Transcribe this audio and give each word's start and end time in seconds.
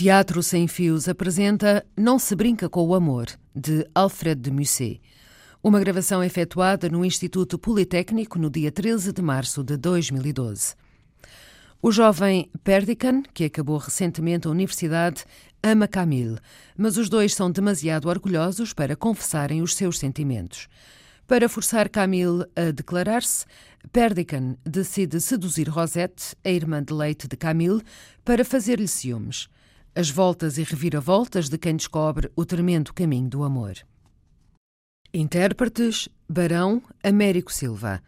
Teatro 0.00 0.42
Sem 0.42 0.66
Fios 0.66 1.10
apresenta 1.10 1.84
Não 1.94 2.18
se 2.18 2.34
brinca 2.34 2.70
com 2.70 2.88
o 2.88 2.94
amor, 2.94 3.26
de 3.54 3.86
Alfred 3.94 4.40
de 4.40 4.50
Musset. 4.50 4.98
Uma 5.62 5.78
gravação 5.78 6.24
efetuada 6.24 6.88
no 6.88 7.04
Instituto 7.04 7.58
Politécnico 7.58 8.38
no 8.38 8.48
dia 8.48 8.72
13 8.72 9.12
de 9.12 9.20
março 9.20 9.62
de 9.62 9.76
2012. 9.76 10.74
O 11.82 11.92
jovem 11.92 12.50
Perdican, 12.64 13.22
que 13.34 13.44
acabou 13.44 13.76
recentemente 13.76 14.48
a 14.48 14.50
universidade, 14.50 15.22
ama 15.62 15.86
Camille, 15.86 16.38
mas 16.78 16.96
os 16.96 17.10
dois 17.10 17.34
são 17.34 17.50
demasiado 17.50 18.08
orgulhosos 18.08 18.72
para 18.72 18.96
confessarem 18.96 19.60
os 19.60 19.74
seus 19.74 19.98
sentimentos. 19.98 20.66
Para 21.26 21.46
forçar 21.46 21.90
Camille 21.90 22.46
a 22.56 22.70
declarar-se, 22.70 23.44
Perdican 23.92 24.56
decide 24.64 25.20
seduzir 25.20 25.68
Rosette, 25.68 26.34
a 26.42 26.48
irmã 26.48 26.82
de 26.82 26.94
leite 26.94 27.28
de 27.28 27.36
Camille, 27.36 27.82
para 28.24 28.46
fazer-lhe 28.46 28.88
ciúmes. 28.88 29.46
As 29.94 30.08
voltas 30.08 30.56
e 30.56 30.62
reviravoltas 30.62 31.48
de 31.48 31.58
quem 31.58 31.74
descobre 31.74 32.30
o 32.36 32.44
tremendo 32.44 32.94
caminho 32.94 33.28
do 33.28 33.42
amor. 33.42 33.74
Intérpretes: 35.12 36.08
Barão 36.28 36.80
Américo 37.02 37.52
Silva, 37.52 38.00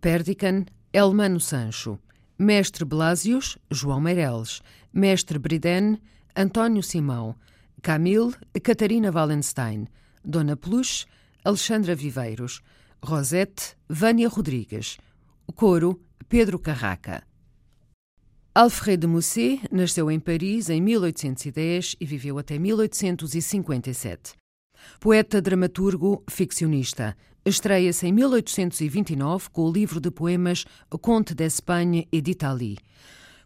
Perdican 0.00 0.66
Elmano 0.92 1.40
Sancho, 1.40 1.98
Mestre 2.38 2.84
Blasius 2.84 3.56
João 3.70 4.00
Meireles, 4.00 4.60
Mestre 4.92 5.38
Briden 5.38 5.98
António 6.36 6.82
Simão, 6.82 7.34
Camille 7.80 8.34
Catarina 8.62 9.10
Wallenstein, 9.10 9.88
Dona 10.22 10.56
Peluche 10.56 11.06
Alexandra 11.42 11.94
Viveiros, 11.94 12.60
Rosette 13.02 13.76
Vânia 13.88 14.28
Rodrigues, 14.28 14.98
Coro 15.56 15.98
Pedro 16.28 16.58
Carraca. 16.58 17.29
Alfred 18.52 18.96
de 18.96 19.06
Musset 19.06 19.60
nasceu 19.70 20.10
em 20.10 20.18
Paris 20.18 20.68
em 20.68 20.80
1810 20.80 21.94
e 22.00 22.04
viveu 22.04 22.36
até 22.36 22.58
1857. 22.58 24.32
Poeta, 24.98 25.40
dramaturgo, 25.40 26.24
ficcionista. 26.28 27.16
Estreia-se 27.44 28.08
em 28.08 28.12
1829 28.12 29.50
com 29.50 29.62
o 29.62 29.72
livro 29.72 30.00
de 30.00 30.10
poemas 30.10 30.64
Conte 31.00 31.32
d'Espagne 31.32 32.08
et 32.10 32.20
d'Italie. 32.20 32.78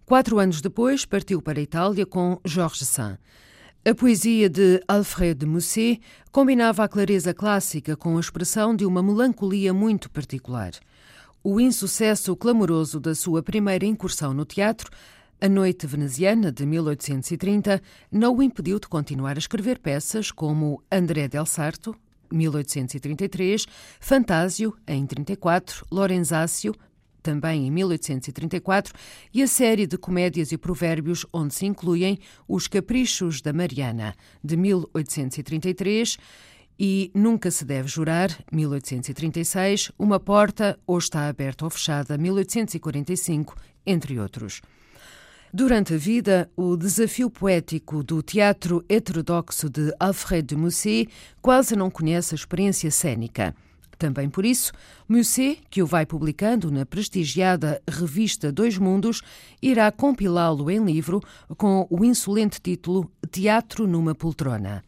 Quatro 0.07 0.39
anos 0.39 0.63
depois, 0.63 1.05
partiu 1.05 1.43
para 1.43 1.61
a 1.61 1.63
Itália 1.63 2.07
com 2.07 2.41
Georges 2.43 2.89
Sand. 2.89 3.19
A 3.87 3.95
poesia 3.95 4.49
de 4.49 4.81
Alfred 4.89 5.35
de 5.35 5.45
Musset 5.45 6.01
combinava 6.33 6.83
a 6.83 6.89
clareza 6.89 7.35
clássica 7.35 7.95
com 7.95 8.17
a 8.17 8.21
expressão 8.21 8.75
de 8.75 8.87
uma 8.87 9.03
melancolia 9.03 9.75
muito 9.75 10.11
particular. 10.11 10.73
O 11.47 11.61
insucesso 11.61 12.35
clamoroso 12.35 12.99
da 12.99 13.15
sua 13.15 13.43
primeira 13.43 13.85
incursão 13.85 14.33
no 14.33 14.47
teatro, 14.47 14.91
A 15.39 15.47
Noite 15.47 15.87
Veneziana, 15.87 16.51
de 16.51 16.65
1830, 16.65 17.83
não 18.11 18.35
o 18.35 18.43
impediu 18.43 18.81
de 18.81 18.89
continuar 18.89 19.37
a 19.37 19.39
escrever 19.39 19.79
peças 19.79 20.31
como 20.31 20.83
André 20.91 21.29
del 21.29 21.45
Sarto, 21.45 21.95
1833, 22.33 23.67
Fantásio, 24.01 24.75
em 24.89 25.05
34, 25.05 25.85
Lorenzácio, 25.93 26.75
também 27.23 27.67
em 27.67 27.71
1834, 27.71 28.95
e 29.35 29.43
a 29.43 29.47
série 29.47 29.87
de 29.87 29.99
comédias 29.99 30.51
e 30.51 30.57
provérbios 30.57 31.27
onde 31.31 31.53
se 31.53 31.67
incluem 31.67 32.19
Os 32.49 32.67
Caprichos 32.67 33.43
da 33.43 33.53
Mariana, 33.53 34.15
de 34.43 34.57
1833, 34.57 36.17
e 36.79 37.11
Nunca 37.15 37.51
se 37.51 37.65
deve 37.65 37.89
jurar, 37.89 38.31
1836, 38.53 39.93
Uma 39.99 40.19
porta 40.19 40.79
ou 40.87 40.99
está 40.99 41.29
aberta 41.29 41.65
ou 41.65 41.71
fechada, 41.71 42.19
1845, 42.19 43.55
entre 43.87 44.19
outros. 44.19 44.61
Durante 45.53 45.95
a 45.95 45.97
vida, 45.97 46.51
o 46.57 46.77
desafio 46.77 47.31
poético 47.31 48.03
do 48.03 48.21
teatro 48.23 48.85
heterodoxo 48.89 49.71
de 49.71 49.95
Alfred 50.01 50.49
de 50.49 50.57
Musset 50.57 51.09
quase 51.41 51.77
não 51.77 51.89
conhece 51.89 52.35
a 52.35 52.37
experiência 52.37 52.91
cênica. 52.91 53.55
Também 53.97 54.29
por 54.29 54.45
isso, 54.45 54.73
Musset, 55.09 55.63
que 55.71 55.81
o 55.81 55.87
vai 55.87 56.05
publicando 56.05 56.73
na 56.73 56.85
prestigiada 56.85 57.81
revista 57.89 58.51
Dois 58.51 58.77
Mundos, 58.77 59.23
irá 59.63 59.93
compilá-lo 59.93 60.69
em 60.71 60.85
livro 60.85 61.21
com 61.57 61.87
o 61.89 62.05
insolente 62.05 62.61
título 62.61 63.09
Teatro 63.31 63.87
numa 63.87 64.13
Poltrona. 64.13 64.83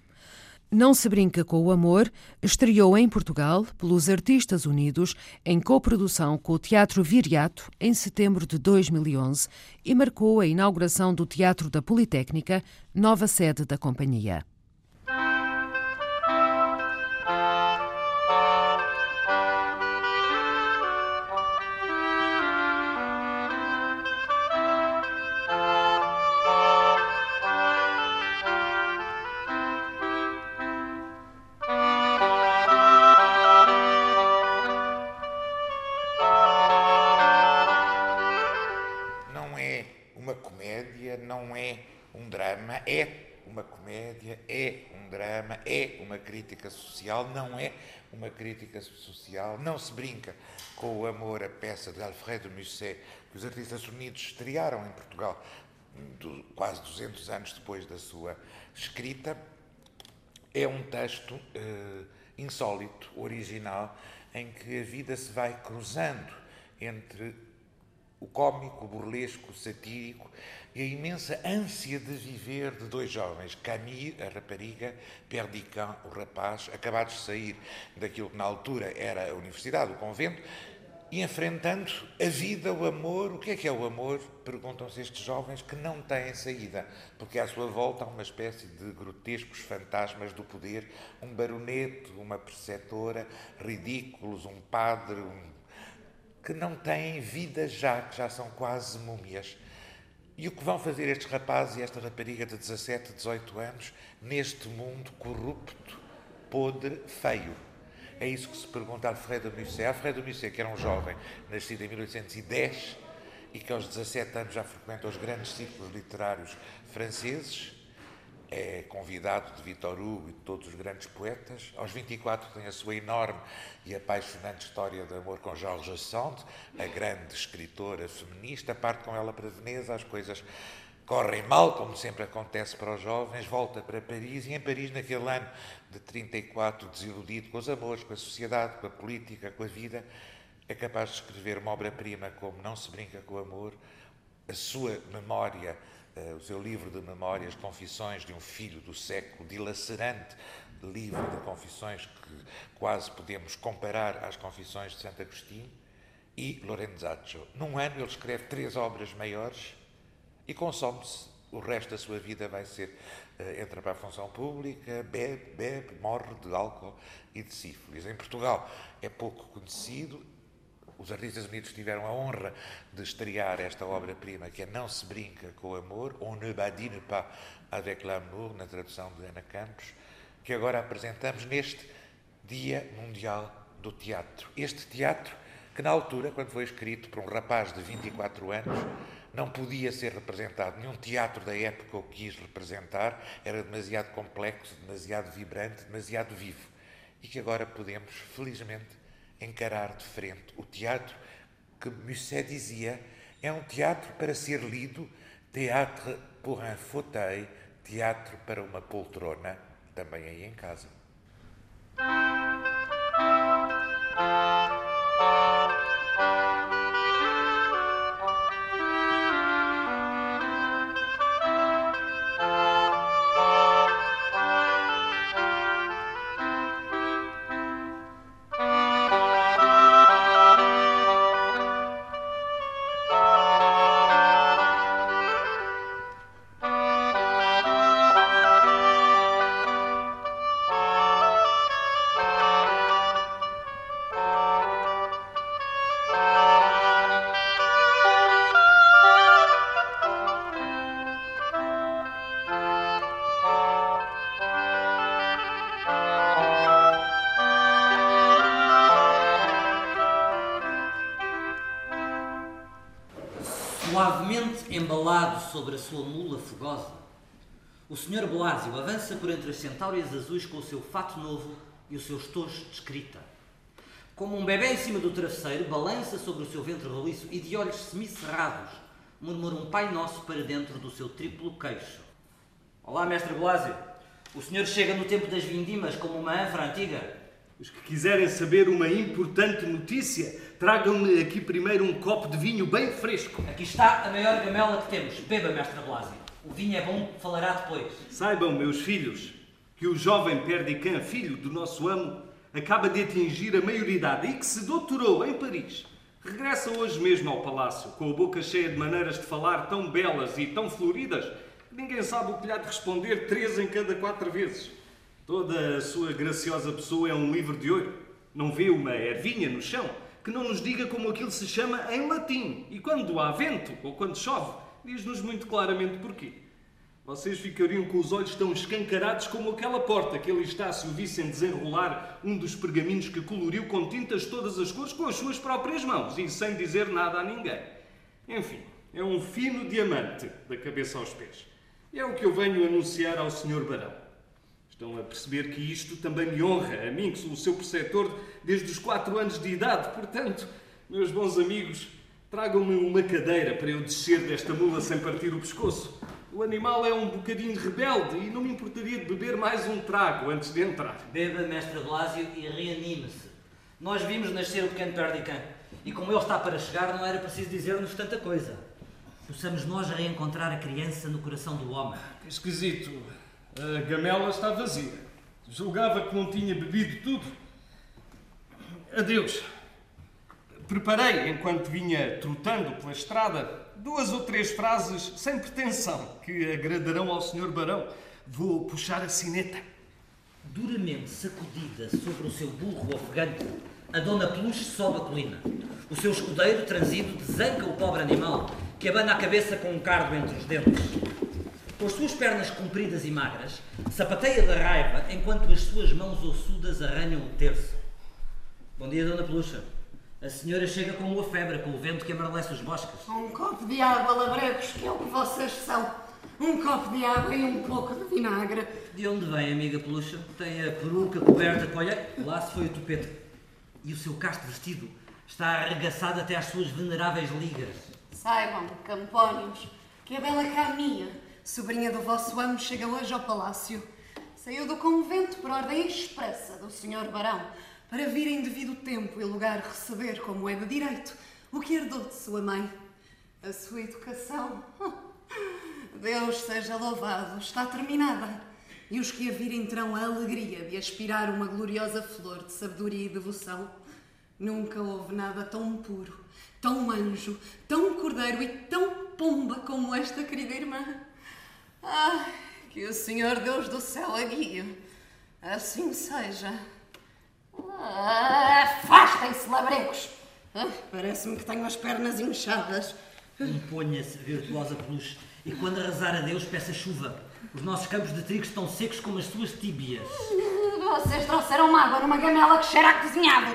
Não 0.76 0.92
se 0.92 1.08
brinca 1.08 1.42
com 1.42 1.62
o 1.62 1.70
amor 1.70 2.12
estreou 2.42 2.98
em 2.98 3.08
Portugal 3.08 3.66
pelos 3.78 4.10
Artistas 4.10 4.66
Unidos 4.66 5.14
em 5.42 5.58
coprodução 5.58 6.36
com 6.36 6.52
o 6.52 6.58
Teatro 6.58 7.02
Viriato 7.02 7.70
em 7.80 7.94
setembro 7.94 8.46
de 8.46 8.58
2011 8.58 9.48
e 9.82 9.94
marcou 9.94 10.38
a 10.38 10.46
inauguração 10.46 11.14
do 11.14 11.24
Teatro 11.24 11.70
da 11.70 11.80
Politécnica, 11.80 12.62
nova 12.94 13.26
sede 13.26 13.64
da 13.64 13.78
companhia. 13.78 14.44
Crítica 46.18 46.70
social, 46.70 47.28
não 47.28 47.58
é 47.58 47.72
uma 48.12 48.30
crítica 48.30 48.80
social, 48.80 49.58
não 49.58 49.78
se 49.78 49.92
brinca 49.92 50.34
com 50.76 51.00
o 51.00 51.06
amor, 51.06 51.42
a 51.42 51.48
peça 51.48 51.92
de 51.92 52.02
Alfredo 52.02 52.50
Musset, 52.50 53.00
que 53.30 53.36
os 53.36 53.44
Artistas 53.44 53.86
Unidos 53.88 54.22
estrearam 54.22 54.84
em 54.86 54.90
Portugal 54.90 55.42
do, 56.18 56.42
quase 56.54 56.82
200 56.82 57.30
anos 57.30 57.52
depois 57.52 57.86
da 57.86 57.98
sua 57.98 58.36
escrita. 58.74 59.36
É 60.52 60.66
um 60.66 60.82
texto 60.84 61.38
eh, 61.54 62.04
insólito, 62.38 63.10
original, 63.16 63.96
em 64.34 64.52
que 64.52 64.80
a 64.80 64.84
vida 64.84 65.16
se 65.16 65.32
vai 65.32 65.60
cruzando 65.62 66.32
entre 66.80 67.34
o 68.20 68.26
cômico, 68.26 68.84
o 68.84 68.88
burlesco, 68.88 69.50
o 69.50 69.54
satírico 69.54 70.30
e 70.76 70.82
a 70.82 70.84
imensa 70.84 71.40
ânsia 71.42 71.98
de 71.98 72.12
viver 72.12 72.72
de 72.72 72.84
dois 72.84 73.10
jovens, 73.10 73.54
Camille, 73.54 74.14
a 74.22 74.28
rapariga, 74.28 74.94
Perdican, 75.26 75.96
o 76.04 76.10
rapaz, 76.10 76.68
acabados 76.70 77.14
de 77.14 77.20
sair 77.20 77.56
daquilo 77.96 78.28
que 78.28 78.36
na 78.36 78.44
altura 78.44 78.92
era 78.94 79.30
a 79.30 79.32
universidade, 79.32 79.92
o 79.92 79.94
convento, 79.94 80.42
e 81.10 81.22
enfrentando 81.22 81.90
a 82.20 82.28
vida, 82.28 82.74
o 82.74 82.84
amor. 82.84 83.32
O 83.32 83.38
que 83.38 83.52
é 83.52 83.56
que 83.56 83.66
é 83.66 83.72
o 83.72 83.86
amor? 83.86 84.18
Perguntam-se 84.44 85.00
estes 85.00 85.24
jovens 85.24 85.62
que 85.62 85.74
não 85.74 86.02
têm 86.02 86.34
saída, 86.34 86.86
porque 87.18 87.38
à 87.38 87.48
sua 87.48 87.68
volta 87.68 88.04
há 88.04 88.06
uma 88.06 88.20
espécie 88.20 88.66
de 88.66 88.92
grotescos 88.92 89.60
fantasmas 89.60 90.34
do 90.34 90.44
poder, 90.44 90.86
um 91.22 91.32
baronete, 91.32 92.12
uma 92.18 92.36
preceptora, 92.36 93.26
ridículos, 93.58 94.44
um 94.44 94.60
padre, 94.70 95.22
um... 95.22 95.42
que 96.44 96.52
não 96.52 96.76
têm 96.76 97.18
vida 97.18 97.66
já, 97.66 98.02
que 98.02 98.18
já 98.18 98.28
são 98.28 98.50
quase 98.50 98.98
múmias. 98.98 99.56
E 100.38 100.48
o 100.48 100.50
que 100.50 100.62
vão 100.62 100.78
fazer 100.78 101.08
estes 101.08 101.30
rapazes 101.30 101.76
e 101.76 101.82
esta 101.82 101.98
rapariga 101.98 102.44
de 102.44 102.56
17, 102.56 103.14
18 103.14 103.58
anos 103.58 103.94
neste 104.20 104.68
mundo 104.68 105.10
corrupto, 105.12 105.98
podre, 106.50 107.00
feio? 107.06 107.56
É 108.20 108.28
isso 108.28 108.48
que 108.48 108.56
se 108.56 108.66
pergunta 108.66 109.08
Alfredo 109.08 109.50
Musset. 109.50 109.84
Alfredo 109.84 110.22
Musset, 110.22 110.54
que 110.54 110.60
era 110.60 110.70
um 110.70 110.76
jovem 110.76 111.16
nascido 111.50 111.82
em 111.82 111.88
1810 111.88 112.98
e 113.54 113.58
que 113.58 113.72
aos 113.72 113.88
17 113.88 114.36
anos 114.36 114.54
já 114.54 114.62
frequenta 114.62 115.08
os 115.08 115.16
grandes 115.16 115.52
círculos 115.52 115.92
literários 115.94 116.56
franceses, 116.92 117.72
é 118.56 118.82
convidado 118.88 119.54
de 119.54 119.62
Victor 119.62 120.00
Hugo 120.00 120.30
e 120.30 120.32
de 120.32 120.38
todos 120.38 120.66
os 120.66 120.74
grandes 120.74 121.06
poetas. 121.06 121.74
Aos 121.76 121.92
24 121.92 122.54
tem 122.54 122.66
a 122.66 122.72
sua 122.72 122.94
enorme 122.94 123.38
e 123.84 123.94
apaixonante 123.94 124.64
história 124.64 125.04
de 125.04 125.14
amor 125.14 125.38
com 125.40 125.54
Georges 125.54 126.00
Sand, 126.00 126.36
a 126.78 126.86
grande 126.86 127.34
escritora 127.34 128.08
feminista. 128.08 128.74
Parte 128.74 129.04
com 129.04 129.14
ela 129.14 129.30
para 129.30 129.50
Veneza, 129.50 129.94
as 129.94 130.02
coisas 130.04 130.42
correm 131.04 131.42
mal, 131.42 131.74
como 131.74 131.94
sempre 131.98 132.22
acontece 132.22 132.74
para 132.76 132.94
os 132.94 133.02
jovens, 133.02 133.44
volta 133.44 133.82
para 133.82 134.00
Paris 134.00 134.46
e 134.46 134.54
em 134.54 134.60
Paris, 134.60 134.90
naquele 134.90 135.28
ano 135.28 135.48
de 135.90 136.00
34, 136.00 136.88
desiludido 136.88 137.50
com 137.50 137.58
os 137.58 137.68
amores, 137.68 138.04
com 138.04 138.14
a 138.14 138.16
sociedade, 138.16 138.78
com 138.80 138.86
a 138.86 138.90
política, 138.90 139.50
com 139.50 139.64
a 139.64 139.68
vida, 139.68 140.02
é 140.66 140.74
capaz 140.74 141.10
de 141.10 141.14
escrever 141.16 141.58
uma 141.58 141.72
obra-prima 141.72 142.30
como 142.40 142.60
Não 142.62 142.74
se 142.74 142.90
brinca 142.90 143.20
com 143.20 143.34
o 143.34 143.38
amor, 143.38 143.74
a 144.48 144.54
sua 144.54 144.98
memória 145.12 145.76
o 146.36 146.40
seu 146.40 146.62
livro 146.62 146.90
de 146.90 147.00
memórias, 147.00 147.54
Confissões 147.54 148.24
de 148.24 148.32
um 148.32 148.40
Filho 148.40 148.80
do 148.80 148.94
Século, 148.94 149.48
dilacerante 149.48 150.36
livro 150.82 151.22
de 151.30 151.38
confissões 151.38 152.06
que 152.06 152.44
quase 152.74 153.10
podemos 153.10 153.56
comparar 153.56 154.24
às 154.24 154.36
Confissões 154.36 154.92
de 154.92 154.98
Santo 154.98 155.22
Agostinho, 155.22 155.70
e 156.36 156.60
Lorenzaccio. 156.64 157.46
Num 157.54 157.78
ano 157.78 157.96
ele 157.96 158.04
escreve 158.04 158.44
três 158.44 158.76
obras 158.76 159.12
maiores 159.14 159.74
e 160.46 160.52
consome-se 160.52 161.28
o 161.50 161.58
resto 161.58 161.90
da 161.90 161.98
sua 161.98 162.18
vida 162.18 162.46
vai 162.46 162.64
ser 162.66 162.98
uh, 163.38 163.60
entra 163.60 163.80
para 163.80 163.92
a 163.92 163.94
função 163.94 164.28
pública, 164.28 165.02
bebe, 165.04 165.54
bebe, 165.54 165.94
morre 166.00 166.34
de 166.42 166.54
álcool 166.54 166.94
e 167.34 167.42
de 167.42 167.54
sífilis. 167.54 168.04
Em 168.04 168.14
Portugal 168.14 168.68
é 169.00 169.08
pouco 169.08 169.44
conhecido. 169.46 170.22
Os 170.98 171.12
Artistas 171.12 171.46
Unidos 171.46 171.72
tiveram 171.72 172.06
a 172.06 172.12
honra 172.12 172.52
de 172.92 173.02
estrear 173.02 173.60
esta 173.60 173.84
obra-prima 173.84 174.50
que 174.50 174.62
é 174.62 174.66
Não 174.66 174.88
se 174.88 175.04
brinca 175.06 175.52
com 175.56 175.70
o 175.70 175.76
amor, 175.76 176.16
On 176.20 176.36
ne 176.36 176.52
badine 176.52 177.00
pas 177.00 177.26
avec 177.70 178.04
l'amour, 178.04 178.54
na 178.54 178.66
tradução 178.66 179.12
de 179.18 179.26
Ana 179.26 179.42
Campos, 179.42 179.94
que 180.44 180.52
agora 180.52 180.78
apresentamos 180.78 181.44
neste 181.44 181.90
Dia 182.44 182.88
Mundial 182.96 183.52
do 183.82 183.92
Teatro. 183.92 184.48
Este 184.56 184.86
teatro 184.86 185.34
que 185.76 185.82
na 185.82 185.90
altura, 185.90 186.30
quando 186.30 186.48
foi 186.48 186.64
escrito 186.64 187.10
por 187.10 187.22
um 187.22 187.26
rapaz 187.26 187.70
de 187.70 187.82
24 187.82 188.50
anos, 188.50 188.78
não 189.34 189.50
podia 189.50 189.92
ser 189.92 190.12
representado. 190.12 190.78
Nenhum 190.78 190.96
teatro 190.96 191.44
da 191.44 191.54
época 191.54 191.98
o 191.98 192.02
quis 192.04 192.34
representar, 192.34 193.22
era 193.44 193.62
demasiado 193.62 194.10
complexo, 194.12 194.74
demasiado 194.86 195.30
vibrante, 195.32 195.84
demasiado 195.84 196.34
vivo. 196.34 196.66
E 197.22 197.28
que 197.28 197.38
agora 197.38 197.66
podemos, 197.66 198.10
felizmente, 198.34 198.86
encarar 199.40 199.96
de 199.96 200.04
frente 200.04 200.54
o 200.56 200.64
teatro 200.64 201.16
que 201.80 201.90
Musset 201.90 202.48
dizia 202.48 203.00
é 203.42 203.52
um 203.52 203.62
teatro 203.62 204.12
para 204.14 204.34
ser 204.34 204.60
lido, 204.60 205.08
teatro 205.52 206.18
pour 206.42 206.60
un 206.60 206.76
fauteuil, 206.76 207.46
teatro 207.84 208.36
para 208.46 208.62
uma 208.62 208.80
poltrona, 208.80 209.58
também 209.94 210.24
aí 210.24 210.44
em 210.44 210.54
casa. 210.54 210.88
Sobre 265.38 265.74
a 265.74 265.78
sua 265.78 266.02
mula 266.02 266.38
fogosa. 266.38 266.92
O 267.88 267.96
Sr. 267.96 268.26
Blásio 268.26 268.76
avança 268.76 269.16
por 269.16 269.30
entre 269.30 269.50
as 269.50 269.56
centáureas 269.56 270.12
azuis 270.12 270.44
com 270.44 270.58
o 270.58 270.62
seu 270.62 270.80
fato 270.80 271.18
novo 271.20 271.54
e 271.88 271.96
os 271.96 272.04
seus 272.04 272.26
tojos 272.26 272.64
de 272.64 272.72
escrita. 272.72 273.18
Como 274.14 274.36
um 274.36 274.44
bebê 274.44 274.72
em 274.72 274.76
cima 274.76 274.98
do 274.98 275.10
travesseiro, 275.10 275.68
balança 275.68 276.18
sobre 276.18 276.42
o 276.42 276.50
seu 276.50 276.62
ventre 276.62 276.88
roliço 276.88 277.28
e 277.30 277.38
de 277.38 277.56
olhos 277.56 277.76
semicerrados 277.76 278.86
murmura 279.20 279.54
um 279.54 279.66
Pai 279.66 279.92
Nosso 279.92 280.22
para 280.22 280.42
dentro 280.42 280.78
do 280.78 280.90
seu 280.90 281.08
triplo 281.08 281.58
queixo. 281.58 282.00
Olá, 282.82 283.06
Mestre 283.06 283.34
Blásio. 283.34 283.74
O 284.34 284.42
senhor 284.42 284.66
chega 284.66 284.94
no 284.94 285.04
tempo 285.04 285.26
das 285.26 285.44
vindimas 285.44 285.96
como 285.96 286.18
uma 286.18 286.44
ânfora 286.44 286.70
antiga? 286.70 287.16
Os 287.58 287.70
que 287.70 287.80
quiserem 287.80 288.28
saber 288.28 288.68
uma 288.68 288.88
importante 288.88 289.64
notícia 289.64 290.38
Tragam-me 290.58 291.20
aqui 291.20 291.38
primeiro 291.38 291.84
um 291.84 291.92
copo 291.92 292.28
de 292.28 292.38
vinho 292.38 292.64
bem 292.64 292.90
fresco. 292.90 293.42
Aqui 293.46 293.64
está 293.64 294.04
a 294.04 294.10
maior 294.10 294.42
gamela 294.42 294.80
que 294.80 294.88
temos. 294.88 295.20
Beba, 295.20 295.50
mestre 295.50 295.78
Blasi. 295.82 296.14
O 296.42 296.50
vinho 296.50 296.78
é 296.78 296.80
bom, 296.80 297.12
falará 297.20 297.52
depois. 297.52 297.92
Saibam, 298.10 298.52
meus 298.52 298.80
filhos, 298.80 299.34
que 299.76 299.86
o 299.86 299.94
jovem 299.94 300.40
Perdican, 300.44 301.00
filho 301.00 301.36
do 301.36 301.52
nosso 301.52 301.86
amo, 301.88 302.22
acaba 302.54 302.88
de 302.88 303.02
atingir 303.02 303.54
a 303.54 303.60
maioridade 303.60 304.28
e 304.28 304.32
que 304.32 304.46
se 304.46 304.64
doutorou 304.64 305.26
em 305.26 305.34
Paris. 305.34 305.84
Regressa 306.24 306.70
hoje 306.70 306.98
mesmo 307.00 307.28
ao 307.28 307.42
palácio, 307.42 307.90
com 307.90 308.08
a 308.08 308.14
boca 308.14 308.40
cheia 308.40 308.70
de 308.70 308.78
maneiras 308.78 309.16
de 309.16 309.26
falar 309.26 309.66
tão 309.66 309.90
belas 309.90 310.38
e 310.38 310.46
tão 310.46 310.70
floridas 310.70 311.26
que 311.68 311.76
ninguém 311.76 312.02
sabe 312.02 312.32
o 312.32 312.38
que 312.38 312.46
lhe 312.46 312.52
há 312.52 312.56
de 312.56 312.66
responder 312.66 313.26
três 313.26 313.58
em 313.58 313.66
cada 313.66 313.94
quatro 313.94 314.30
vezes. 314.30 314.70
Toda 315.26 315.76
a 315.76 315.80
sua 315.82 316.14
graciosa 316.14 316.72
pessoa 316.72 317.10
é 317.10 317.14
um 317.14 317.30
livro 317.30 317.58
de 317.58 317.70
ouro. 317.70 317.92
Não 318.34 318.50
vê 318.50 318.70
uma 318.70 318.94
ervinha 318.94 319.50
no 319.50 319.60
chão 319.60 319.88
que 320.26 320.32
não 320.32 320.42
nos 320.42 320.60
diga 320.60 320.88
como 320.88 321.08
aquilo 321.08 321.30
se 321.30 321.46
chama 321.46 321.86
em 321.94 322.08
latim. 322.08 322.66
E 322.68 322.80
quando 322.80 323.20
há 323.20 323.30
vento 323.30 323.72
ou 323.84 323.94
quando 323.94 324.18
chove, 324.18 324.58
diz-nos 324.84 325.20
muito 325.20 325.46
claramente 325.46 325.98
porquê. 325.98 326.32
Vocês 327.04 327.38
ficariam 327.38 327.84
com 327.84 328.00
os 328.00 328.10
olhos 328.10 328.34
tão 328.34 328.52
escancarados 328.52 329.28
como 329.28 329.52
aquela 329.52 329.78
porta 329.78 330.18
que 330.18 330.28
ali 330.28 330.42
está 330.42 330.72
se 330.72 330.88
o 330.88 330.90
vissem 330.90 331.30
desenrolar 331.30 332.18
um 332.24 332.36
dos 332.36 332.56
pergaminhos 332.56 333.08
que 333.08 333.20
coloriu 333.20 333.68
com 333.68 333.88
tintas 333.88 334.26
todas 334.26 334.58
as 334.58 334.72
cores 334.72 334.92
com 334.92 335.06
as 335.06 335.14
suas 335.14 335.38
próprias 335.38 335.84
mãos 335.84 336.18
e 336.18 336.28
sem 336.28 336.56
dizer 336.56 336.88
nada 336.88 337.18
a 337.20 337.22
ninguém. 337.22 337.60
Enfim, 338.28 338.58
é 338.92 339.04
um 339.04 339.20
fino 339.20 339.68
diamante 339.68 340.28
da 340.48 340.56
cabeça 340.56 340.98
aos 340.98 341.14
pés. 341.14 341.46
É 341.94 342.04
o 342.04 342.16
que 342.16 342.26
eu 342.26 342.34
venho 342.34 342.66
anunciar 342.66 343.16
ao 343.16 343.30
Sr. 343.30 343.62
Barão. 343.62 344.05
Estão 344.76 344.98
a 344.98 345.02
perceber 345.02 345.54
que 345.54 345.72
isto 345.72 345.96
também 345.96 346.30
me 346.30 346.42
honra, 346.42 346.86
a 346.86 346.90
mim 346.90 347.10
que 347.10 347.18
sou 347.18 347.30
o 347.30 347.36
seu 347.36 347.54
preceptor 347.54 348.14
desde 348.44 348.70
os 348.70 348.78
quatro 348.78 349.18
anos 349.18 349.38
de 349.38 349.48
idade. 349.48 349.94
Portanto, 349.94 350.46
meus 350.90 351.10
bons 351.10 351.38
amigos, 351.38 351.88
tragam-me 352.30 352.74
uma 352.74 353.02
cadeira 353.02 353.54
para 353.56 353.70
eu 353.70 353.80
descer 353.80 354.20
desta 354.20 354.52
mula 354.52 354.82
sem 354.82 354.98
partir 354.98 355.32
o 355.32 355.40
pescoço. 355.40 355.98
O 356.30 356.42
animal 356.42 356.84
é 356.84 356.92
um 356.92 357.08
bocadinho 357.08 357.58
rebelde 357.58 358.18
e 358.18 358.28
não 358.28 358.42
me 358.42 358.50
importaria 358.50 358.98
de 358.98 359.06
beber 359.06 359.34
mais 359.34 359.66
um 359.66 359.80
trago 359.80 360.30
antes 360.30 360.52
de 360.52 360.60
entrar. 360.60 361.00
Beba, 361.10 361.48
mestre 361.48 361.80
Blásio, 361.80 362.28
e 362.36 362.40
reanime-se. 362.42 363.30
Nós 363.80 364.02
vimos 364.02 364.30
nascer 364.30 364.62
o 364.62 364.68
pequeno 364.68 364.92
Perdican 364.92 365.40
e 365.86 365.90
como 365.92 366.12
ele 366.12 366.20
está 366.20 366.38
para 366.38 366.58
chegar, 366.58 366.94
não 366.98 367.06
era 367.06 367.18
preciso 367.18 367.48
dizer-nos 367.48 367.94
tanta 367.94 368.18
coisa. 368.18 368.58
Possamos 369.26 369.64
nós 369.64 369.88
reencontrar 369.88 370.52
a 370.52 370.58
criança 370.58 371.08
no 371.08 371.20
coração 371.20 371.56
do 371.56 371.70
homem. 371.70 371.98
Que 372.20 372.28
esquisito. 372.28 372.90
A 373.58 373.80
gamela 373.80 374.28
está 374.28 374.50
vazia. 374.50 374.92
Julgava 375.48 376.02
que 376.02 376.14
não 376.14 376.30
tinha 376.30 376.54
bebido 376.54 377.02
tudo. 377.02 377.24
Adeus. 378.94 379.42
Preparei, 380.68 381.30
enquanto 381.30 381.70
vinha 381.70 382.18
trotando 382.20 382.72
pela 382.72 382.92
estrada, 382.92 383.48
duas 383.76 384.12
ou 384.12 384.24
três 384.24 384.50
frases 384.50 385.14
sem 385.16 385.38
pretensão 385.38 386.18
que 386.22 386.52
agradarão 386.52 387.10
ao 387.10 387.22
Sr. 387.22 387.50
Barão. 387.50 387.88
Vou 388.26 388.66
puxar 388.66 389.02
a 389.02 389.08
sineta. 389.08 389.58
Duramente 390.44 391.08
sacudida 391.08 391.88
sobre 391.88 392.26
o 392.26 392.30
seu 392.30 392.48
burro 392.48 392.94
ofegante, 392.94 393.46
a 393.92 394.00
Dona 394.00 394.26
Peluche 394.26 394.64
sobe 394.64 394.98
a 394.98 395.00
colina. 395.00 395.40
O 395.88 395.96
seu 395.96 396.10
escudeiro, 396.10 396.66
transido, 396.66 397.16
desanca 397.16 397.64
o 397.64 397.76
pobre 397.76 398.02
animal, 398.02 398.50
que 398.78 398.88
abana 398.88 399.12
a 399.12 399.16
cabeça 399.16 399.56
com 399.56 399.72
um 399.72 399.78
cardo 399.78 400.14
entre 400.14 400.36
os 400.36 400.44
dentes 400.44 401.25
com 401.78 401.86
as 401.86 401.92
suas 401.92 402.12
pernas 402.12 402.50
compridas 402.50 403.04
e 403.04 403.10
magras, 403.10 403.60
sapateia 403.90 404.42
da 404.46 404.56
raiva 404.56 405.12
enquanto 405.12 405.52
as 405.52 405.60
suas 405.60 405.92
mãos 405.92 406.24
ossudas 406.24 406.80
arranham 406.80 407.20
o 407.20 407.28
terço. 407.36 407.74
Bom 408.78 408.88
dia, 408.88 409.04
Dona 409.04 409.22
Pelucha. 409.22 409.62
A 410.22 410.30
senhora 410.30 410.66
chega 410.66 410.94
com 410.94 411.04
uma 411.04 411.22
febre, 411.24 411.58
com 411.58 411.70
o 411.70 411.78
vento 411.78 412.04
que 412.04 412.12
amarelece 412.12 412.54
os 412.54 412.62
bosques. 412.62 413.06
Um 413.08 413.28
copo 413.28 413.66
de 413.66 413.80
água, 413.80 414.14
labregos, 414.14 414.72
que 414.72 414.86
é 414.86 414.90
o 414.90 414.98
que 414.98 415.10
vocês 415.10 415.52
são. 415.52 415.90
Um 416.40 416.62
copo 416.62 416.96
de 416.96 417.04
água 417.04 417.34
e 417.34 417.44
um 417.44 417.62
pouco 417.62 417.94
de 417.94 418.04
vinagre. 418.04 418.66
De 418.94 419.06
onde 419.06 419.26
vem, 419.26 419.52
amiga 419.52 419.78
Pelucha? 419.78 420.18
Tem 420.38 420.62
a 420.62 420.72
peruca 420.72 421.20
coberta 421.20 421.66
com 421.66 421.78
olha. 421.78 422.08
Lá 422.24 422.40
se 422.40 422.54
foi 422.54 422.66
o 422.66 422.70
tupete. 422.70 423.10
E 423.84 423.92
o 423.92 423.96
seu 423.96 424.14
casto 424.14 424.46
vestido 424.46 424.88
está 425.26 425.46
arregaçado 425.46 426.20
até 426.20 426.36
às 426.36 426.46
suas 426.46 426.68
veneráveis 426.68 427.30
ligas. 427.32 427.76
Saibam, 428.12 428.66
campónios, 428.84 429.68
que 430.06 430.16
a 430.16 430.20
bela 430.20 430.44
Caminha 430.44 431.25
sobrinha 431.46 431.92
do 431.92 432.00
vosso 432.02 432.38
amo, 432.40 432.58
chega 432.58 432.88
hoje 432.88 433.14
ao 433.14 433.20
palácio. 433.20 433.80
Saiu 434.34 434.66
do 434.66 434.76
convento 434.78 435.36
por 435.36 435.48
ordem 435.48 435.86
expressa 435.86 436.56
do 436.56 436.68
senhor 436.68 437.06
barão, 437.08 437.40
para 437.88 438.08
vir 438.08 438.26
em 438.26 438.42
devido 438.42 438.74
tempo 438.74 439.20
e 439.20 439.24
lugar 439.24 439.60
receber, 439.60 440.20
como 440.22 440.48
é 440.48 440.56
de 440.56 440.66
direito, 440.66 441.16
o 441.52 441.60
que 441.60 441.74
herdou 441.74 442.02
de 442.02 442.16
sua 442.16 442.42
mãe. 442.42 442.68
A 443.44 443.52
sua 443.52 443.80
educação, 443.80 444.64
Deus 445.94 446.36
seja 446.38 446.74
louvado, 446.74 447.38
está 447.38 447.64
terminada. 447.64 448.42
E 448.90 448.98
os 448.98 449.12
que 449.12 449.30
a 449.30 449.32
virem 449.32 449.66
terão 449.66 449.94
a 449.94 450.04
alegria 450.04 450.64
de 450.68 450.76
aspirar 450.76 451.30
uma 451.30 451.46
gloriosa 451.46 452.02
flor 452.02 452.42
de 452.42 452.52
sabedoria 452.52 453.06
e 453.06 453.08
devoção. 453.08 453.70
Nunca 454.36 454.82
houve 454.82 455.14
nada 455.14 455.44
tão 455.44 455.76
puro, 455.76 456.24
tão 456.60 456.90
anjo, 456.90 457.38
tão 457.68 457.94
cordeiro 457.94 458.42
e 458.42 458.48
tão 458.48 459.06
pomba 459.16 459.60
como 459.60 459.94
esta 459.94 460.24
querida 460.24 460.52
irmã. 460.52 461.05
Ah, 461.88 462.26
que 462.70 462.84
o 462.84 462.92
Senhor 462.92 463.36
Deus 463.40 463.68
do 463.68 463.80
céu 463.80 464.14
a 464.14 464.24
guie. 464.24 464.76
Assim 465.40 465.92
seja. 465.92 466.52
Ah, 467.78 468.62
Afastem-se, 468.82 469.48
labregos! 469.48 470.08
Ah, 470.54 470.66
Parece-me 470.90 471.36
que 471.36 471.44
tenho 471.44 471.64
as 471.64 471.76
pernas 471.76 472.18
inchadas. 472.20 472.94
Imponha-se, 473.38 474.18
virtuosa 474.18 474.74
peluche, 474.74 475.18
e 475.44 475.52
quando 475.54 475.80
rezar 475.80 476.16
a 476.16 476.20
Deus, 476.22 476.44
peça 476.44 476.72
chuva. 476.72 477.20
Os 477.54 477.62
nossos 477.62 477.86
campos 477.86 478.12
de 478.14 478.22
trigo 478.22 478.42
estão 478.44 478.68
secos 478.68 478.98
como 479.00 479.18
as 479.18 479.26
suas 479.26 479.52
tíbias. 479.52 480.06
Vocês 480.78 481.24
trouxeram 481.26 481.68
uma 481.68 481.82
água 481.84 482.00
numa 482.00 482.16
gamela 482.16 482.58
que 482.58 482.66
cheira 482.66 482.88
a 482.90 482.94
cozinhado. 483.02 483.54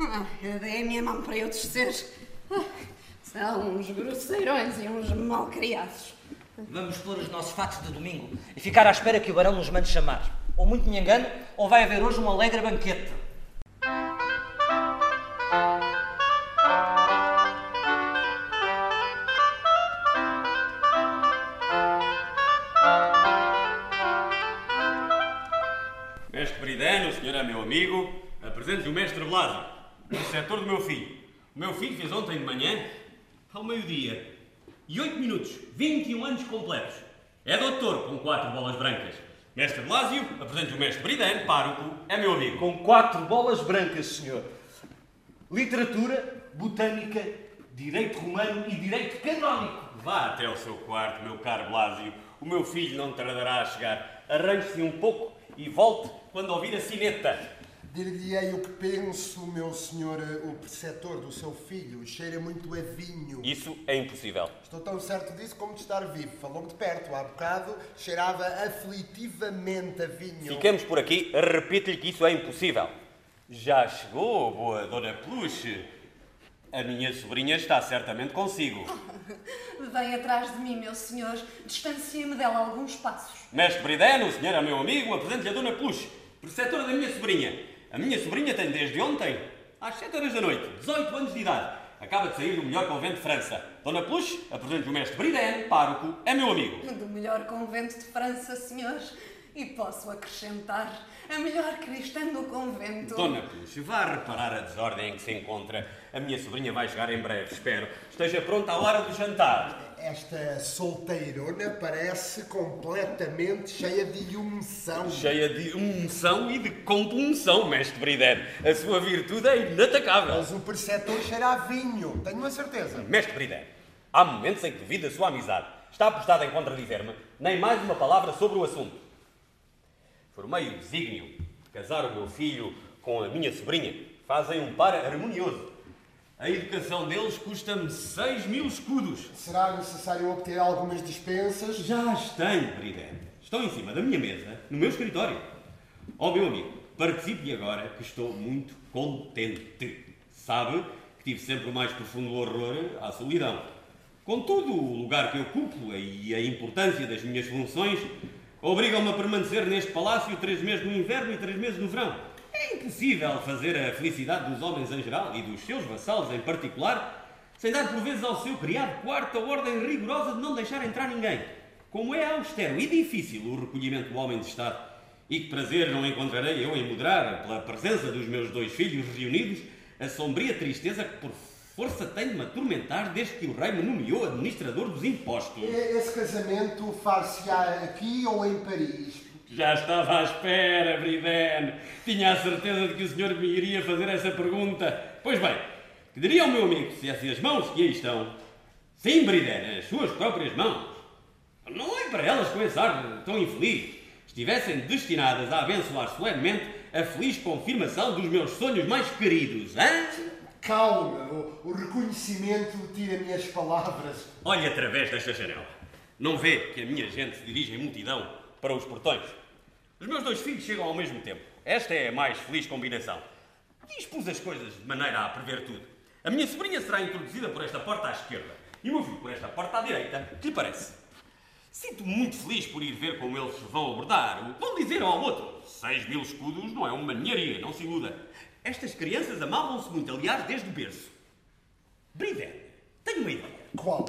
Ah, 0.00 0.24
Eu 0.42 0.58
dei 0.58 0.82
a 0.82 0.84
minha 0.84 1.02
mão 1.02 1.22
para 1.22 1.36
eu 1.36 1.48
descer. 1.48 1.94
Ah, 2.50 2.62
São 3.22 3.76
uns 3.76 3.90
grosseirões 3.90 4.78
e 4.78 4.88
uns 4.88 5.10
malcriados. 5.12 6.14
Vamos 6.58 6.98
pôr 6.98 7.16
os 7.16 7.30
nossos 7.30 7.52
fatos 7.52 7.80
de 7.86 7.92
domingo 7.94 8.28
e 8.54 8.60
ficar 8.60 8.86
à 8.86 8.90
espera 8.90 9.18
que 9.18 9.30
o 9.30 9.34
barão 9.34 9.52
nos 9.52 9.70
mande 9.70 9.88
chamar. 9.88 10.22
Ou 10.54 10.66
muito 10.66 10.88
me 10.88 10.98
engano, 10.98 11.26
ou 11.56 11.66
vai 11.66 11.82
haver 11.82 12.02
hoje 12.02 12.20
um 12.20 12.28
alegre 12.28 12.60
banquete. 12.60 13.10
Mestre 26.30 26.60
Bridano, 26.60 27.08
o 27.08 27.12
senhor 27.14 27.34
é 27.34 27.42
meu 27.42 27.62
amigo, 27.62 28.12
apresento-lhe 28.42 28.90
o 28.90 28.92
mestre 28.92 29.24
Blásio, 29.24 29.64
preceptor 30.06 30.60
do 30.60 30.66
meu 30.66 30.82
filho. 30.82 31.16
O 31.56 31.58
meu 31.58 31.72
filho 31.72 31.96
fez 31.96 32.12
ontem 32.12 32.36
de 32.36 32.44
manhã, 32.44 32.78
ao 33.54 33.64
meio-dia, 33.64 34.31
e 34.92 35.00
8 35.00 35.18
minutos, 35.18 35.50
21 35.74 36.22
anos 36.22 36.44
completos. 36.44 36.96
É 37.46 37.56
doutor, 37.56 38.10
com 38.10 38.18
quatro 38.18 38.50
bolas 38.50 38.76
brancas. 38.76 39.14
Mestre 39.56 39.80
Blásio, 39.84 40.20
apresento-lhe 40.38 40.76
o 40.76 40.80
mestre 40.80 41.02
Bridano, 41.02 41.46
pároco, 41.46 41.82
é 42.10 42.18
meu 42.18 42.34
amigo. 42.34 42.58
Com 42.58 42.84
quatro 42.84 43.22
bolas 43.22 43.62
brancas, 43.62 44.04
senhor. 44.04 44.44
Literatura, 45.50 46.44
botânica, 46.52 47.26
direito 47.72 48.18
romano 48.18 48.66
e 48.68 48.74
direito 48.74 49.22
canónico. 49.22 49.82
Vá 50.04 50.26
até 50.26 50.44
ao 50.44 50.58
seu 50.58 50.74
quarto, 50.74 51.24
meu 51.24 51.38
caro 51.38 51.70
Blásio. 51.70 52.12
O 52.38 52.44
meu 52.44 52.62
filho 52.62 52.98
não 52.98 53.14
tardará 53.14 53.62
a 53.62 53.64
chegar. 53.64 54.24
Arranje-se 54.28 54.82
um 54.82 54.92
pouco 54.92 55.32
e 55.56 55.70
volte 55.70 56.10
quando 56.32 56.50
ouvir 56.50 56.76
a 56.76 56.80
sineta. 56.82 57.61
Dir-lhe-ei 57.92 58.54
o 58.54 58.60
que 58.60 58.70
penso, 58.70 59.46
meu 59.48 59.74
senhor, 59.74 60.18
o 60.44 60.54
preceptor 60.54 61.20
do 61.20 61.30
seu 61.30 61.52
filho. 61.52 62.06
Cheira 62.06 62.40
muito 62.40 62.72
a 62.72 62.80
vinho. 62.80 63.42
Isso 63.44 63.76
é 63.86 63.94
impossível. 63.94 64.48
Estou 64.62 64.80
tão 64.80 64.98
certo 64.98 65.36
disso 65.36 65.54
como 65.56 65.74
de 65.74 65.82
estar 65.82 66.00
vivo. 66.06 66.34
Falou-me 66.38 66.68
de 66.68 66.74
perto. 66.74 67.14
Há 67.14 67.24
bocado 67.24 67.76
cheirava 67.94 68.46
aflitivamente 68.46 70.00
a 70.00 70.06
vinho. 70.06 70.54
Fiquemos 70.54 70.82
por 70.84 70.98
aqui, 70.98 71.30
repito-lhe 71.34 71.98
que 71.98 72.08
isso 72.08 72.24
é 72.24 72.32
impossível. 72.32 72.88
Já 73.50 73.86
chegou, 73.86 74.52
boa 74.52 74.86
Dona 74.86 75.12
Peluche. 75.12 75.86
A 76.72 76.82
minha 76.82 77.12
sobrinha 77.12 77.56
está 77.56 77.82
certamente 77.82 78.32
consigo. 78.32 78.86
Vem 79.92 80.14
atrás 80.14 80.50
de 80.50 80.60
mim, 80.60 80.80
meu 80.80 80.94
senhor. 80.94 81.38
Distancia-me 81.66 82.36
dela 82.36 82.60
alguns 82.60 82.96
passos. 82.96 83.38
Mestre 83.52 83.82
Brideno, 83.82 84.28
o 84.28 84.32
senhor 84.32 84.54
é 84.54 84.62
meu 84.62 84.78
amigo, 84.78 85.12
apresento-lhe 85.12 85.50
a 85.50 85.52
Dona 85.52 85.72
Peluche, 85.72 86.08
preceptora 86.40 86.84
da 86.84 86.94
minha 86.94 87.12
sobrinha. 87.12 87.71
A 87.92 87.98
minha 87.98 88.18
sobrinha 88.18 88.54
tem 88.54 88.70
desde 88.70 88.98
ontem, 89.02 89.38
às 89.78 89.96
7 89.96 90.16
horas 90.16 90.32
da 90.32 90.40
noite, 90.40 90.66
18 90.80 91.14
anos 91.14 91.34
de 91.34 91.40
idade. 91.40 91.76
Acaba 92.00 92.28
de 92.28 92.36
sair 92.36 92.56
do 92.56 92.62
melhor 92.62 92.88
convento 92.88 93.16
de 93.16 93.20
França. 93.20 93.62
Dona 93.84 94.00
Peluche, 94.00 94.48
apresento-lhe 94.50 94.88
o 94.88 94.92
mestre 94.94 95.14
Brideno, 95.18 95.68
pároco, 95.68 96.16
é 96.24 96.32
meu 96.32 96.52
amigo. 96.52 96.86
Do 96.90 97.04
melhor 97.04 97.44
convento 97.44 97.98
de 97.98 98.06
França, 98.06 98.56
senhores. 98.56 99.14
E 99.54 99.66
posso 99.66 100.10
acrescentar 100.10 101.06
a 101.28 101.38
melhor 101.38 101.76
cristã 101.80 102.24
do 102.32 102.44
convento. 102.44 103.14
Dona 103.14 103.42
Peluche, 103.42 103.82
vá 103.82 104.06
reparar 104.06 104.54
a 104.54 104.60
desordem 104.60 105.10
em 105.10 105.16
que 105.16 105.22
se 105.22 105.32
encontra. 105.32 105.86
A 106.14 106.18
minha 106.18 106.42
sobrinha 106.42 106.72
vai 106.72 106.88
chegar 106.88 107.12
em 107.12 107.20
breve, 107.20 107.52
espero. 107.52 107.86
Esteja 108.10 108.40
pronta 108.40 108.72
à 108.72 108.78
hora 108.78 109.02
do 109.02 109.14
jantar. 109.14 109.81
Esta 110.04 110.58
solteirona 110.58 111.70
parece 111.70 112.46
completamente 112.46 113.70
cheia 113.70 114.04
de 114.04 114.36
unção. 114.36 115.08
Cheia 115.08 115.48
de 115.48 115.76
unção 115.76 116.50
e 116.50 116.58
de 116.58 116.70
compunção, 116.70 117.68
mestre 117.68 118.00
Brideno. 118.00 118.42
A 118.68 118.74
sua 118.74 118.98
virtude 118.98 119.46
é 119.46 119.70
inatacável. 119.70 120.34
Mas 120.34 120.50
o 120.50 120.58
preceptor 120.58 121.20
cheira 121.22 121.46
a 121.52 121.56
vinho. 121.68 122.20
Tenho 122.24 122.44
a 122.44 122.50
certeza. 122.50 122.98
Mestre 123.04 123.32
Brideno, 123.32 123.64
há 124.12 124.24
momentos 124.24 124.64
em 124.64 124.72
que 124.72 124.78
devido 124.78 125.06
a 125.06 125.10
sua 125.12 125.28
amizade 125.28 125.68
está 125.92 126.08
apostado 126.08 126.42
em 126.42 126.50
contradizer-me, 126.50 127.14
nem 127.38 127.60
mais 127.60 127.80
uma 127.82 127.94
palavra 127.94 128.32
sobre 128.32 128.58
o 128.58 128.64
assunto. 128.64 128.96
Formei 130.34 130.66
o 130.66 130.78
desígnio 130.78 131.38
de 131.62 131.70
casar 131.72 132.06
o 132.06 132.12
meu 132.12 132.26
filho 132.26 132.74
com 133.00 133.22
a 133.22 133.28
minha 133.28 133.52
sobrinha. 133.52 134.04
Fazem 134.26 134.60
um 134.62 134.74
par 134.74 134.96
harmonioso. 134.96 135.71
A 136.42 136.50
educação 136.50 137.06
deles 137.06 137.38
custa-me 137.38 137.88
seis 137.88 138.48
mil 138.48 138.66
escudos. 138.66 139.30
Será 139.32 139.76
necessário 139.76 140.28
obter 140.28 140.58
algumas 140.58 141.00
dispensas? 141.00 141.76
Já 141.76 142.10
as 142.10 142.30
tenho, 142.30 142.74
Brideno. 142.74 143.20
Estão 143.40 143.62
em 143.62 143.70
cima 143.70 143.92
da 143.92 144.02
minha 144.02 144.18
mesa, 144.18 144.58
no 144.68 144.76
meu 144.76 144.88
escritório. 144.88 145.40
Ó 146.18 146.34
meu 146.34 146.48
amigo, 146.48 146.72
participe 146.98 147.52
agora 147.52 147.90
que 147.90 148.02
estou 148.02 148.32
muito 148.32 148.74
contente. 148.92 150.04
Sabe 150.32 150.84
que 151.20 151.26
tive 151.26 151.38
sempre 151.38 151.70
o 151.70 151.72
mais 151.72 151.92
profundo 151.92 152.32
horror 152.32 152.90
à 153.00 153.12
solidão. 153.12 153.62
Contudo, 154.24 154.72
o 154.72 154.96
lugar 154.96 155.30
que 155.30 155.38
ocupo 155.38 155.94
e 155.94 156.34
a 156.34 156.44
importância 156.44 157.06
das 157.06 157.22
minhas 157.22 157.46
funções 157.46 158.00
obrigam-me 158.60 159.10
a 159.10 159.12
permanecer 159.12 159.64
neste 159.64 159.92
palácio 159.92 160.36
três 160.38 160.60
meses 160.60 160.84
no 160.84 160.92
inverno 160.92 161.34
e 161.34 161.38
três 161.38 161.56
meses 161.56 161.78
no 161.78 161.86
verão. 161.86 162.31
É 162.52 162.76
impossível 162.76 163.40
fazer 163.42 163.76
a 163.76 163.94
felicidade 163.94 164.50
dos 164.50 164.62
homens 164.62 164.90
em 164.90 165.02
geral 165.02 165.34
e 165.34 165.42
dos 165.42 165.60
seus 165.60 165.84
vassalos 165.84 166.32
em 166.32 166.40
particular 166.40 167.22
sem 167.62 167.70
dar 167.70 167.92
por 167.92 168.00
vezes 168.00 168.24
ao 168.24 168.42
seu 168.42 168.56
criado 168.58 169.02
quarto 169.02 169.38
a 169.38 169.40
ordem 169.40 169.86
rigorosa 169.86 170.34
de 170.34 170.40
não 170.40 170.52
deixar 170.52 170.84
entrar 170.84 171.08
ninguém. 171.08 171.40
Como 171.92 172.12
é 172.12 172.34
austero 172.34 172.76
e 172.80 172.88
difícil 172.88 173.42
o 173.44 173.60
recolhimento 173.60 174.10
do 174.10 174.18
homem 174.18 174.40
de 174.40 174.46
Estado, 174.46 174.82
e 175.30 175.40
que 175.40 175.48
prazer 175.48 175.90
não 175.90 176.04
encontrarei 176.04 176.64
eu 176.64 176.76
em 176.76 176.88
moderar, 176.88 177.42
pela 177.42 177.60
presença 177.60 178.10
dos 178.10 178.26
meus 178.26 178.50
dois 178.50 178.72
filhos 178.72 179.06
reunidos, 179.16 179.60
a 180.00 180.08
sombria 180.08 180.54
tristeza 180.54 181.04
que 181.04 181.18
por 181.18 181.30
força 181.76 182.04
tem 182.06 182.30
de 182.30 182.34
me 182.34 182.42
atormentar 182.42 183.12
desde 183.12 183.34
que 183.34 183.46
o 183.46 183.54
rei 183.54 183.70
me 183.70 183.82
nomeou 183.82 184.26
administrador 184.26 184.88
dos 184.88 185.04
impostos. 185.04 185.62
Esse 185.62 186.12
casamento 186.12 186.92
far-se-á 187.04 187.84
aqui 187.84 188.24
ou 188.26 188.44
em 188.44 188.58
Paris? 188.64 189.22
Já 189.54 189.74
estava 189.74 190.20
à 190.20 190.22
espera, 190.22 190.96
Briden. 190.98 191.74
Tinha 192.06 192.32
a 192.32 192.36
certeza 192.36 192.88
de 192.88 192.94
que 192.94 193.02
o 193.02 193.08
senhor 193.08 193.34
me 193.34 193.46
iria 193.46 193.82
fazer 193.82 194.08
essa 194.08 194.30
pergunta. 194.30 194.90
Pois 195.22 195.38
bem, 195.38 195.54
que 196.14 196.20
diria 196.20 196.44
ao 196.44 196.48
meu 196.48 196.64
amigo 196.64 196.90
se 196.92 197.10
essas 197.10 197.38
mãos 197.40 197.68
que 197.74 197.82
aí 197.82 197.90
estão, 197.90 198.34
sim, 198.96 199.26
Briden, 199.26 199.78
as 199.78 199.84
suas 199.84 200.10
próprias 200.12 200.56
mãos, 200.56 200.86
não 201.70 201.86
olhe 201.86 202.08
para 202.10 202.22
elas 202.22 202.48
com 202.48 202.62
esse 202.62 202.78
ar 202.78 203.22
tão 203.26 203.38
infeliz, 203.38 203.94
estivessem 204.26 204.80
destinadas 204.80 205.52
a 205.52 205.60
abençoar 205.60 206.08
solenemente 206.16 206.64
a 206.94 207.02
feliz 207.02 207.36
confirmação 207.36 208.14
dos 208.18 208.24
meus 208.30 208.52
sonhos 208.52 208.88
mais 208.88 209.06
queridos, 209.10 209.76
hã? 209.76 210.06
Calma, 210.62 211.28
o, 211.64 211.72
reconhecimento 211.72 212.78
tira-me 212.94 213.34
as 213.34 213.44
palavras. 213.46 214.28
Olhe 214.44 214.66
através 214.66 215.10
desta 215.10 215.34
janela. 215.34 215.66
Não 216.18 216.38
vê 216.38 216.72
que 216.72 216.82
a 216.82 216.86
minha 216.86 217.10
gente 217.10 217.36
se 217.36 217.44
dirige 217.44 217.74
em 217.74 217.78
multidão 217.78 218.26
para 218.60 218.72
os 218.72 218.84
portões? 218.84 219.41
Os 220.02 220.08
meus 220.08 220.24
dois 220.24 220.40
filhos 220.40 220.64
chegam 220.64 220.84
ao 220.84 220.94
mesmo 220.94 221.20
tempo. 221.20 221.40
Esta 221.64 221.94
é 221.94 222.08
a 222.08 222.12
mais 222.12 222.36
feliz 222.36 222.66
combinação. 222.66 223.22
Dispus 223.86 224.26
as 224.26 224.40
coisas 224.40 224.74
de 224.74 224.84
maneira 224.84 225.20
a 225.20 225.28
prever 225.28 225.64
tudo. 225.64 225.80
A 226.24 226.28
minha 226.28 226.44
sobrinha 226.44 226.80
será 226.80 227.00
introduzida 227.00 227.48
por 227.48 227.62
esta 227.62 227.78
porta 227.78 228.08
à 228.08 228.10
esquerda 228.10 228.52
e 228.82 228.90
o 228.90 228.94
meu 228.94 229.04
filho 229.04 229.18
por 229.18 229.30
esta 229.30 229.46
porta 229.46 229.78
à 229.78 229.82
direita. 229.82 230.36
Que 230.40 230.48
lhe 230.48 230.54
parece? 230.54 230.94
Sinto-me 231.70 232.16
muito 232.16 232.36
feliz 232.36 232.66
por 232.66 232.82
ir 232.82 232.94
ver 232.94 233.20
como 233.20 233.38
eles 233.38 233.56
vão 233.70 233.92
abordar. 233.92 234.56
Vão 234.58 234.74
dizer 234.74 235.00
um 235.04 235.06
ao 235.06 235.20
outro: 235.20 235.62
seis 235.68 236.08
mil 236.08 236.22
escudos 236.22 236.72
não 236.72 236.84
é 236.84 236.90
uma 236.90 237.14
ninharia, 237.14 237.60
não 237.60 237.72
se 237.72 237.84
iluda. 237.84 238.26
Estas 238.64 238.96
crianças 238.96 239.40
amavam-se 239.40 239.88
muito, 239.88 240.12
aliás, 240.12 240.44
desde 240.46 240.68
o 240.68 240.72
berço. 240.72 241.12
Briden, 242.12 242.50
tenho 243.04 243.20
uma 243.20 243.30
ideia. 243.30 243.60
Qual? 243.76 244.04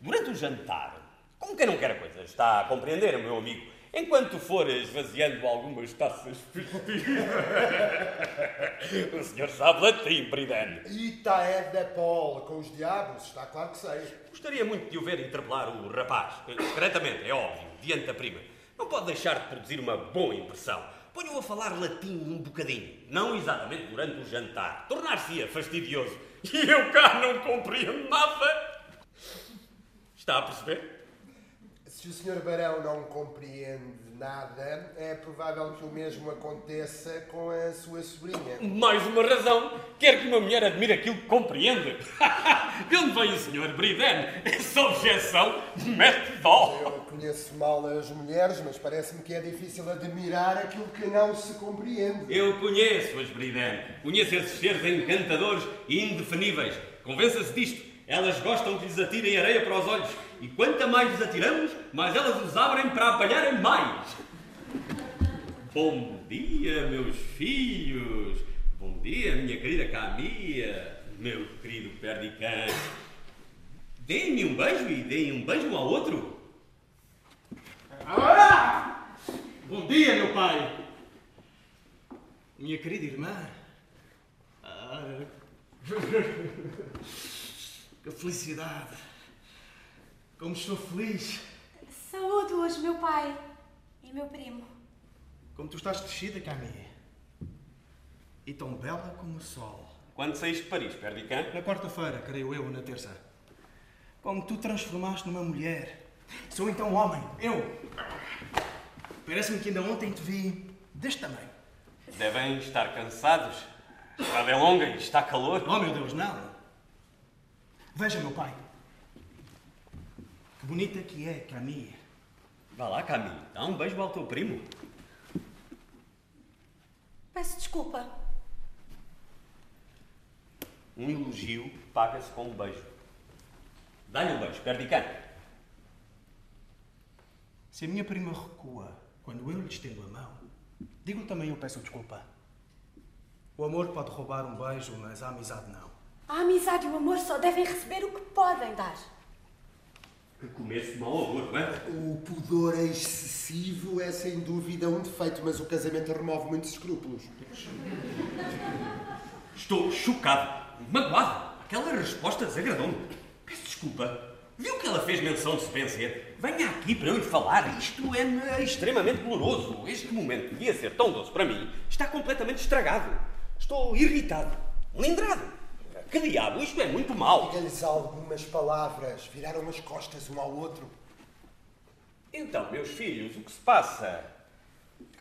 Durante 0.00 0.30
o 0.30 0.34
jantar, 0.34 1.00
como 1.38 1.56
quem 1.56 1.66
não 1.68 1.78
quer 1.78 1.92
a 1.92 2.00
coisa, 2.00 2.22
está 2.22 2.62
a 2.62 2.64
compreender, 2.64 3.16
meu 3.18 3.36
amigo, 3.36 3.77
enquanto 3.92 4.38
for 4.38 4.68
esvaziando 4.68 5.46
algumas 5.46 5.92
taças 5.92 6.36
o 9.18 9.22
senhor 9.22 9.48
sabe 9.48 9.82
latim, 9.82 10.28
Briden. 10.30 10.82
Ita 10.86 11.42
é 11.42 11.70
de 11.70 11.84
Paul, 11.94 12.42
com 12.42 12.58
os 12.58 12.76
diabos, 12.76 13.24
está 13.24 13.46
claro 13.46 13.70
que 13.70 13.78
sei. 13.78 14.00
Gostaria 14.30 14.64
muito 14.64 14.90
de 14.90 14.98
o 14.98 15.04
ver 15.04 15.20
interpelar 15.20 15.68
o 15.68 15.90
rapaz. 15.90 16.34
Secretamente, 16.46 17.28
é 17.28 17.34
óbvio, 17.34 17.68
diante 17.80 18.06
da 18.06 18.14
prima. 18.14 18.40
Não 18.76 18.86
pode 18.86 19.06
deixar 19.06 19.40
de 19.40 19.48
produzir 19.48 19.80
uma 19.80 19.96
boa 19.96 20.34
impressão. 20.34 20.80
Ponho-o 21.12 21.38
a 21.38 21.42
falar 21.42 21.78
latim 21.80 22.22
um 22.26 22.38
bocadinho. 22.38 22.96
Não 23.08 23.34
exatamente 23.34 23.86
durante 23.86 24.20
o 24.20 24.24
jantar. 24.24 24.86
Tornar-se-ia 24.88 25.48
fastidioso. 25.48 26.16
E 26.44 26.70
eu 26.70 26.92
cá 26.92 27.20
não 27.20 27.40
compreendo 27.40 28.08
nada. 28.08 28.82
Está 30.16 30.38
a 30.38 30.42
perceber? 30.42 30.97
Se 31.98 32.06
o 32.06 32.12
Sr. 32.12 32.40
Barão 32.44 32.80
não 32.80 33.02
compreende 33.02 33.82
nada, 34.16 34.94
é 34.96 35.16
provável 35.16 35.72
que 35.72 35.84
o 35.84 35.88
mesmo 35.88 36.30
aconteça 36.30 37.26
com 37.28 37.50
a 37.50 37.72
sua 37.72 38.04
sobrinha. 38.04 38.56
Mais 38.60 39.04
uma 39.04 39.26
razão. 39.26 39.72
Quer 39.98 40.20
que 40.20 40.28
uma 40.28 40.38
mulher 40.38 40.62
admire 40.62 40.92
aquilo 40.92 41.16
que 41.16 41.26
compreende. 41.26 41.96
De 42.88 42.96
onde 42.96 43.10
vem 43.10 43.32
o 43.32 43.36
Sr. 43.36 43.76
Briden? 43.76 44.28
Essa 44.44 44.80
objeção 44.82 45.60
mete 45.86 46.40
dó. 46.40 46.78
Eu 46.80 46.90
conheço 47.00 47.56
mal 47.56 47.84
as 47.84 48.08
mulheres, 48.10 48.62
mas 48.64 48.78
parece-me 48.78 49.24
que 49.24 49.34
é 49.34 49.40
difícil 49.40 49.90
admirar 49.90 50.56
aquilo 50.56 50.86
que 50.90 51.08
não 51.08 51.34
se 51.34 51.54
compreende. 51.54 52.26
Eu 52.32 52.60
conheço-as, 52.60 53.28
Briden. 53.30 53.80
Conheço 54.04 54.36
esses 54.36 54.60
seres 54.60 54.84
encantadores 54.84 55.64
e 55.88 56.12
indefiníveis. 56.12 56.76
Convença-se 57.02 57.52
disto. 57.52 57.88
Elas 58.06 58.38
gostam 58.40 58.78
que 58.78 58.86
lhes 58.86 58.98
atirem 59.00 59.36
areia 59.36 59.62
para 59.62 59.80
os 59.80 59.86
olhos. 59.88 60.27
E 60.40 60.48
quanto 60.48 60.86
mais 60.88 61.10
lhes 61.10 61.22
atiramos, 61.22 61.72
mais 61.92 62.14
elas 62.14 62.42
os 62.44 62.56
abrem 62.56 62.90
para 62.90 63.14
apanharem 63.14 63.60
mais. 63.60 64.16
Bom 65.74 66.24
dia, 66.28 66.86
meus 66.86 67.16
filhos. 67.16 68.38
Bom 68.78 69.00
dia, 69.00 69.34
minha 69.34 69.56
querida 69.56 69.88
Camila. 69.88 70.98
Meu 71.18 71.46
querido 71.60 71.90
Perdican. 71.98 72.66
Deem-me 74.00 74.44
um 74.44 74.54
beijo 74.54 74.88
e 74.88 75.02
deem 75.02 75.32
um 75.32 75.44
beijo 75.44 75.66
um 75.66 75.76
ao 75.76 75.88
outro. 75.88 76.38
Ah! 78.06 79.16
Bom 79.66 79.86
dia, 79.88 80.14
meu 80.14 80.32
pai. 80.32 80.86
Minha 82.58 82.78
querida 82.78 83.04
irmã. 83.06 83.50
Ah. 84.62 85.20
Que 88.04 88.12
felicidade! 88.12 89.07
Como 90.38 90.52
estou 90.52 90.76
feliz! 90.76 91.40
Saúde-os, 92.10 92.78
meu 92.78 92.94
pai 92.98 93.36
e 94.04 94.12
meu 94.12 94.26
primo. 94.26 94.64
Como 95.56 95.68
tu 95.68 95.76
estás 95.76 96.00
crescida, 96.00 96.40
Camille. 96.40 96.86
E 98.46 98.54
tão 98.54 98.74
bela 98.76 99.16
como 99.18 99.36
o 99.36 99.40
sol. 99.40 99.84
Quando 100.14 100.36
saíste 100.36 100.62
de 100.62 100.68
Paris, 100.68 100.94
Perdican? 100.94 101.52
Na 101.52 101.60
quarta-feira, 101.60 102.22
creio 102.22 102.54
eu, 102.54 102.64
ou 102.64 102.70
na 102.70 102.80
terça. 102.80 103.20
Como 104.22 104.46
tu 104.46 104.56
transformaste 104.58 105.26
numa 105.26 105.42
mulher. 105.42 106.06
Sou 106.50 106.70
então 106.70 106.94
homem, 106.94 107.22
eu. 107.40 107.80
Parece-me 109.26 109.58
que 109.58 109.70
ainda 109.70 109.82
ontem 109.82 110.12
te 110.12 110.22
vi 110.22 110.70
deste 110.94 111.20
tamanho. 111.20 111.50
Devem 112.16 112.58
estar 112.58 112.94
cansados. 112.94 113.64
A 114.18 114.22
estrada 114.22 114.50
é 114.52 114.56
longa 114.56 114.86
e 114.86 114.98
está 114.98 115.20
calor. 115.20 115.64
Oh, 115.66 115.80
meu 115.80 115.92
Deus, 115.92 116.12
não. 116.12 116.48
Veja, 117.96 118.20
meu 118.20 118.30
pai. 118.30 118.54
Bonita 120.68 121.00
que 121.00 121.26
é, 121.26 121.40
Camille. 121.50 121.96
Vá 122.76 122.88
lá, 122.88 123.02
Camille. 123.02 123.40
Dá 123.54 123.64
um 123.64 123.74
beijo 123.74 123.98
ao 124.02 124.10
teu 124.10 124.26
primo. 124.26 124.62
Peço 127.32 127.56
desculpa. 127.56 128.06
Um 130.94 131.08
elogio 131.08 131.72
paga-se 131.94 132.30
com 132.32 132.50
um 132.50 132.52
beijo. 132.52 132.84
Dá-lhe 134.08 134.34
um 134.34 134.40
beijo, 134.40 134.60
Perdican. 134.60 135.06
Se 137.70 137.86
a 137.86 137.88
minha 137.88 138.04
prima 138.04 138.30
recua 138.30 138.94
quando 139.24 139.50
eu 139.50 139.62
lhe 139.62 139.68
estendo 139.68 140.02
a 140.02 140.08
mão, 140.08 140.36
digo 141.02 141.24
também 141.24 141.48
eu 141.48 141.56
peço 141.56 141.80
desculpa. 141.80 142.22
O 143.56 143.64
amor 143.64 143.88
pode 143.94 144.10
roubar 144.10 144.44
um 144.44 144.54
beijo, 144.54 144.94
mas 144.98 145.22
a 145.22 145.28
amizade 145.28 145.72
não. 145.72 145.90
A 146.28 146.40
amizade 146.40 146.86
e 146.86 146.90
o 146.90 146.96
amor 146.98 147.16
só 147.16 147.38
devem 147.38 147.64
receber 147.64 148.04
o 148.04 148.12
que 148.12 148.20
podem 148.32 148.74
dar. 148.74 149.17
Começo 150.46 150.92
de 150.92 150.98
mau 150.98 151.24
amor, 151.24 151.52
não 151.52 151.58
é? 151.58 151.68
O 151.88 152.16
pudor 152.24 152.78
excessivo 152.78 154.00
é 154.00 154.12
sem 154.12 154.38
dúvida 154.38 154.88
um 154.88 155.00
defeito, 155.00 155.42
mas 155.44 155.58
o 155.58 155.64
casamento 155.64 156.12
remove 156.12 156.46
muitos 156.46 156.70
escrúpulos. 156.70 157.24
Estou 159.56 159.90
chocado, 159.90 160.64
magoado. 160.92 161.54
Aquela 161.64 161.90
resposta 161.92 162.46
desagradou-me. 162.46 162.94
Peço 163.44 163.64
desculpa. 163.64 164.36
Viu 164.56 164.78
que 164.78 164.86
ela 164.86 165.00
fez 165.00 165.20
menção 165.20 165.56
de 165.56 165.62
se 165.62 165.72
vencer? 165.72 166.36
Venha 166.38 166.70
aqui 166.70 166.94
para 166.94 167.08
eu 167.08 167.16
lhe 167.16 167.24
falar. 167.24 167.76
Isto 167.76 168.14
é 168.14 168.62
extremamente 168.62 169.24
doloroso. 169.24 169.88
Este 169.88 170.14
momento 170.14 170.50
que 170.50 170.54
devia 170.54 170.72
ser 170.72 170.94
tão 170.94 171.10
doce 171.10 171.32
para 171.32 171.44
mim 171.44 171.68
está 171.90 172.06
completamente 172.06 172.58
estragado. 172.58 173.10
Estou 173.58 173.96
irritado, 173.96 174.56
lindrado. 174.94 175.57
Que 176.10 176.20
diabo, 176.20 176.60
isto 176.60 176.80
é 176.80 176.86
muito 176.86 177.14
mau. 177.14 177.50
Diga-lhes 177.50 177.82
algumas 177.82 178.42
palavras. 178.44 179.26
Viraram 179.26 179.68
as 179.68 179.78
costas 179.80 180.30
um 180.30 180.40
ao 180.40 180.50
outro. 180.50 180.88
Então, 182.32 182.70
meus 182.70 182.88
filhos, 182.88 183.36
o 183.36 183.40
que 183.40 183.50
se 183.50 183.60
passa? 183.60 184.24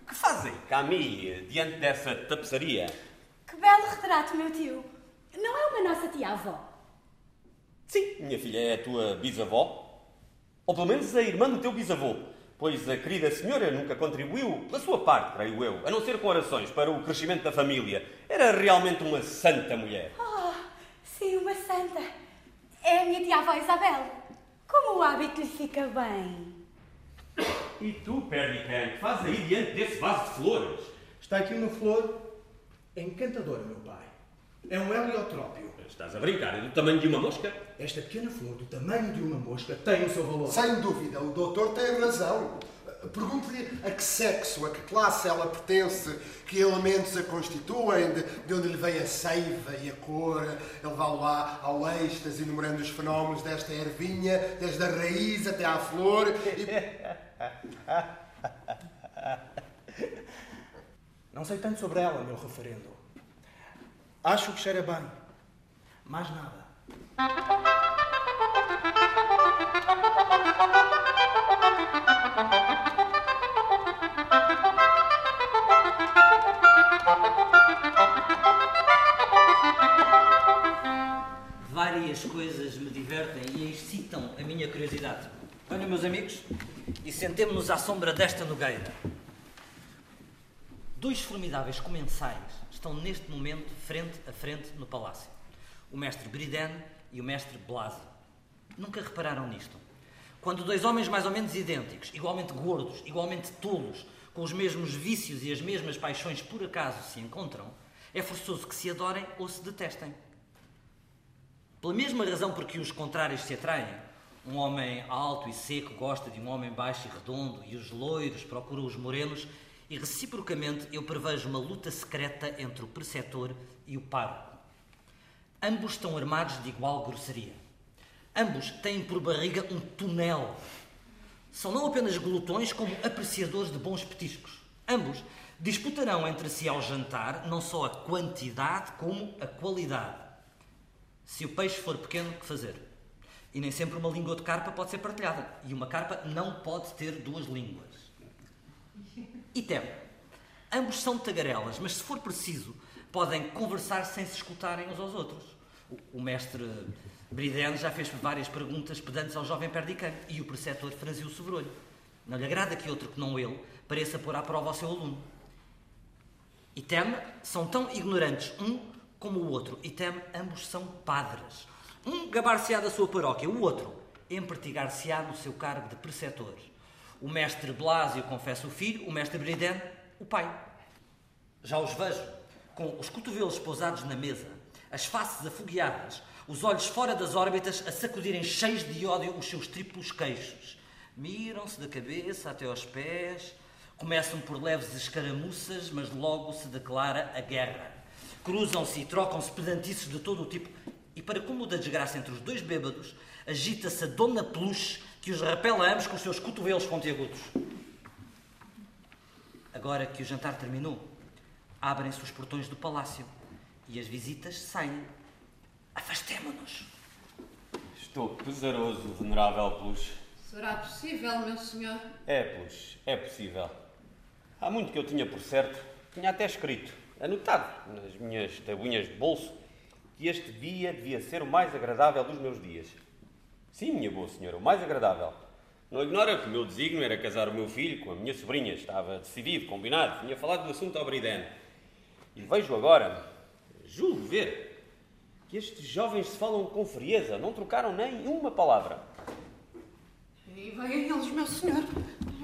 Que 0.07 0.15
fazem, 0.15 0.53
Camille, 0.69 1.45
diante 1.47 1.77
dessa 1.79 2.15
tapeçaria? 2.15 2.87
Que 3.45 3.55
belo 3.57 3.85
retrato, 3.89 4.35
meu 4.35 4.49
tio. 4.51 4.83
Não 5.35 5.57
é 5.57 5.67
uma 5.67 5.93
nossa 5.93 6.07
tia-avó? 6.07 6.57
Sim, 7.87 8.15
minha 8.21 8.39
filha 8.39 8.59
é 8.59 8.73
a 8.75 8.83
tua 8.83 9.15
bisavó. 9.15 10.01
Ou 10.65 10.73
pelo 10.73 10.87
menos 10.87 11.15
a 11.15 11.21
irmã 11.21 11.49
do 11.49 11.59
teu 11.59 11.71
bisavô. 11.71 12.15
Pois 12.57 12.89
a 12.89 12.97
querida 12.97 13.29
senhora 13.29 13.69
nunca 13.69 13.95
contribuiu 13.95 14.67
da 14.71 14.79
sua 14.79 14.99
parte, 15.03 15.35
creio 15.35 15.63
eu, 15.63 15.85
a 15.85 15.91
não 15.91 16.03
ser 16.03 16.19
com 16.19 16.27
orações 16.27 16.71
para 16.71 16.89
o 16.89 17.03
crescimento 17.03 17.43
da 17.43 17.51
família. 17.51 18.03
Era 18.27 18.51
realmente 18.51 19.03
uma 19.03 19.21
santa 19.21 19.77
mulher. 19.77 20.11
Oh, 20.17 20.46
sim, 21.17 21.37
uma 21.37 21.53
santa. 21.55 22.01
É 22.83 22.99
a 22.99 23.05
minha 23.05 23.23
tia-avó 23.23 23.53
Isabel. 23.55 24.05
Como 24.67 24.99
o 24.99 25.01
hábito 25.01 25.41
lhe 25.41 25.47
fica 25.47 25.87
bem. 25.87 26.55
E 27.79 27.91
tu, 28.03 28.21
Perdican, 28.21 28.91
que 28.91 28.97
fazes 28.99 29.25
aí 29.25 29.47
diante 29.47 29.71
desse 29.73 29.99
vaso 29.99 30.25
de 30.25 30.35
flores? 30.41 30.79
Está 31.21 31.37
aqui 31.37 31.53
uma 31.53 31.69
flor 31.69 32.21
encantadora, 32.95 33.63
meu 33.63 33.77
pai. 33.77 34.05
É 34.69 34.79
um 34.79 34.93
heliotrópio. 34.93 35.67
Estás 35.87 36.15
a 36.15 36.19
brincar? 36.19 36.57
É 36.57 36.61
do 36.61 36.71
tamanho 36.71 36.99
de 36.99 37.07
uma 37.07 37.19
mosca? 37.19 37.51
Esta 37.79 38.01
pequena 38.01 38.29
flor, 38.29 38.55
do 38.55 38.65
tamanho 38.65 39.13
de 39.13 39.21
uma 39.21 39.37
mosca, 39.37 39.73
tem 39.75 40.05
o 40.05 40.09
seu 40.09 40.25
valor. 40.25 40.47
Sem 40.47 40.81
dúvida, 40.81 41.21
o 41.21 41.31
doutor 41.31 41.73
tem 41.73 41.99
razão. 41.99 42.59
Pergunte-lhe 43.13 43.79
a 43.85 43.91
que 43.91 44.03
sexo, 44.03 44.65
a 44.65 44.71
que 44.71 44.81
classe 44.81 45.27
ela 45.27 45.47
pertence, 45.47 46.19
que 46.47 46.59
elementos 46.59 47.15
a 47.15 47.23
constituem, 47.23 48.11
de, 48.11 48.23
de 48.23 48.53
onde 48.53 48.67
lhe 48.67 48.77
vem 48.77 48.97
a 48.97 49.05
seiva 49.05 49.75
e 49.77 49.89
a 49.89 49.95
cor, 49.95 50.41
a 50.41 50.87
levá-lo-á 50.87 51.59
ao 51.61 51.87
êxtase, 51.87 52.43
enumerando 52.43 52.81
os 52.81 52.89
fenómenos 52.89 53.43
desta 53.43 53.71
ervinha, 53.71 54.39
desde 54.59 54.83
a 54.83 54.87
raiz 54.87 55.47
até 55.47 55.63
à 55.63 55.77
flor. 55.77 56.27
E... 56.29 56.67
Não 61.31 61.45
sei 61.45 61.59
tanto 61.59 61.79
sobre 61.79 61.99
ela, 61.99 62.23
meu 62.23 62.35
referendo. 62.35 62.97
Acho 64.23 64.51
que 64.53 64.59
cheira 64.59 64.81
bem. 64.81 65.05
Mais 66.03 66.27
nada. 66.31 66.65
Minha 84.67 84.71
curiosidade. 84.71 85.29
Olha, 85.69 85.87
meus 85.87 86.03
amigos, 86.03 86.41
e 87.05 87.11
sentemos-nos 87.11 87.69
à 87.69 87.77
sombra 87.77 88.13
desta 88.13 88.43
nogueira. 88.43 88.93
Dois 90.97 91.21
formidáveis 91.21 91.79
comensais 91.79 92.37
estão 92.71 92.93
neste 92.93 93.29
momento 93.29 93.69
frente 93.85 94.19
a 94.27 94.33
frente 94.33 94.71
no 94.77 94.85
palácio. 94.85 95.29
O 95.91 95.97
mestre 95.97 96.27
Briden 96.27 96.71
e 97.13 97.21
o 97.21 97.23
mestre 97.23 97.57
Blasio. 97.59 98.01
Nunca 98.77 99.01
repararam 99.01 99.47
nisto? 99.47 99.77
Quando 100.41 100.63
dois 100.63 100.83
homens 100.83 101.07
mais 101.07 101.25
ou 101.25 101.31
menos 101.31 101.55
idênticos, 101.55 102.11
igualmente 102.13 102.53
gordos, 102.53 103.01
igualmente 103.05 103.51
tolos, 103.53 104.05
com 104.33 104.43
os 104.43 104.53
mesmos 104.53 104.93
vícios 104.93 105.43
e 105.43 105.51
as 105.51 105.61
mesmas 105.61 105.97
paixões 105.97 106.41
por 106.41 106.63
acaso 106.63 107.09
se 107.11 107.19
encontram, 107.19 107.71
é 108.13 108.21
forçoso 108.21 108.67
que 108.67 108.75
se 108.75 108.89
adorem 108.89 109.25
ou 109.37 109.47
se 109.47 109.63
detestem. 109.63 110.13
Pela 111.79 111.93
mesma 111.93 112.25
razão 112.25 112.53
por 112.53 112.65
que 112.65 112.79
os 112.79 112.91
contrários 112.91 113.41
se 113.41 113.53
atraem, 113.53 114.06
um 114.47 114.57
homem 114.57 115.03
alto 115.09 115.49
e 115.49 115.53
seco 115.53 115.93
gosta 115.95 116.29
de 116.29 116.39
um 116.39 116.47
homem 116.47 116.71
baixo 116.71 117.07
e 117.07 117.11
redondo, 117.11 117.61
e 117.65 117.75
os 117.75 117.91
loiros 117.91 118.43
procuram 118.43 118.85
os 118.85 118.95
morenos, 118.95 119.45
e 119.89 119.97
reciprocamente 119.97 120.87
eu 120.91 121.03
prevejo 121.03 121.49
uma 121.49 121.59
luta 121.59 121.91
secreta 121.91 122.55
entre 122.57 122.83
o 122.83 122.87
preceptor 122.87 123.53
e 123.85 123.97
o 123.97 124.01
pároco. 124.01 124.57
Ambos 125.61 125.93
estão 125.93 126.15
armados 126.15 126.61
de 126.63 126.69
igual 126.69 127.05
grosseria. 127.05 127.53
Ambos 128.33 128.71
têm 128.71 129.03
por 129.03 129.19
barriga 129.19 129.65
um 129.73 129.79
túnel. 129.79 130.55
São 131.51 131.71
não 131.71 131.87
apenas 131.87 132.17
glutões, 132.17 132.71
como 132.71 132.95
apreciadores 133.03 133.71
de 133.71 133.77
bons 133.77 134.03
petiscos. 134.03 134.61
Ambos 134.87 135.23
disputarão 135.59 136.27
entre 136.27 136.47
si 136.47 136.69
ao 136.69 136.81
jantar 136.81 137.47
não 137.47 137.59
só 137.59 137.85
a 137.85 137.89
quantidade, 137.89 138.91
como 138.93 139.35
a 139.41 139.47
qualidade. 139.47 140.23
Se 141.25 141.43
o 141.43 141.49
peixe 141.49 141.81
for 141.81 141.97
pequeno, 141.97 142.31
que 142.33 142.45
fazer? 142.45 142.86
E 143.57 143.59
nem 143.59 143.71
sempre 143.71 143.97
uma 143.97 144.09
língua 144.09 144.35
de 144.35 144.43
carpa 144.43 144.71
pode 144.71 144.91
ser 144.91 144.99
partilhada. 144.99 145.49
E 145.65 145.73
uma 145.73 145.87
carpa 145.87 146.21
não 146.27 146.59
pode 146.59 146.93
ter 146.93 147.23
duas 147.23 147.47
línguas. 147.47 147.89
E. 149.55 149.67
Ambos 150.71 151.01
são 151.01 151.17
tagarelas, 151.17 151.79
mas 151.79 151.93
se 151.93 152.03
for 152.03 152.19
preciso, 152.19 152.75
podem 153.11 153.49
conversar 153.49 154.05
sem 154.05 154.27
se 154.27 154.35
escutarem 154.35 154.87
uns 154.87 154.99
aos 154.99 155.15
outros. 155.15 155.43
O, 156.13 156.21
mestre 156.21 156.69
Briden 157.31 157.75
já 157.77 157.89
fez 157.89 158.09
várias 158.21 158.47
perguntas 158.47 159.01
pedantes 159.01 159.35
ao 159.35 159.43
jovem 159.43 159.71
perdicano 159.71 160.15
e 160.29 160.39
o 160.39 160.45
preceptor 160.45 160.91
franziu 160.91 161.25
o 161.25 161.31
sobrolho. 161.31 161.71
Não 162.27 162.37
lhe 162.37 162.45
agrada 162.45 162.75
que 162.75 162.87
outro 162.87 163.09
que 163.09 163.19
não 163.19 163.39
ele 163.39 163.59
pareça 163.87 164.19
pôr 164.19 164.35
à 164.35 164.43
prova 164.43 164.67
ao 164.67 164.75
seu 164.75 164.87
aluno. 164.87 165.17
E 166.75 166.81
teme 166.83 167.17
são 167.41 167.65
tão 167.65 167.89
ignorantes 167.89 168.53
um 168.61 168.79
como 169.17 169.39
o 169.39 169.49
outro. 169.49 169.79
E 169.81 169.89
teme 169.89 170.21
ambos 170.35 170.67
são 170.67 170.85
padres. 170.85 171.65
Um 172.07 172.29
gabar-se-á 172.29 172.79
da 172.79 172.89
sua 172.89 173.05
paróquia, 173.05 173.49
o 173.49 173.59
outro 173.59 173.93
empertigar-se-á 174.29 175.23
no 175.23 175.35
seu 175.35 175.51
cargo 175.51 175.89
de 175.89 175.97
preceptor. 175.97 176.53
O 177.21 177.27
mestre 177.27 177.73
Blásio 177.73 178.23
confessa 178.23 178.65
o 178.65 178.69
filho, 178.69 179.05
o 179.05 179.11
mestre 179.11 179.37
Briden 179.37 179.81
o 180.17 180.23
pai. 180.23 180.49
Já 181.61 181.77
os 181.77 181.93
vejo 181.95 182.23
com 182.75 182.97
os 182.97 183.09
cotovelos 183.09 183.59
pousados 183.59 184.05
na 184.05 184.15
mesa, 184.15 184.47
as 184.89 185.05
faces 185.05 185.45
afogueadas, 185.45 186.23
os 186.47 186.63
olhos 186.63 186.85
fora 186.85 187.13
das 187.13 187.35
órbitas 187.35 187.83
a 187.85 187.91
sacudirem 187.91 188.41
cheios 188.41 188.85
de 188.87 189.05
ódio 189.05 189.35
os 189.37 189.45
seus 189.45 189.67
triplos 189.67 190.09
queixos. 190.09 190.77
Miram-se 191.13 191.77
da 191.77 191.89
cabeça 191.89 192.51
até 192.51 192.67
aos 192.67 192.85
pés, 192.85 193.53
começam 193.97 194.39
por 194.39 194.63
leves 194.63 194.93
escaramuças, 194.93 195.89
mas 195.89 196.09
logo 196.09 196.53
se 196.53 196.69
declara 196.69 197.33
a 197.35 197.41
guerra. 197.41 197.91
Cruzam-se 198.45 199.01
e 199.01 199.05
trocam-se 199.05 199.51
pedantices 199.51 200.09
de 200.09 200.19
todo 200.19 200.43
o 200.43 200.45
tipo, 200.45 200.69
e 201.17 201.21
para 201.23 201.41
cúmulo 201.41 201.65
da 201.65 201.77
desgraça 201.77 202.19
entre 202.19 202.31
os 202.31 202.39
dois 202.39 202.61
bêbados, 202.61 203.15
agita-se 203.47 204.03
a 204.03 204.07
Dona 204.07 204.43
Peluche 204.43 205.01
que 205.19 205.31
os 205.31 205.41
repela 205.41 205.91
ambos 205.91 206.05
com 206.05 206.15
os 206.15 206.21
seus 206.21 206.39
cotovelos 206.39 206.85
pontiagudos. 206.85 207.39
Agora 209.73 210.05
que 210.05 210.21
o 210.21 210.25
jantar 210.25 210.55
terminou, 210.59 211.07
abrem-se 211.81 212.21
os 212.21 212.29
portões 212.29 212.69
do 212.69 212.75
palácio 212.75 213.25
e 213.89 213.99
as 213.99 214.05
visitas 214.05 214.59
saem. 214.59 215.07
Afastemo-nos. 215.95 216.85
Estou 217.99 218.35
pesaroso, 218.35 219.11
venerável 219.19 219.71
Peluche. 219.71 220.13
Será 220.39 220.75
possível, 220.75 221.39
meu 221.39 221.57
senhor? 221.57 221.99
É, 222.27 222.43
Peluche, 222.43 222.99
é 223.07 223.17
possível. 223.17 223.71
Há 224.61 224.69
muito 224.69 224.91
que 224.91 224.99
eu 224.99 225.03
tinha 225.03 225.25
por 225.25 225.39
certo, 225.39 225.83
tinha 226.13 226.29
até 226.29 226.45
escrito, 226.45 226.93
anotado 227.19 227.91
nas 227.91 228.13
minhas 228.17 228.59
tabuinhas 228.59 229.07
de 229.07 229.15
bolso, 229.15 229.65
que 230.17 230.27
este 230.27 230.51
dia 230.51 230.91
devia 230.91 231.21
ser 231.21 231.43
o 231.43 231.45
mais 231.45 231.73
agradável 231.75 232.23
dos 232.23 232.39
meus 232.39 232.61
dias. 232.61 232.87
Sim, 233.71 233.91
minha 233.91 234.09
boa 234.09 234.27
senhora, 234.27 234.57
o 234.57 234.61
mais 234.61 234.81
agradável. 234.81 235.31
Não 235.91 236.01
ignora 236.01 236.39
que 236.39 236.47
o 236.47 236.49
meu 236.49 236.65
desígnio 236.65 237.03
era 237.03 237.17
casar 237.17 237.47
o 237.47 237.53
meu 237.53 237.69
filho 237.69 238.03
com 238.03 238.11
a 238.11 238.15
minha 238.15 238.33
sobrinha. 238.33 238.73
Estava 238.73 239.19
decidido, 239.19 239.67
combinado. 239.67 240.19
Tinha 240.21 240.35
falado 240.35 240.65
do 240.65 240.71
assunto 240.71 240.97
ao 240.97 241.05
Briden. 241.05 241.45
E 242.35 242.41
vejo 242.41 242.75
agora, 242.75 243.25
julgo 243.85 244.25
ver, 244.25 244.83
que 245.47 245.55
estes 245.55 245.87
jovens 245.87 246.27
se 246.27 246.37
falam 246.37 246.65
com 246.65 246.83
frieza. 246.83 247.37
Não 247.37 247.53
trocaram 247.53 247.93
nem 247.93 248.27
uma 248.27 248.51
palavra. 248.51 249.01
E 250.47 250.71
vêm 250.71 251.09
eles, 251.09 251.31
meu 251.31 251.47
senhor. 251.47 251.83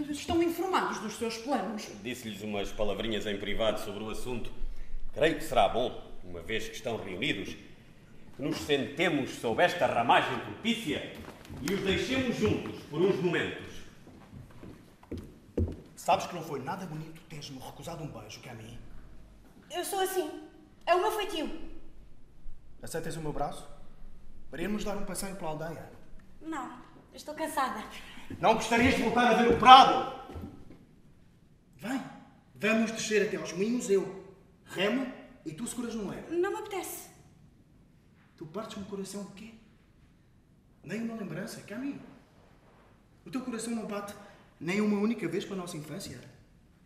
Estão 0.10 0.42
informados 0.42 1.00
dos 1.00 1.18
seus 1.18 1.38
planos. 1.40 1.90
Disse-lhes 2.02 2.44
umas 2.44 2.72
palavrinhas 2.72 3.26
em 3.26 3.38
privado 3.38 3.80
sobre 3.80 4.04
o 4.04 4.10
assunto. 4.10 4.52
Creio 5.14 5.36
que 5.36 5.44
será 5.44 5.68
bom, 5.68 6.13
uma 6.24 6.42
vez 6.42 6.68
que 6.68 6.76
estão 6.76 6.98
reunidos, 6.98 7.56
que 8.36 8.42
nos 8.42 8.58
sentemos 8.58 9.32
sob 9.32 9.64
esta 9.64 9.86
ramagem 9.86 10.38
propícia 10.40 11.14
e 11.62 11.74
os 11.74 11.82
deixemos 11.82 12.38
juntos 12.38 12.80
por 12.90 13.02
uns 13.02 13.16
momentos. 13.22 13.74
Sabes 15.96 16.26
que 16.26 16.36
não 16.36 16.44
foi 16.44 16.60
nada 16.60 16.86
bonito 16.86 17.22
teres-me 17.30 17.60
recusado 17.60 18.04
um 18.04 18.08
beijo, 18.08 18.40
que 18.42 18.50
é 18.50 18.52
a 18.52 18.56
mim. 18.56 18.78
Eu 19.72 19.84
sou 19.86 20.00
assim. 20.00 20.30
É 20.86 20.94
o 20.94 21.02
meu 21.02 21.12
feitio. 21.12 21.50
Aceitas 22.82 23.16
o 23.16 23.22
meu 23.22 23.32
braço? 23.32 23.68
Para 24.52 24.62
irmos 24.62 24.84
dar 24.84 24.98
um 24.98 25.06
passeio 25.06 25.36
pela 25.36 25.52
aldeia. 25.52 25.90
Não, 26.42 26.78
estou 27.14 27.34
cansada. 27.34 27.84
Não 28.40 28.56
gostarias 28.56 28.96
de 28.96 29.04
voltar 29.04 29.32
a 29.32 29.42
ver 29.42 29.54
o 29.54 29.58
Prado? 29.58 30.36
Vem, 31.78 32.04
vamos 32.56 32.92
descer 32.92 33.28
até 33.28 33.38
aos 33.38 33.54
moinhos, 33.54 33.90
eu 33.90 34.26
remo 34.66 35.23
e 35.46 35.54
tu 35.54 35.68
seguras 35.68 35.96
no 35.96 36.10
leme. 36.10 36.38
Não 36.38 36.52
me 36.52 36.58
apetece. 36.58 37.10
Tu 38.36 38.46
partes-me 38.46 38.84
o 38.84 38.88
coração 38.88 39.24
de 39.26 39.32
quê? 39.34 39.54
Nem 40.84 41.02
uma 41.02 41.16
lembrança, 41.16 41.62
que 41.62 41.74
a 41.74 41.78
mim. 41.78 42.00
O 43.26 43.32
teu 43.32 43.42
coração 43.42 43.74
não 43.74 43.86
bate 43.86 44.14
nem 44.60 44.82
uma 44.82 45.00
única 45.00 45.28
vez 45.28 45.46
para 45.46 45.56
a 45.56 45.60
nossa 45.60 45.78
infância. 45.78 46.20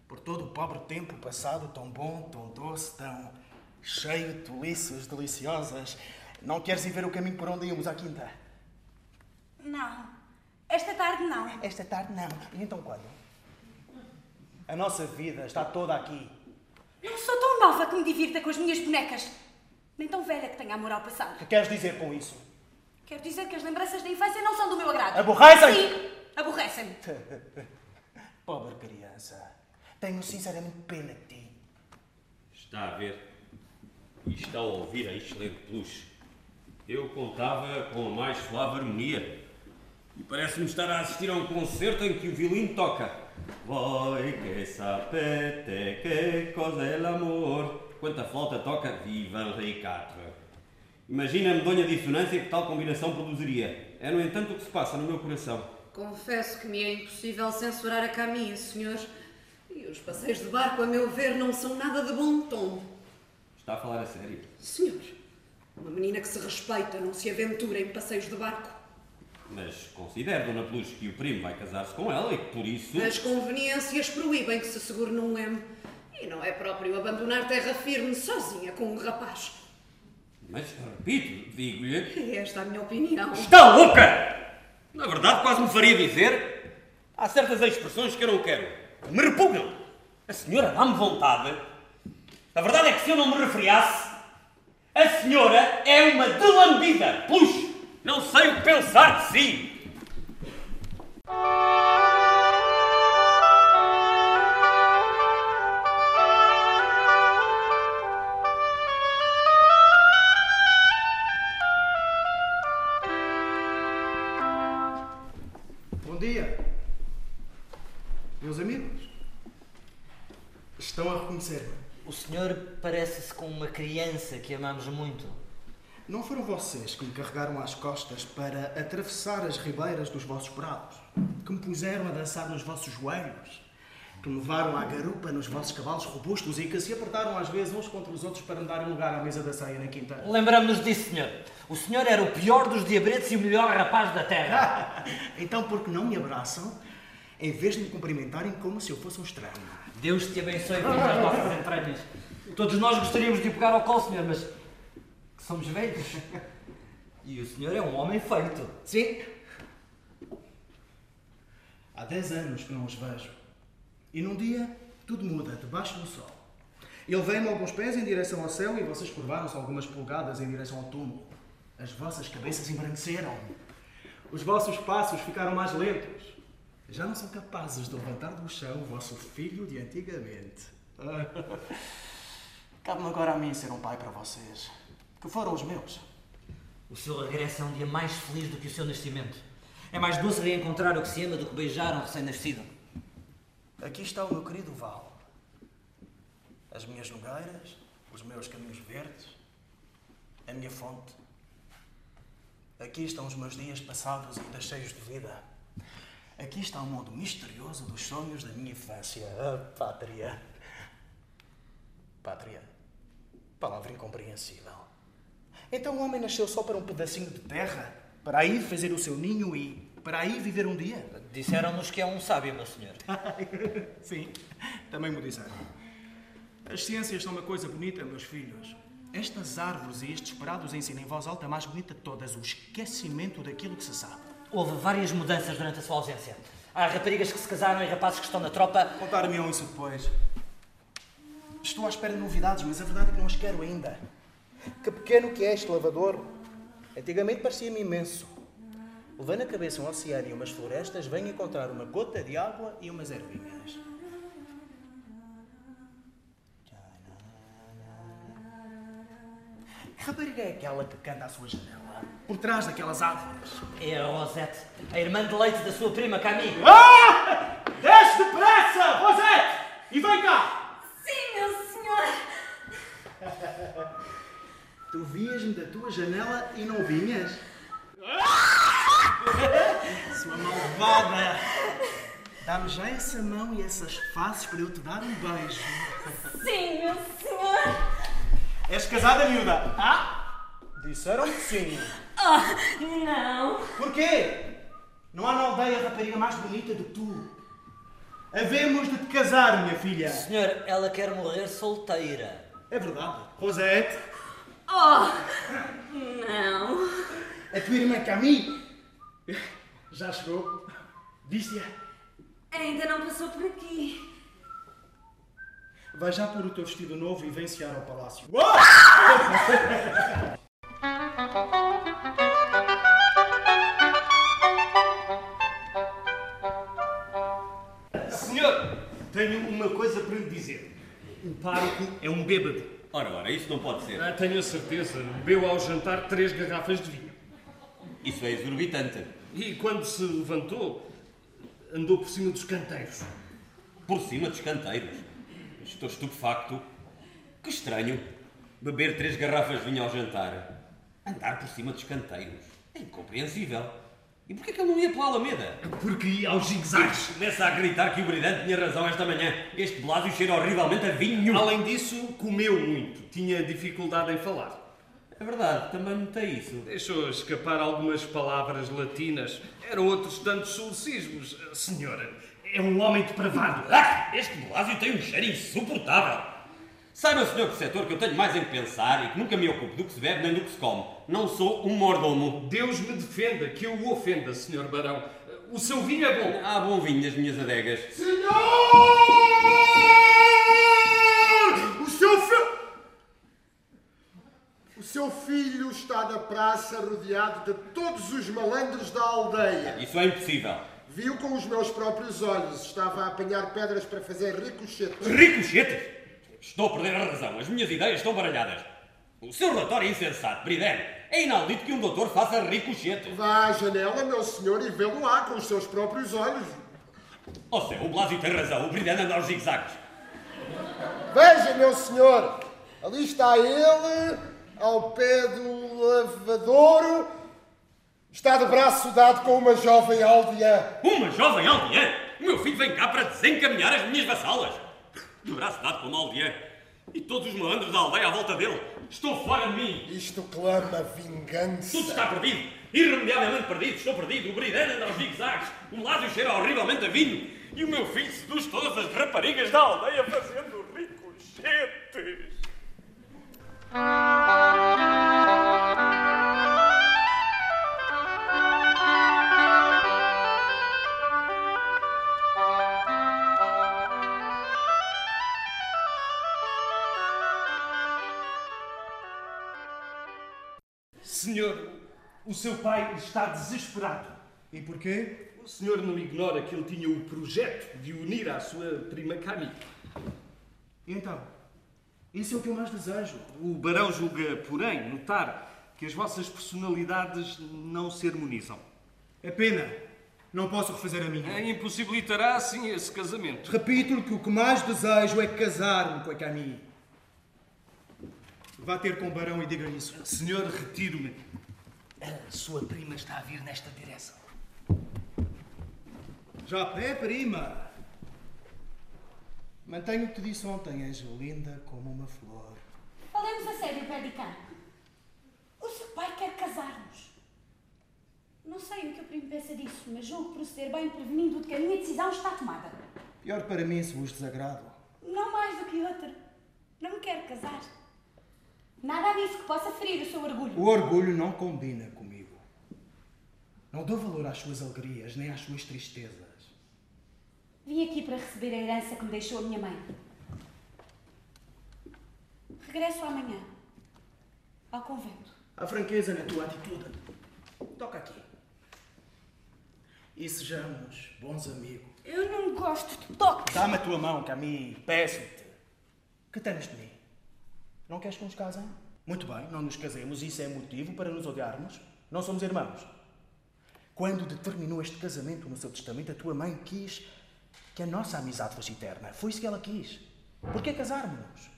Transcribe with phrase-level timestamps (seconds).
[0.08, 3.32] Por todo o pobre tempo passado, tão bom, tão doce, tão
[3.82, 5.98] cheio de tolices deliciosas.
[6.42, 8.30] Não queres ir ver o caminho por onde íamos à quinta?
[9.64, 10.10] Não.
[10.70, 11.48] Esta tarde não.
[11.62, 12.30] Esta tarde não.
[12.54, 13.04] E então quando?
[14.68, 16.30] A nossa vida está toda aqui.
[17.10, 19.30] Não sou tão nova que me divirta com as minhas bonecas.
[19.98, 21.38] Nem tão velha que tenha amor ao O passado.
[21.40, 22.36] que queres dizer com isso?
[23.06, 25.18] Quero dizer que as lembranças da infância não são do meu agrado.
[25.20, 25.74] Aborrecem?
[25.74, 26.96] Sim, aborrecem-me.
[28.46, 29.56] Pobre criança.
[30.00, 31.52] Tenho sinceramente pena de ti.
[32.54, 33.18] Está a ver
[34.26, 36.06] e está a ouvir a excelente peluche.
[36.88, 39.46] Eu contava com a mais suave harmonia.
[40.18, 43.27] E parece-me estar a assistir a um concerto em que o violino toca.
[43.66, 47.88] Voi que sapete que cosa é l'amor.
[47.98, 50.34] Enquanto a flauta toca Viva Henri IV.
[51.10, 53.96] Imagina a medonha dissonância que tal combinação produziria.
[54.00, 55.64] É, no entanto, o que se passa no meu coração.
[55.94, 59.00] Confesso que me é impossível censurar a caminha, senhor.
[59.70, 62.84] E os passeios de barco, a meu ver, não são nada de bom tom.
[63.58, 64.40] Está a falar a sério?
[64.60, 65.02] Senhor,
[65.76, 68.77] uma menina que se respeita não se aventura em passeios de barco.
[69.50, 73.02] Mas considero, Dona Peluche, que o primo vai casar-se com ela e que por isso...
[73.02, 75.62] As conveniências proíbem que se segure num leme.
[76.20, 79.52] E não é próprio abandonar terra firme sozinha com um rapaz.
[80.50, 80.66] Mas,
[80.98, 81.98] repito, digo-lhe...
[82.34, 83.34] É esta a minha opinião.
[83.34, 84.36] Está louca!
[84.94, 86.58] Na verdade, quase me faria dizer...
[87.18, 88.68] Há certas expressões que eu não quero.
[89.02, 89.74] que Me repugnam.
[90.28, 91.58] A senhora dá-me vontade.
[92.54, 94.16] A verdade é que se eu não me referiasse,
[94.94, 97.26] a senhora é uma delambida.
[97.28, 97.67] Puxa,
[98.08, 99.92] não sei o que pensar de si.
[116.06, 116.58] Bom dia.
[118.42, 119.10] Meus amigos.
[120.80, 121.74] Estão a reconhecer-me.
[122.06, 125.26] O senhor parece-se com uma criança que amamos muito.
[126.08, 130.96] Não foram vocês que me carregaram às costas para atravessar as ribeiras dos vossos prados?
[131.46, 133.68] Que me puseram a dançar nos vossos joelhos?
[134.24, 137.74] que me levaram à garupa nos vossos cavalos robustos e que se apertaram às vezes
[137.76, 140.24] uns contra os outros para me darem lugar à mesa da ceia na quinta.
[140.26, 141.30] Lembramos-nos disso, senhor.
[141.70, 145.06] O senhor era o pior dos diabretes e o melhor rapaz da terra.
[145.38, 146.74] então, porque não me abraçam,
[147.40, 149.54] em vez de me cumprimentarem como se eu fosse um estranho?
[150.02, 152.00] Deus te abençoe com as nossas entranhas.
[152.56, 154.44] Todos nós gostaríamos de pegar ao colo, senhor, mas
[155.44, 156.18] somos velhos.
[157.24, 158.70] E o senhor é um homem feito.
[158.86, 159.22] Sim.
[161.94, 163.30] Há dez anos que não os vejo.
[164.14, 164.70] E num dia
[165.06, 166.30] tudo muda debaixo do sol.
[167.08, 170.78] Ele veio-me alguns pés em direção ao céu e vocês curvaram-se algumas polegadas em direção
[170.80, 171.26] ao túmulo.
[171.80, 173.38] As vossas cabeças embranqueceram.
[174.32, 176.34] Os vossos passos ficaram mais lentos.
[176.90, 180.68] Já não são capazes de levantar do chão o vosso filho de antigamente.
[182.84, 184.72] Cabe-me agora a mim ser um pai para vocês,
[185.28, 186.00] que foram os meus.
[186.90, 189.38] O seu regresso é um dia mais feliz do que o seu nascimento.
[189.92, 192.64] É mais doce reencontrar o que se ama do que beijar um recém-nascido.
[193.82, 195.18] Aqui está o meu querido Val.
[196.72, 197.76] As minhas nogueiras,
[198.14, 199.28] os meus caminhos verdes,
[200.48, 201.14] a minha fonte.
[202.80, 205.44] Aqui estão os meus dias passados ainda cheios de vida.
[206.38, 209.28] Aqui está o mundo misterioso dos sonhos da minha infância.
[209.42, 210.42] A pátria.
[212.24, 212.64] Pátria.
[213.60, 214.87] Palavra incompreensível.
[215.72, 217.94] Então o homem nasceu só para um pedacinho de terra?
[218.24, 221.06] Para aí fazer o seu ninho e para aí viver um dia?
[221.34, 222.96] Disseram-nos que é um sábio, meu senhor.
[224.02, 224.30] Sim,
[224.90, 225.52] também me disseram.
[226.66, 228.76] As ciências são uma coisa bonita, meus filhos.
[229.14, 232.40] Estas árvores e estes prados ensinam em voz alta a mais bonita de todas, o
[232.40, 234.22] esquecimento daquilo que se sabe.
[234.52, 236.38] Houve várias mudanças durante a sua ausência.
[236.74, 238.86] Há raparigas que se casaram e rapazes que estão na tropa.
[239.00, 240.10] Contar-me isso depois.
[241.64, 244.00] Estou à espera de novidades, mas a verdade é que não as quero ainda.
[244.84, 246.24] Que pequeno que é este lavador.
[246.96, 248.28] Antigamente parecia-me imenso.
[249.18, 252.92] Levando a cabeça um oceano e umas florestas, venho encontrar uma gota de água e
[252.92, 253.80] umas ervinhas.
[259.98, 262.02] Que rapariga é aquela que canta à sua janela?
[262.28, 263.52] Por trás daquelas árvores.
[263.82, 264.60] É a Rosette,
[264.92, 266.64] a irmã de leite da sua prima Camille.
[266.64, 267.64] Ah!
[267.82, 269.58] Desce depressa, Rosette!
[269.92, 270.82] E vem cá!
[271.04, 272.37] Sim, meu senhor!
[274.92, 277.38] Tu vias-me da tua janela e não vinhas?
[280.22, 281.38] Sua malvada!
[282.46, 285.60] Dá-me já essa mão e essas faces para eu te dar um beijo.
[286.42, 287.76] Sim, meu senhor!
[288.70, 289.76] És casada, miúda?
[289.78, 290.48] Ah?
[290.86, 291.78] Disseram que sim.
[292.18, 293.60] Oh, não!
[293.78, 294.56] Porquê?
[295.14, 297.30] Não há na aldeia rapariga mais bonita do que tu.
[298.34, 300.10] Havemos de te casar, minha filha.
[300.10, 302.46] Senhor, ela quer morrer solteira.
[302.72, 303.24] É verdade.
[303.38, 303.98] Rosette,
[304.70, 305.10] Oh,
[305.94, 306.88] não!
[307.54, 308.62] a tua irmã Camille
[309.92, 310.68] já chegou.
[311.30, 311.64] Viste-a?
[312.58, 314.14] Ainda não passou por aqui.
[315.96, 318.28] Vai já pôr o teu vestido novo e vem ao palácio.
[328.10, 328.78] Senhor,
[329.12, 330.76] tenho uma coisa para lhe dizer.
[331.24, 332.77] O pároco é um bêbado.
[332.98, 334.02] Ora, ora, isso não pode ser.
[334.02, 335.04] Ah, tenho a certeza.
[335.24, 337.12] Bebeu ao jantar três garrafas de vinho.
[338.04, 339.06] Isso é exorbitante.
[339.36, 340.92] E quando se levantou,
[341.72, 343.04] andou por cima dos canteiros.
[343.86, 344.98] Por cima dos canteiros.
[345.64, 346.60] Estou estupefacto.
[347.44, 348.00] Que estranho.
[348.60, 350.74] Beber três garrafas de vinho ao jantar.
[351.06, 352.46] Andar por cima dos canteiros.
[352.74, 353.64] É incompreensível.
[354.30, 355.58] E porquê que ele não ia pela Alameda?
[355.82, 357.12] Porque ia aos zigzags.
[357.14, 359.34] Começa a acreditar que o brilhante tinha razão esta manhã.
[359.56, 361.38] Este Blásio cheira horrivelmente a vinho.
[361.38, 363.04] Além disso, comeu muito.
[363.10, 364.68] Tinha dificuldade em falar.
[365.18, 366.56] É verdade, também notei isso.
[366.66, 369.42] Deixou escapar algumas palavras latinas.
[369.72, 371.38] Eram outros tantos solecismos.
[371.54, 372.12] Senhora,
[372.54, 373.64] é um homem depravado.
[373.74, 376.22] Ah, este Blásio tem um cheiro insuportável.
[376.94, 379.86] Saiba, senhor preceptor, que eu tenho mais em pensar e que nunca me ocupo do
[379.86, 380.97] que se bebe nem do que se come.
[381.08, 382.48] Não sou um mordomo.
[382.50, 385.04] Deus me defenda que eu o ofenda, senhor barão.
[385.52, 386.46] O seu vinho é bom.
[386.46, 387.80] Há bom vinho nas minhas adegas.
[387.94, 388.28] Senhor!
[391.82, 392.58] O seu filho.
[394.76, 399.78] O seu filho está na praça rodeado de todos os malandros da aldeia.
[399.80, 400.58] Isso é impossível.
[400.90, 402.66] Viu com os meus próprios olhos.
[402.66, 405.08] Estava a apanhar pedras para fazer ricochetes.
[405.08, 405.96] Ricochetes?
[406.42, 407.40] Estou a perder a razão.
[407.40, 408.62] As minhas ideias estão baralhadas.
[409.22, 410.97] O seu relatório é insensato, Briden.
[411.10, 413.16] É inaudito que um doutor faça ricochetes.
[413.16, 416.48] Vá à janela, meu senhor, e vê-lo lá com os seus próprios olhos.
[417.50, 418.68] Oh céu, o Blásio tem razão.
[418.68, 419.74] O Briden anda aos zigzags.
[421.14, 422.40] Veja, meu senhor,
[422.84, 424.18] ali está ele,
[424.60, 427.08] ao pé do lavadouro.
[428.12, 430.64] Está de braço dado com uma jovem aldeã.
[430.84, 431.94] Uma jovem aldeã?
[432.20, 434.54] O meu filho vem cá para desencaminhar as minhas vassalas.
[435.24, 436.34] De braço dado com o aldeão.
[436.94, 438.60] E todos os malandros da aldeia à volta dele.
[438.90, 439.86] Estou fora de mim.
[439.90, 441.78] Isto clama vingança.
[441.78, 442.50] Tudo está perdido.
[442.74, 443.76] Irremediavelmente perdido.
[443.76, 444.30] Estou perdido.
[444.30, 445.50] O bridano anda aos zigue-zagues.
[445.72, 447.30] O Melásio cheira horrivelmente a vinho.
[447.56, 452.37] E o meu filho seduz todas as raparigas da aldeia fazendo ricochetes.
[472.38, 474.08] Seu pai está desesperado.
[474.54, 475.32] E porquê?
[475.44, 479.52] O senhor não ignora que ele tinha o projeto de unir à sua prima Camille.
[480.88, 481.20] Então?
[482.14, 483.16] Isso é o que eu mais desejo.
[483.42, 488.60] O barão julga, porém, notar que as vossas personalidades não se harmonizam.
[489.22, 489.72] É pena.
[490.34, 491.40] Não posso refazer a minha.
[491.50, 493.50] Impossibilitará, assim, esse casamento.
[493.50, 496.60] Repito-lhe que o que mais desejo é casar-me com a Camille.
[498.60, 499.96] Vá ter com o barão e diga-lhe isso.
[500.06, 501.14] Senhor, retiro-me.
[502.02, 504.16] A sua prima está a vir nesta direção.
[506.46, 507.70] Já é, prima.
[509.66, 512.54] Mantenho o que te disse ontem, és linda como uma flor.
[513.12, 514.34] Falemos a sério, Perdicão.
[515.60, 517.10] O seu pai quer casar-nos.
[518.46, 521.56] Não sei o que o primo pensa disso, mas julgo proceder bem prevenindo de que
[521.56, 522.72] a minha decisão está tomada.
[523.22, 524.64] Pior para mim se vos desagrado.
[525.02, 526.16] Não mais do que outra.
[526.80, 527.60] Não me quero casar.
[528.82, 530.60] Nada disso que possa ferir o seu orgulho.
[530.60, 532.38] O orgulho não combina comigo.
[533.72, 536.28] Não dou valor às suas alegrias nem às suas tristezas.
[537.66, 539.86] Vim aqui para receber a herança que me deixou a minha mãe.
[542.62, 543.40] Regresso amanhã.
[544.72, 545.36] Ao convento.
[545.56, 546.86] Há franqueza na tua atitude.
[547.78, 548.22] Toca aqui.
[550.16, 551.88] E sejamos bons amigos.
[552.06, 553.54] Eu não gosto de toques.
[553.54, 554.76] Dá-me a tua mão, Camille.
[554.86, 555.44] Peço-te.
[556.32, 556.97] Que tens de mim?
[557.90, 558.64] Não queres que nos casem?
[559.06, 560.22] Muito bem, não nos casemos.
[560.22, 561.80] Isso é motivo para nos odiarmos?
[562.12, 562.86] Não somos irmãos.
[563.96, 567.04] Quando determinou este casamento no seu testamento, a tua mãe quis
[567.74, 569.14] que a nossa amizade fosse eterna.
[569.14, 570.00] Foi isso que ela quis.
[570.42, 571.58] Por que casarmos-nos?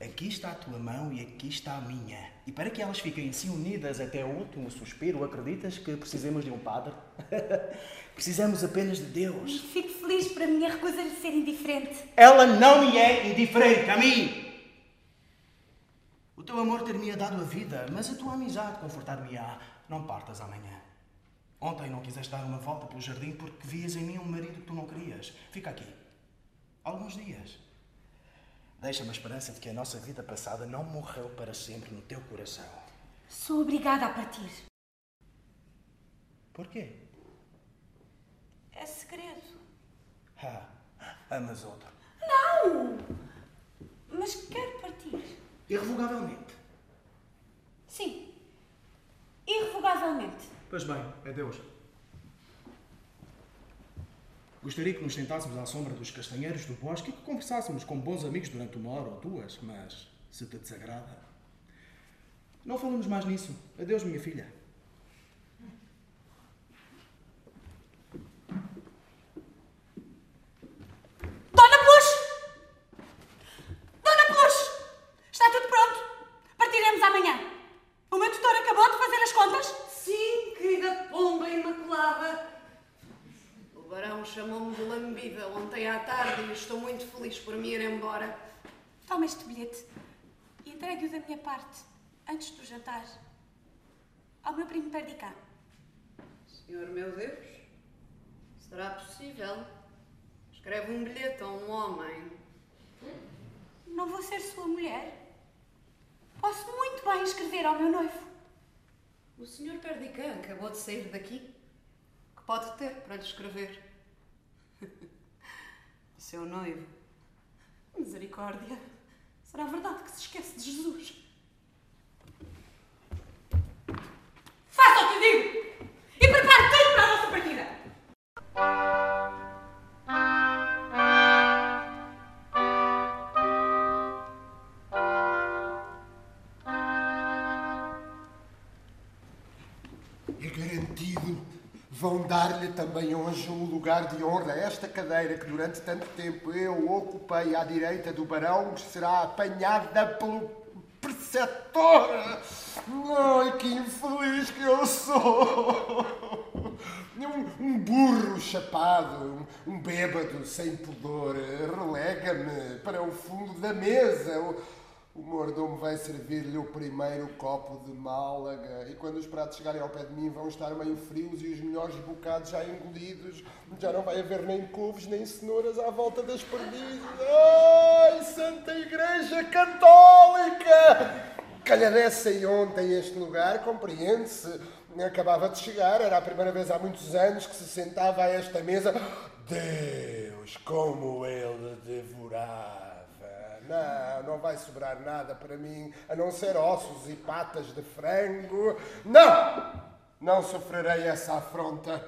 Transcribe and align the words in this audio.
Aqui 0.00 0.28
está 0.28 0.50
a 0.50 0.54
tua 0.54 0.78
mão 0.78 1.12
e 1.12 1.20
aqui 1.20 1.48
está 1.48 1.76
a 1.76 1.80
minha. 1.80 2.18
E 2.46 2.52
para 2.52 2.68
que 2.68 2.82
elas 2.82 2.98
fiquem 2.98 3.30
assim 3.30 3.48
unidas 3.48 4.00
até 4.00 4.24
o 4.24 4.28
último 4.28 4.70
suspiro, 4.70 5.24
acreditas 5.24 5.78
que 5.78 5.96
precisemos 5.96 6.44
de 6.44 6.50
um 6.50 6.58
padre? 6.58 6.92
Precisamos 8.14 8.62
apenas 8.62 8.98
de 8.98 9.04
Deus. 9.04 9.60
Fico 9.72 9.88
feliz 9.88 10.28
por 10.28 10.42
a 10.42 10.46
minha 10.46 10.70
recusa 10.70 11.02
de 11.02 11.16
ser 11.16 11.32
indiferente. 11.32 11.96
Ela 12.16 12.46
não 12.46 12.84
me 12.84 12.98
é 12.98 13.30
indiferente, 13.30 13.86
Camille. 13.86 14.43
O 16.44 16.46
teu 16.46 16.60
amor 16.60 16.82
ter-me-ia 16.82 17.16
dado 17.16 17.40
a 17.40 17.44
vida, 17.44 17.86
mas 17.90 18.10
a 18.10 18.16
tua 18.16 18.34
amizade 18.34 18.78
confortar-me-á. 18.78 19.58
Não 19.88 20.06
partas 20.06 20.42
amanhã. 20.42 20.78
Ontem 21.58 21.88
não 21.88 22.02
quiseste 22.02 22.30
dar 22.30 22.44
uma 22.44 22.58
volta 22.58 22.86
pelo 22.86 23.00
jardim 23.00 23.32
porque 23.32 23.66
vias 23.66 23.96
em 23.96 24.02
mim 24.02 24.18
um 24.18 24.26
marido 24.26 24.60
que 24.60 24.66
tu 24.66 24.74
não 24.74 24.86
querias. 24.86 25.32
Fica 25.50 25.70
aqui. 25.70 25.90
Alguns 26.84 27.14
dias. 27.14 27.58
Deixa-me 28.78 29.08
a 29.08 29.12
esperança 29.12 29.52
de 29.52 29.60
que 29.60 29.70
a 29.70 29.72
nossa 29.72 29.98
vida 29.98 30.22
passada 30.22 30.66
não 30.66 30.84
morreu 30.84 31.30
para 31.30 31.54
sempre 31.54 31.94
no 31.94 32.02
teu 32.02 32.20
coração. 32.20 32.68
Sou 33.26 33.62
obrigada 33.62 34.04
a 34.04 34.12
partir. 34.12 34.66
Porquê? 36.52 37.06
É 38.70 38.84
segredo. 38.84 39.62
Ah, 40.42 40.68
amas 41.30 41.64
outro. 41.64 41.88
Não! 42.20 42.98
Mas 44.10 44.34
quero 44.34 44.78
partir. 44.82 45.43
Irrevogavelmente. 45.74 46.54
Sim. 47.88 48.32
Irrevogavelmente. 49.44 50.48
Pois 50.70 50.84
bem, 50.84 51.02
adeus. 51.26 51.56
Gostaria 54.62 54.94
que 54.94 55.02
nos 55.02 55.14
sentássemos 55.14 55.58
à 55.58 55.66
sombra 55.66 55.92
dos 55.94 56.12
castanheiros 56.12 56.64
do 56.66 56.74
bosque 56.74 57.10
e 57.10 57.12
que 57.12 57.22
conversássemos 57.22 57.82
como 57.82 58.00
bons 58.00 58.24
amigos 58.24 58.48
durante 58.48 58.76
uma 58.76 58.92
hora 58.92 59.10
ou 59.10 59.20
duas, 59.20 59.58
mas 59.62 60.08
se 60.30 60.46
te 60.46 60.56
desagrada. 60.58 61.18
Não 62.64 62.78
falamos 62.78 63.08
mais 63.08 63.24
nisso. 63.24 63.54
Adeus, 63.76 64.04
minha 64.04 64.20
filha. 64.20 64.46
Dona 71.52 71.78
Plus! 71.84 72.06
Dona 74.04 74.24
Plus! 74.28 74.74
Está 75.30 75.50
tudo 75.50 75.68
pronto. 75.68 75.98
Partiremos 76.56 77.02
amanhã. 77.02 77.50
O 78.10 78.16
meu 78.16 78.30
tutor 78.30 78.54
acabou 78.54 78.90
de 78.90 78.96
fazer 78.96 79.16
as 79.16 79.32
contas? 79.32 79.66
Sim, 79.88 80.54
querida 80.56 81.08
pomba 81.10 81.48
imaculada. 81.50 82.48
O 83.74 83.82
barão 83.82 84.24
chamou-me 84.24 84.74
de 84.76 84.82
lambida 84.82 85.48
ontem 85.48 85.88
à 85.88 85.98
tarde 85.98 86.42
e 86.42 86.52
estou 86.52 86.78
muito 86.78 87.04
feliz 87.06 87.38
por 87.40 87.56
me 87.56 87.74
ir 87.74 87.80
embora. 87.80 88.38
Toma 89.06 89.26
este 89.26 89.44
bilhete 89.44 89.84
e 90.64 90.70
entregue-o 90.70 91.10
da 91.10 91.18
minha 91.26 91.38
parte, 91.54 91.84
antes 92.28 92.50
do 92.50 92.64
jantar. 92.64 93.06
Ao 94.42 94.54
meu 94.54 94.66
primo 94.66 94.90
Perdicá. 94.90 95.32
Senhor 96.48 96.88
meu 96.88 97.14
Deus, 97.14 97.46
será 98.58 98.90
possível? 98.90 99.64
Escreve 100.52 100.92
um 100.92 101.04
bilhete 101.04 101.42
a 101.42 101.46
um 101.46 101.70
homem. 101.70 102.32
Não 103.86 104.08
vou 104.08 104.20
ser 104.20 104.40
sua 104.40 104.66
mulher. 104.66 105.32
Posso 106.40 106.66
muito 106.76 107.04
bem 107.04 107.22
escrever 107.22 107.64
ao 107.64 107.78
meu 107.78 107.92
noivo. 107.92 108.26
O 109.38 109.46
senhor 109.46 109.78
Perdicã 109.78 110.34
acabou 110.34 110.70
de 110.70 110.78
sair 110.78 111.08
daqui. 111.10 111.38
Que 112.36 112.42
pode 112.42 112.76
ter 112.78 112.94
para 113.02 113.16
lhe 113.16 113.22
escrever? 113.22 113.80
Seu 116.18 116.44
noivo. 116.44 116.86
Misericórdia. 117.96 118.76
Será 119.44 119.64
verdade 119.64 120.02
que 120.02 120.10
se 120.10 120.20
esquece 120.22 120.58
de 120.58 120.64
Jesus? 120.64 121.23
Faça 124.74 125.04
o 125.04 125.08
que 125.08 125.20
digo! 125.20 125.42
E 126.20 126.26
prepare 126.26 126.68
tudo 126.68 126.94
para 126.94 127.04
a 127.04 127.06
nossa 127.06 127.28
partida! 127.28 127.64
É 140.42 140.48
garantido. 140.48 141.54
Vão 141.88 142.26
dar-lhe 142.26 142.72
também 142.72 143.14
hoje 143.14 143.48
um 143.48 143.66
lugar 143.66 144.08
de 144.08 144.24
honra. 144.24 144.54
Esta 144.54 144.88
cadeira 144.88 145.38
que 145.38 145.46
durante 145.46 145.80
tanto 145.82 146.04
tempo 146.16 146.50
eu 146.50 146.90
ocupei 146.90 147.54
à 147.54 147.62
direita 147.62 148.12
do 148.12 148.24
barão 148.24 148.76
será 148.76 149.22
apanhada 149.22 150.04
pelo 150.04 150.63
preceptor. 151.34 152.38
Ai, 153.16 153.56
que 153.58 153.66
infeliz 153.66 154.50
que 154.50 154.62
eu 154.62 154.86
sou! 154.86 156.06
Um, 157.16 157.64
um 157.64 157.78
burro 157.78 158.38
chapado, 158.38 159.46
um, 159.66 159.72
um 159.72 159.78
bêbado 159.80 160.44
sem 160.44 160.76
pudor, 160.76 161.34
relega-me 161.34 162.78
para 162.80 163.02
o 163.02 163.10
fundo 163.10 163.54
da 163.60 163.72
mesa. 163.72 164.54
O, 165.14 165.22
mordomo 165.22 165.76
vai 165.76 165.96
servir-lhe 165.96 166.58
o 166.58 166.64
primeiro 166.64 167.28
copo 167.38 167.84
de 167.84 167.92
Málaga 167.92 168.88
e 168.90 168.94
quando 168.96 169.16
os 169.16 169.26
pratos 169.28 169.56
chegarem 169.56 169.80
ao 169.80 169.88
pé 169.88 170.02
de 170.02 170.12
mim 170.12 170.28
vão 170.28 170.48
estar 170.48 170.70
meio 170.74 170.96
frios 170.96 171.40
e 171.40 171.52
os 171.52 171.60
melhores 171.60 171.94
bocados 171.96 172.50
já 172.50 172.64
engolidos. 172.64 173.44
Já 173.78 173.92
não 173.92 174.02
vai 174.02 174.18
haver 174.18 174.42
nem 174.42 174.66
couves 174.66 175.06
nem 175.06 175.24
cenouras 175.24 175.78
à 175.78 175.88
volta 175.90 176.20
das 176.20 176.42
perdizes. 176.42 177.00
Ai, 177.20 178.24
Santa 178.24 178.76
Igreja 178.76 179.44
Católica! 179.44 181.34
Calhadecei 181.64 182.44
ontem 182.44 182.92
este 182.98 183.16
lugar, 183.16 183.62
compreende-se. 183.62 184.60
Acabava 184.98 185.48
de 185.48 185.58
chegar, 185.58 186.00
era 186.00 186.18
a 186.18 186.22
primeira 186.22 186.50
vez 186.50 186.72
há 186.72 186.78
muitos 186.78 187.14
anos 187.14 187.46
que 187.46 187.54
se 187.54 187.68
sentava 187.68 188.22
a 188.22 188.28
esta 188.28 188.60
mesa. 188.64 188.92
Deus, 189.48 190.56
como 190.58 191.24
ele 191.24 191.76
devorava! 191.84 192.93
Não, 193.68 194.22
não 194.32 194.38
vai 194.38 194.56
sobrar 194.56 195.00
nada 195.00 195.34
para 195.34 195.56
mim, 195.56 195.92
a 196.08 196.14
não 196.14 196.30
ser 196.30 196.56
ossos 196.56 197.08
e 197.08 197.14
patas 197.16 197.66
de 197.74 197.82
frango. 197.82 198.78
Não! 199.04 199.94
Não 200.20 200.42
sofrerei 200.42 201.06
essa 201.06 201.34
afronta. 201.34 202.02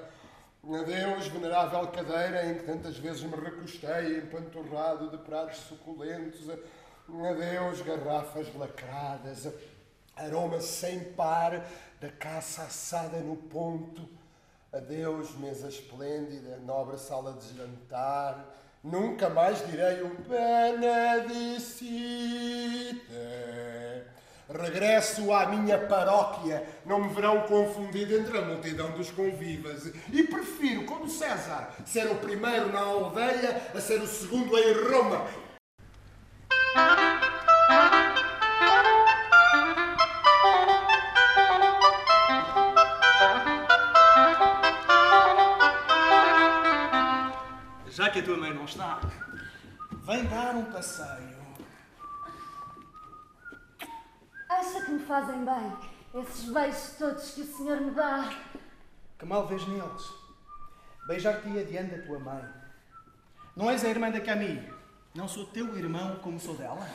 Adeus, 0.63 1.27
venerável 1.27 1.87
cadeira 1.87 2.45
em 2.45 2.55
que 2.55 2.63
tantas 2.63 2.97
vezes 2.97 3.23
me 3.23 3.35
recostei, 3.35 4.17
empanturrado 4.17 5.09
de 5.09 5.17
pratos 5.17 5.59
suculentos. 5.59 6.49
Adeus, 6.49 7.81
garrafas 7.81 8.53
lacradas, 8.53 9.47
aroma 10.15 10.59
sem 10.59 10.99
par 11.13 11.65
da 12.01 12.09
caça 12.09 12.63
assada 12.63 13.19
no 13.19 13.37
ponto. 13.37 14.09
Adeus, 14.73 15.35
mesa 15.37 15.69
esplêndida, 15.69 16.57
nobre 16.57 16.97
sala 16.97 17.33
de 17.33 17.55
jantar. 17.55 18.45
Nunca 18.91 19.29
mais 19.29 19.65
direi 19.67 20.01
um 20.01 20.15
benedicite. 20.29 21.75
Regresso 24.49 25.33
à 25.33 25.45
minha 25.47 25.77
paróquia. 25.77 26.63
Não 26.85 27.01
me 27.01 27.13
verão 27.13 27.41
confundido 27.41 28.15
entre 28.15 28.37
a 28.37 28.41
multidão 28.43 28.91
dos 28.91 29.11
convivas. 29.11 29.91
E 30.13 30.23
prefiro, 30.23 30.85
como 30.85 31.09
César, 31.09 31.73
ser 31.85 32.07
o 32.07 32.15
primeiro 32.15 32.71
na 32.71 32.79
aldeia 32.79 33.61
a 33.75 33.81
ser 33.81 33.99
o 33.99 34.07
segundo 34.07 34.57
em 34.57 34.73
Roma. 34.89 35.27
Que 48.17 48.21
a 48.21 48.23
tua 48.23 48.37
mãe 48.37 48.53
não 48.53 48.65
está, 48.65 48.99
Vem 50.03 50.25
dar 50.25 50.55
um 50.55 50.65
passeio. 50.71 51.37
Acha 54.49 54.85
que 54.85 54.91
me 54.91 55.05
fazem 55.05 55.45
bem 55.45 55.77
esses 56.21 56.51
beijos 56.51 56.95
todos 56.97 57.31
que 57.31 57.41
o 57.41 57.57
senhor 57.57 57.81
me 57.81 57.91
dá? 57.91 58.33
Que 59.19 59.25
mal 59.25 59.45
vês 59.45 59.67
neles? 59.67 60.03
Beijar-te-ia 61.07 61.65
diante 61.65 61.95
da 61.95 62.05
tua 62.05 62.19
mãe. 62.19 62.43
Não 63.55 63.69
és 63.69 63.83
a 63.83 63.89
irmã 63.89 64.09
da 64.09 64.21
Camille. 64.21 64.73
Não 65.13 65.27
sou 65.27 65.45
teu 65.47 65.77
irmão 65.77 66.17
como 66.19 66.39
sou 66.39 66.55
dela. 66.55 66.89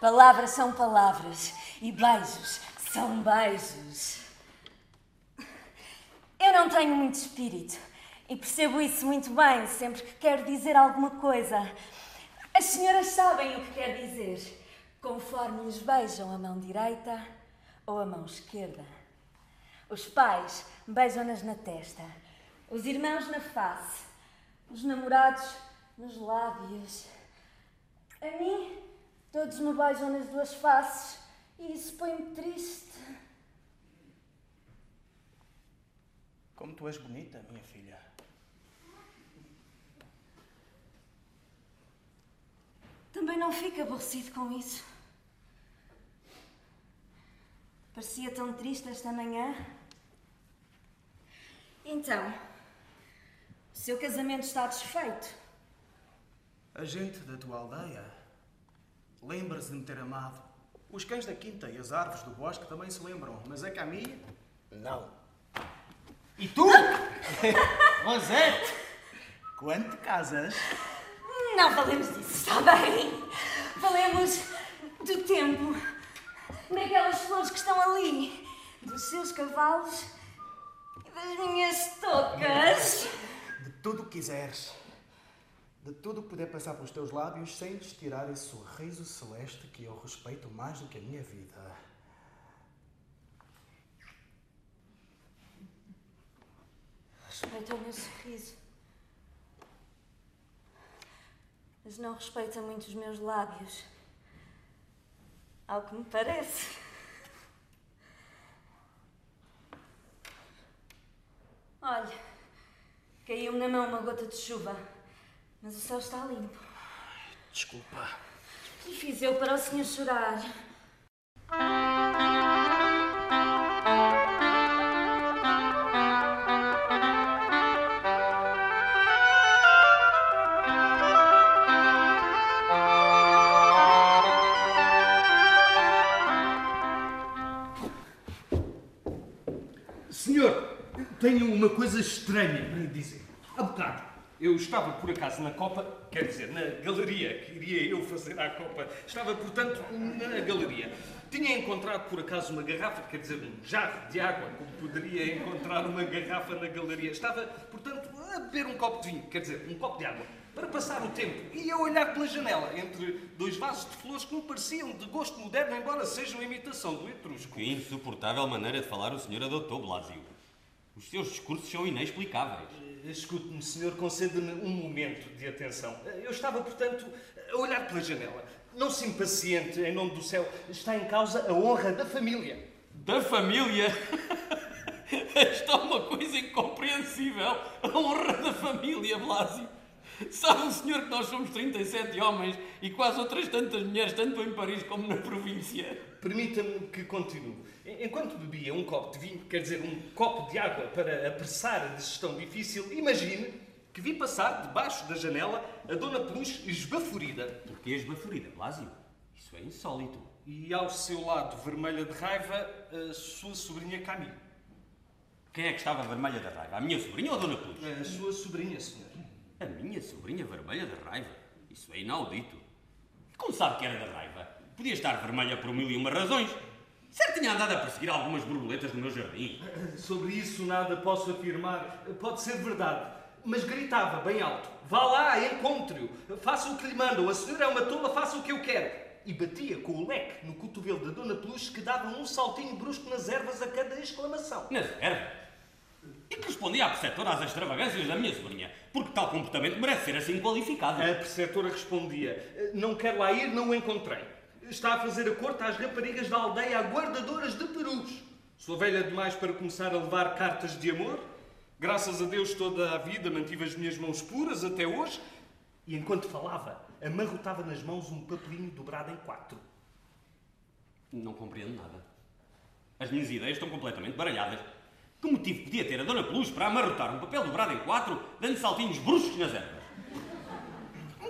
Palavras 0.00 0.50
são 0.50 0.72
palavras 0.72 1.54
e 1.82 1.92
beijos 1.92 2.60
são 2.78 3.22
beijos. 3.22 4.22
Eu 6.40 6.52
não 6.52 6.68
tenho 6.68 6.96
muito 6.96 7.14
espírito 7.14 7.78
e 8.28 8.36
percebo 8.36 8.80
isso 8.80 9.06
muito 9.06 9.30
bem 9.30 9.66
sempre 9.66 10.02
que 10.02 10.14
quero 10.14 10.44
dizer 10.44 10.76
alguma 10.76 11.10
coisa. 11.10 11.58
As 12.52 12.64
senhoras 12.64 13.08
sabem 13.08 13.56
o 13.56 13.64
que 13.64 13.74
quer 13.74 14.06
dizer, 14.06 14.60
conforme 15.00 15.64
lhes 15.64 15.78
beijam 15.78 16.32
a 16.32 16.38
mão 16.38 16.58
direita 16.58 17.26
ou 17.86 17.98
a 17.98 18.06
mão 18.06 18.24
esquerda. 18.24 18.84
Os 19.90 20.06
pais 20.06 20.64
beijam-nas 20.86 21.42
na 21.42 21.54
testa, 21.54 22.02
os 22.70 22.86
irmãos 22.86 23.28
na 23.28 23.40
face, 23.40 24.04
os 24.70 24.82
namorados 24.82 25.56
nos 25.98 26.16
lábios. 26.16 27.06
A 28.20 28.38
mim, 28.38 28.82
todos 29.30 29.58
me 29.58 29.74
beijam 29.74 30.10
nas 30.10 30.28
duas 30.28 30.54
faces 30.54 31.20
e 31.58 31.72
isso 31.72 31.94
põe-me 31.96 32.34
triste. 32.34 32.92
Como 36.56 36.74
tu 36.74 36.88
és 36.88 36.96
bonita, 36.96 37.44
minha 37.50 37.62
filha. 37.62 37.93
Também 43.14 43.38
não 43.38 43.52
fica 43.52 43.84
aborrecido 43.84 44.32
com 44.32 44.50
isso. 44.50 44.84
Parecia 47.94 48.28
tão 48.32 48.52
triste 48.52 48.88
esta 48.88 49.12
manhã. 49.12 49.54
Então, 51.84 52.28
o 53.72 53.76
seu 53.76 53.96
casamento 54.00 54.42
está 54.42 54.66
desfeito. 54.66 55.32
A 56.74 56.84
gente 56.84 57.20
da 57.20 57.36
tua 57.36 57.58
aldeia 57.58 58.04
lembra-se 59.22 59.70
de 59.70 59.76
me 59.76 59.84
ter 59.84 59.98
amado. 59.98 60.42
Os 60.90 61.04
cães 61.04 61.24
da 61.24 61.34
quinta 61.36 61.70
e 61.70 61.78
as 61.78 61.92
árvores 61.92 62.24
do 62.24 62.30
bosque 62.30 62.66
também 62.66 62.90
se 62.90 63.00
lembram, 63.00 63.40
mas 63.46 63.62
a 63.62 63.70
Camille, 63.70 64.20
não. 64.72 65.08
E 66.36 66.48
tu? 66.48 66.66
Rosette, 68.04 68.74
quando 69.56 69.88
te 69.92 69.96
casas, 69.98 70.54
Não 71.56 71.72
falemos 71.72 72.08
disso, 72.08 72.50
está 72.50 72.60
bem? 72.62 73.22
Falemos 73.80 74.40
do 74.98 75.22
tempo, 75.22 75.74
daquelas 76.68 77.20
flores 77.20 77.50
que 77.50 77.58
estão 77.58 77.80
ali, 77.80 78.48
dos 78.82 79.02
seus 79.08 79.30
cavalos 79.30 80.04
e 81.06 81.10
das 81.10 81.48
minhas 81.48 81.96
tocas. 82.00 83.06
de 83.62 83.70
tudo 83.82 84.02
o 84.02 84.06
que 84.06 84.18
quiseres, 84.18 84.72
de 85.84 85.92
tudo 85.92 86.20
o 86.20 86.22
que 86.24 86.30
puder 86.30 86.50
passar 86.50 86.74
pelos 86.74 86.90
teus 86.90 87.12
lábios 87.12 87.56
sem 87.56 87.74
lhes 87.74 87.92
tirar 87.92 88.28
esse 88.30 88.48
sorriso 88.48 89.04
celeste 89.04 89.68
que 89.68 89.84
eu 89.84 89.96
respeito 90.00 90.50
mais 90.50 90.80
do 90.80 90.88
que 90.88 90.98
a 90.98 91.00
minha 91.00 91.22
vida. 91.22 91.76
Respeita 97.28 97.74
o 97.74 97.78
meu 97.78 97.92
sorriso. 97.92 98.63
Mas 101.84 101.98
não 101.98 102.14
respeita 102.14 102.60
muito 102.62 102.88
os 102.88 102.94
meus 102.94 103.18
lábios. 103.18 103.84
Ao 105.68 105.82
que 105.82 105.94
me 105.94 106.04
parece. 106.04 106.78
Olha, 111.82 112.18
caiu-me 113.26 113.58
na 113.58 113.68
mão 113.68 113.86
uma 113.88 114.00
gota 114.00 114.26
de 114.26 114.36
chuva. 114.36 114.74
Mas 115.60 115.76
o 115.76 115.80
céu 115.80 115.98
está 115.98 116.24
limpo. 116.24 116.58
Desculpa. 117.52 118.08
O 118.80 118.84
que 118.84 118.94
fiz 118.94 119.20
eu 119.20 119.34
para 119.38 119.54
o 119.54 119.58
senhor 119.58 119.84
chorar? 119.84 120.42
Tenho 141.24 141.54
uma 141.54 141.70
coisa 141.70 141.98
estranha 141.98 142.66
para 142.68 142.80
lhe 142.80 142.86
dizer. 142.86 143.22
Há 143.56 143.62
bocado, 143.62 144.02
eu 144.38 144.54
estava 144.56 144.92
por 144.92 145.10
acaso 145.10 145.40
na 145.40 145.52
Copa, 145.52 146.06
quer 146.10 146.24
dizer, 146.24 146.52
na 146.52 146.60
galeria, 146.82 147.38
que 147.38 147.52
iria 147.52 147.90
eu 147.90 148.04
fazer 148.04 148.38
à 148.38 148.50
Copa. 148.50 148.86
Estava, 149.06 149.34
portanto, 149.34 149.82
na 149.90 150.40
galeria. 150.40 150.92
Tinha 151.30 151.56
encontrado 151.56 152.10
por 152.10 152.20
acaso 152.20 152.52
uma 152.52 152.62
garrafa, 152.62 153.00
quer 153.08 153.16
dizer, 153.16 153.36
um 153.36 153.66
jarro 153.66 154.06
de 154.10 154.20
água, 154.20 154.50
como 154.58 154.70
poderia 154.72 155.34
encontrar 155.34 155.86
uma 155.86 156.04
garrafa 156.04 156.56
na 156.56 156.68
galeria. 156.68 157.10
Estava, 157.10 157.42
portanto, 157.70 158.06
a 158.34 158.40
beber 158.40 158.66
um 158.66 158.76
copo 158.76 159.02
de 159.02 159.08
vinho, 159.08 159.22
quer 159.28 159.40
dizer, 159.40 159.66
um 159.66 159.78
copo 159.78 159.96
de 159.96 160.04
água, 160.04 160.26
para 160.54 160.66
passar 160.66 161.02
o 161.02 161.08
tempo. 161.08 161.56
E 161.56 161.70
a 161.70 161.78
olhar 161.78 162.12
pela 162.12 162.26
janela, 162.26 162.70
entre 162.78 163.30
dois 163.38 163.56
vasos 163.56 163.90
de 163.90 163.96
flores 163.96 164.26
que 164.26 164.34
me 164.34 164.42
pareciam 164.42 164.92
de 164.92 165.06
gosto 165.06 165.40
moderno, 165.40 165.74
embora 165.74 166.04
sejam 166.04 166.42
imitação 166.42 166.96
do 166.96 167.08
etrusco. 167.08 167.54
Que 167.54 167.72
insuportável 167.72 168.46
maneira 168.46 168.82
de 168.82 168.86
falar 168.86 169.14
o 169.14 169.18
senhor 169.18 169.42
adotou, 169.42 169.80
Blásio. 169.80 170.33
Os 170.96 171.10
seus 171.10 171.28
discursos 171.28 171.68
são 171.68 171.86
inexplicáveis. 171.86 172.68
Escute-me, 173.04 173.60
senhor, 173.60 173.96
conceda-me 173.96 174.52
um 174.64 174.70
momento 174.70 175.28
de 175.36 175.46
atenção. 175.46 175.98
Eu 176.22 176.30
estava, 176.30 176.62
portanto, 176.62 177.04
a 177.52 177.56
olhar 177.56 177.86
pela 177.88 178.00
janela. 178.00 178.44
Não 178.76 178.90
se 178.90 179.06
impaciente, 179.06 179.80
em 179.80 179.92
nome 179.92 180.12
do 180.12 180.22
céu. 180.22 180.48
Está 180.70 180.96
em 180.96 181.04
causa 181.06 181.50
a 181.50 181.52
honra 181.52 181.92
da 181.92 182.06
família. 182.06 182.68
Da 182.92 183.20
família? 183.20 183.86
Esta 185.34 185.72
é 185.72 185.76
uma 185.76 186.00
coisa 186.02 186.38
incompreensível. 186.38 187.56
A 187.82 187.88
honra 187.88 188.32
da 188.34 188.52
família, 188.52 189.18
Blásio. 189.18 189.68
Sabe 190.30 190.68
o 190.68 190.72
senhor 190.72 191.02
que 191.02 191.10
nós 191.10 191.26
somos 191.26 191.50
37 191.50 192.20
homens 192.20 192.56
e 192.80 192.90
quase 192.90 193.18
outras 193.18 193.48
tantas 193.48 193.82
mulheres, 193.82 194.12
tanto 194.12 194.40
em 194.40 194.52
Paris 194.52 194.84
como 194.84 195.08
na 195.08 195.16
província? 195.16 196.00
Permita-me 196.20 196.86
que 196.86 197.04
continue. 197.04 197.56
Enquanto 198.00 198.36
bebia 198.36 198.74
um 198.74 198.84
copo 198.84 199.12
de 199.12 199.18
vinho, 199.18 199.44
quer 199.46 199.60
dizer, 199.60 199.82
um 199.82 200.10
copo 200.14 200.50
de 200.50 200.58
água 200.58 200.86
para 200.88 201.28
apressar 201.28 201.82
a 201.82 201.94
digestão 201.94 202.36
difícil, 202.36 202.92
imagine 202.92 203.60
que 203.92 204.00
vi 204.00 204.14
passar 204.14 204.62
debaixo 204.62 205.06
da 205.08 205.14
janela 205.14 205.64
a 205.88 205.94
Dona 205.94 206.20
Peluche 206.20 206.68
esbaforida. 206.68 207.46
Porquê 207.66 207.90
esbaforida, 207.90 208.50
Blásio? 208.50 208.90
Isso 209.36 209.54
é 209.56 209.60
insólito. 209.60 210.20
E 210.46 210.74
ao 210.74 210.90
seu 210.90 211.24
lado, 211.24 211.56
vermelha 211.62 212.04
de 212.04 212.12
raiva, 212.12 212.68
a 212.92 213.12
sua 213.12 213.54
sobrinha 213.54 214.02
Camille. 214.02 214.34
Quem 215.52 215.66
é 215.66 215.72
que 215.72 215.78
estava 215.78 216.02
vermelha 216.02 216.40
da 216.40 216.50
raiva? 216.50 216.76
A 216.76 216.80
minha 216.80 216.98
sobrinha 216.98 217.30
ou 217.30 217.38
a 217.38 217.40
Dona 217.40 217.56
Peluche? 217.56 217.86
A 217.86 218.04
sua 218.04 218.32
sobrinha, 218.32 218.80
senhor. 218.80 219.08
A 219.60 219.66
minha 219.66 220.00
sobrinha 220.02 220.44
vermelha 220.44 220.86
da 220.86 221.10
raiva? 221.10 221.30
Isso 221.70 221.92
é 221.92 222.00
inaudito. 222.00 222.56
Como 223.36 223.52
sabe 223.52 223.78
que 223.78 223.86
era 223.86 224.04
da 224.04 224.12
raiva? 224.12 224.44
Podia 224.76 224.92
estar 224.92 225.20
vermelha 225.22 225.56
por 225.56 225.72
mil 225.72 225.88
e 225.88 225.96
uma 225.96 226.10
razões. 226.10 226.50
Certo 227.14 227.38
tinha 227.38 227.52
andado 227.52 227.72
a 227.74 227.78
perseguir 227.78 228.10
algumas 228.10 228.42
borboletas 228.42 228.92
no 228.92 229.00
meu 229.00 229.10
jardim. 229.12 229.62
Sobre 229.96 230.32
isso 230.32 230.66
nada 230.66 230.96
posso 230.96 231.30
afirmar. 231.30 232.02
Pode 232.18 232.40
ser 232.40 232.56
verdade. 232.56 233.06
Mas 233.44 233.62
gritava 233.62 234.20
bem 234.20 234.42
alto. 234.42 234.68
Vá 234.88 235.04
lá, 235.04 235.38
encontre-o. 235.46 236.10
Faça 236.38 236.70
o 236.70 236.76
que 236.76 236.88
lhe 236.88 236.94
mandam. 236.94 237.28
A 237.28 237.34
senhora 237.34 237.66
é 237.66 237.68
uma 237.68 237.82
tola, 237.82 238.12
faça 238.12 238.36
o 238.36 238.42
que 238.42 238.50
eu 238.50 238.60
quero. 238.62 238.90
E 239.24 239.32
batia 239.32 239.78
com 239.78 239.92
o 239.92 240.08
leque 240.08 240.44
no 240.44 240.54
cotovelo 240.54 241.06
da 241.06 241.12
Dona 241.12 241.36
Peluche 241.36 241.70
que 241.70 241.82
dava 241.82 242.08
um 242.08 242.26
saltinho 242.26 242.74
brusco 242.74 243.08
nas 243.08 243.28
ervas 243.28 243.62
a 243.62 243.68
cada 243.68 243.94
exclamação. 244.00 244.66
Nas 244.72 244.86
ervas? 245.00 245.32
E 246.28 246.34
que 246.34 246.48
respondia 246.48 246.86
à 246.86 246.90
preceptora 246.90 247.30
às 247.30 247.42
extravagâncias 247.42 248.08
da 248.08 248.16
minha 248.16 248.34
sobrinha, 248.34 248.72
porque 248.92 249.12
tal 249.12 249.30
comportamento 249.30 249.78
merece 249.78 250.06
ser 250.06 250.16
assim 250.16 250.40
qualificado. 250.40 251.00
A 251.00 251.14
preceptora 251.14 251.68
respondia: 251.68 252.72
Não 252.74 252.96
quero 252.96 253.18
lá 253.18 253.30
ir, 253.30 253.54
não 253.54 253.68
o 253.68 253.74
encontrei. 253.74 254.33
Está 254.70 254.94
a 254.94 255.00
fazer 255.00 255.30
a 255.30 255.34
corte 255.34 255.62
às 255.62 255.76
raparigas 255.76 256.28
da 256.28 256.36
aldeia 256.38 256.78
aguardadoras 256.78 257.58
de 257.58 257.64
perus. 257.66 258.22
Sou 258.56 258.78
velha 258.78 259.02
demais 259.02 259.34
para 259.34 259.52
começar 259.52 259.94
a 259.94 259.98
levar 259.98 260.34
cartas 260.36 260.78
de 260.78 260.90
amor. 260.90 261.20
Graças 261.78 262.22
a 262.22 262.24
Deus, 262.24 262.54
toda 262.54 262.92
a 262.92 262.98
vida 262.98 263.30
mantive 263.30 263.64
as 263.64 263.76
minhas 263.76 263.98
mãos 263.98 264.22
puras 264.22 264.64
até 264.64 264.86
hoje. 264.86 265.20
E 265.86 265.94
enquanto 265.94 266.28
falava, 266.28 266.80
amarrotava 267.02 267.62
nas 267.62 267.82
mãos 267.82 268.10
um 268.10 268.22
papelinho 268.22 268.70
dobrado 268.70 269.12
em 269.12 269.16
quatro. 269.16 269.58
Não 271.12 271.34
compreendo 271.34 271.76
nada. 271.76 272.04
As 272.98 273.10
minhas 273.10 273.30
ideias 273.30 273.56
estão 273.56 273.68
completamente 273.68 274.16
baralhadas. 274.16 274.60
Que 275.20 275.30
motivo 275.30 275.64
podia 275.64 275.84
ter 275.84 276.00
a 276.00 276.04
Dona 276.04 276.24
Peluche 276.24 276.52
para 276.52 276.66
amarrotar 276.66 277.14
um 277.14 277.20
papel 277.20 277.44
dobrado 277.44 277.72
em 277.74 277.78
quatro, 277.80 278.20
dando 278.40 278.58
saltinhos 278.58 278.98
bruscos 278.98 279.36
nas 279.36 279.52
ervas? 279.54 279.84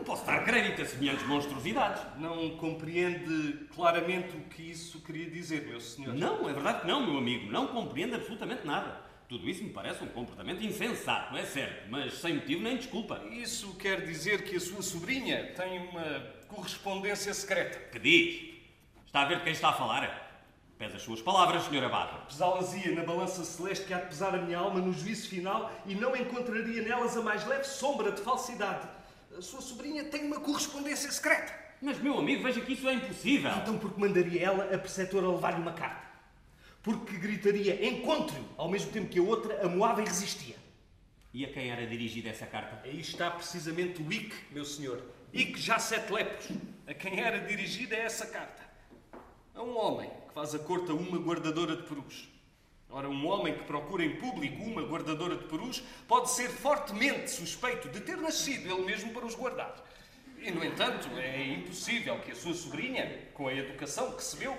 Posso 0.05 0.27
dar 0.27 0.45
crédito 0.45 0.83
a 0.83 0.85
semelhantes 0.85 1.27
monstruosidades. 1.27 2.03
Não 2.19 2.57
compreende 2.57 3.67
claramente 3.75 4.37
o 4.37 4.41
que 4.43 4.71
isso 4.71 5.01
queria 5.01 5.31
dizer, 5.31 5.67
meu 5.67 5.81
senhor? 5.81 6.15
Não, 6.15 6.49
é 6.49 6.53
verdade 6.53 6.83
que 6.83 6.87
não, 6.87 7.07
meu 7.07 7.19
amigo. 7.19 7.51
Não 7.51 7.69
compreendo 7.69 8.15
absolutamente 8.15 8.67
nada. 8.67 9.01
Tudo 9.27 9.49
isso 9.49 9.65
me 9.65 9.71
parece 9.71 10.05
um 10.05 10.09
comportamento 10.09 10.63
insensato, 10.63 11.35
é 11.35 11.45
certo, 11.45 11.91
mas 11.91 12.15
sem 12.19 12.35
motivo 12.35 12.63
nem 12.63 12.77
desculpa. 12.77 13.23
Isso 13.31 13.75
quer 13.77 14.05
dizer 14.05 14.45
que 14.45 14.57
a 14.57 14.61
sua 14.61 14.83
sobrinha 14.83 15.53
tem 15.57 15.89
uma 15.89 16.21
correspondência 16.47 17.33
secreta. 17.33 17.79
Que 17.91 17.99
diz? 17.99 18.55
Está 19.07 19.23
a 19.23 19.25
ver 19.25 19.39
de 19.39 19.45
quem 19.45 19.53
está 19.53 19.71
a 19.71 19.73
falar? 19.73 20.25
Pese 20.77 20.97
as 20.97 21.03
suas 21.03 21.23
palavras, 21.23 21.63
Sr. 21.65 21.85
Abade. 21.85 22.27
Pesá-las-ia 22.27 22.95
na 22.95 23.05
balança 23.05 23.45
celeste 23.45 23.87
que 23.87 23.95
há 23.95 24.01
de 24.01 24.09
pesar 24.09 24.35
a 24.35 24.43
minha 24.43 24.59
alma 24.59 24.81
no 24.81 24.93
juízo 24.93 25.29
final 25.29 25.73
e 25.87 25.95
não 25.95 26.15
encontraria 26.15 26.83
nelas 26.83 27.17
a 27.17 27.23
mais 27.23 27.47
leve 27.47 27.65
sombra 27.65 28.13
de 28.13 28.21
falsidade. 28.21 28.87
A 29.37 29.43
sua 29.43 29.61
sobrinha 29.61 30.05
tem 30.05 30.25
uma 30.27 30.39
correspondência 30.39 31.11
secreta. 31.11 31.53
Mas, 31.83 31.99
meu 31.99 32.19
amigo, 32.19 32.43
veja 32.43 32.61
que 32.61 32.73
isso 32.73 32.89
é 32.89 32.95
impossível. 32.95 33.51
Então, 33.51 33.79
porque 33.79 34.01
mandaria 34.01 34.41
ela, 34.43 34.73
a 34.73 34.79
preceptora, 34.79 35.29
levar-lhe 35.29 35.61
uma 35.61 35.73
carta? 35.73 36.05
Porque 36.83 37.17
gritaria 37.17 37.85
encontre-o, 37.85 38.45
ao 38.57 38.69
mesmo 38.69 38.93
tempo 38.93 39.09
que 39.09 39.19
a 39.19 39.23
outra 39.23 39.67
amoava 39.67 40.03
e 40.03 40.05
resistia. 40.05 40.57
E 41.33 41.45
a 41.45 41.53
quem 41.53 41.69
era 41.69 41.85
dirigida 41.85 42.29
essa 42.29 42.47
carta? 42.47 42.81
Aí 42.85 43.01
está 43.01 43.29
precisamente 43.31 44.01
o 44.01 44.13
Ic, 44.13 44.33
meu 44.53 44.65
senhor. 44.65 45.03
Ic 45.33 45.59
já 45.61 45.81
sete 45.81 46.13
lepros. 46.13 46.49
A 46.87 46.95
quem 46.95 47.21
era 47.21 47.39
dirigida 47.41 47.97
é 47.97 48.03
essa 48.03 48.27
carta. 48.27 48.63
A 49.53 49.63
um 49.63 49.77
homem 49.77 50.09
que 50.29 50.35
faz 50.35 50.55
a 50.55 50.61
corte 50.61 50.93
a 50.93 50.95
uma 50.95 51.19
guardadora 51.19 51.77
de 51.77 51.83
perus. 51.83 52.29
Ora, 52.95 53.09
um 53.09 53.27
homem 53.27 53.53
que 53.53 53.65
procura 53.65 54.05
em 54.05 54.15
público 54.15 54.63
uma 54.63 54.81
guardadora 54.83 55.37
de 55.37 55.43
perus 55.47 55.83
pode 56.07 56.31
ser 56.31 56.49
fortemente 56.49 57.29
suspeito 57.29 57.89
de 57.89 58.01
ter 58.01 58.17
nascido 58.17 58.73
ele 58.73 58.87
mesmo 58.87 59.13
para 59.13 59.27
os 59.27 59.35
guardar. 59.35 59.75
E, 60.39 60.49
no 60.53 60.65
entanto, 60.65 61.09
é 61.19 61.45
impossível 61.45 62.21
que 62.21 62.31
a 62.31 62.37
sua 62.37 62.55
sobrinha, 62.55 63.27
com 63.35 63.49
a 63.49 63.53
educação 63.53 64.13
que 64.13 64.19
recebeu, 64.19 64.57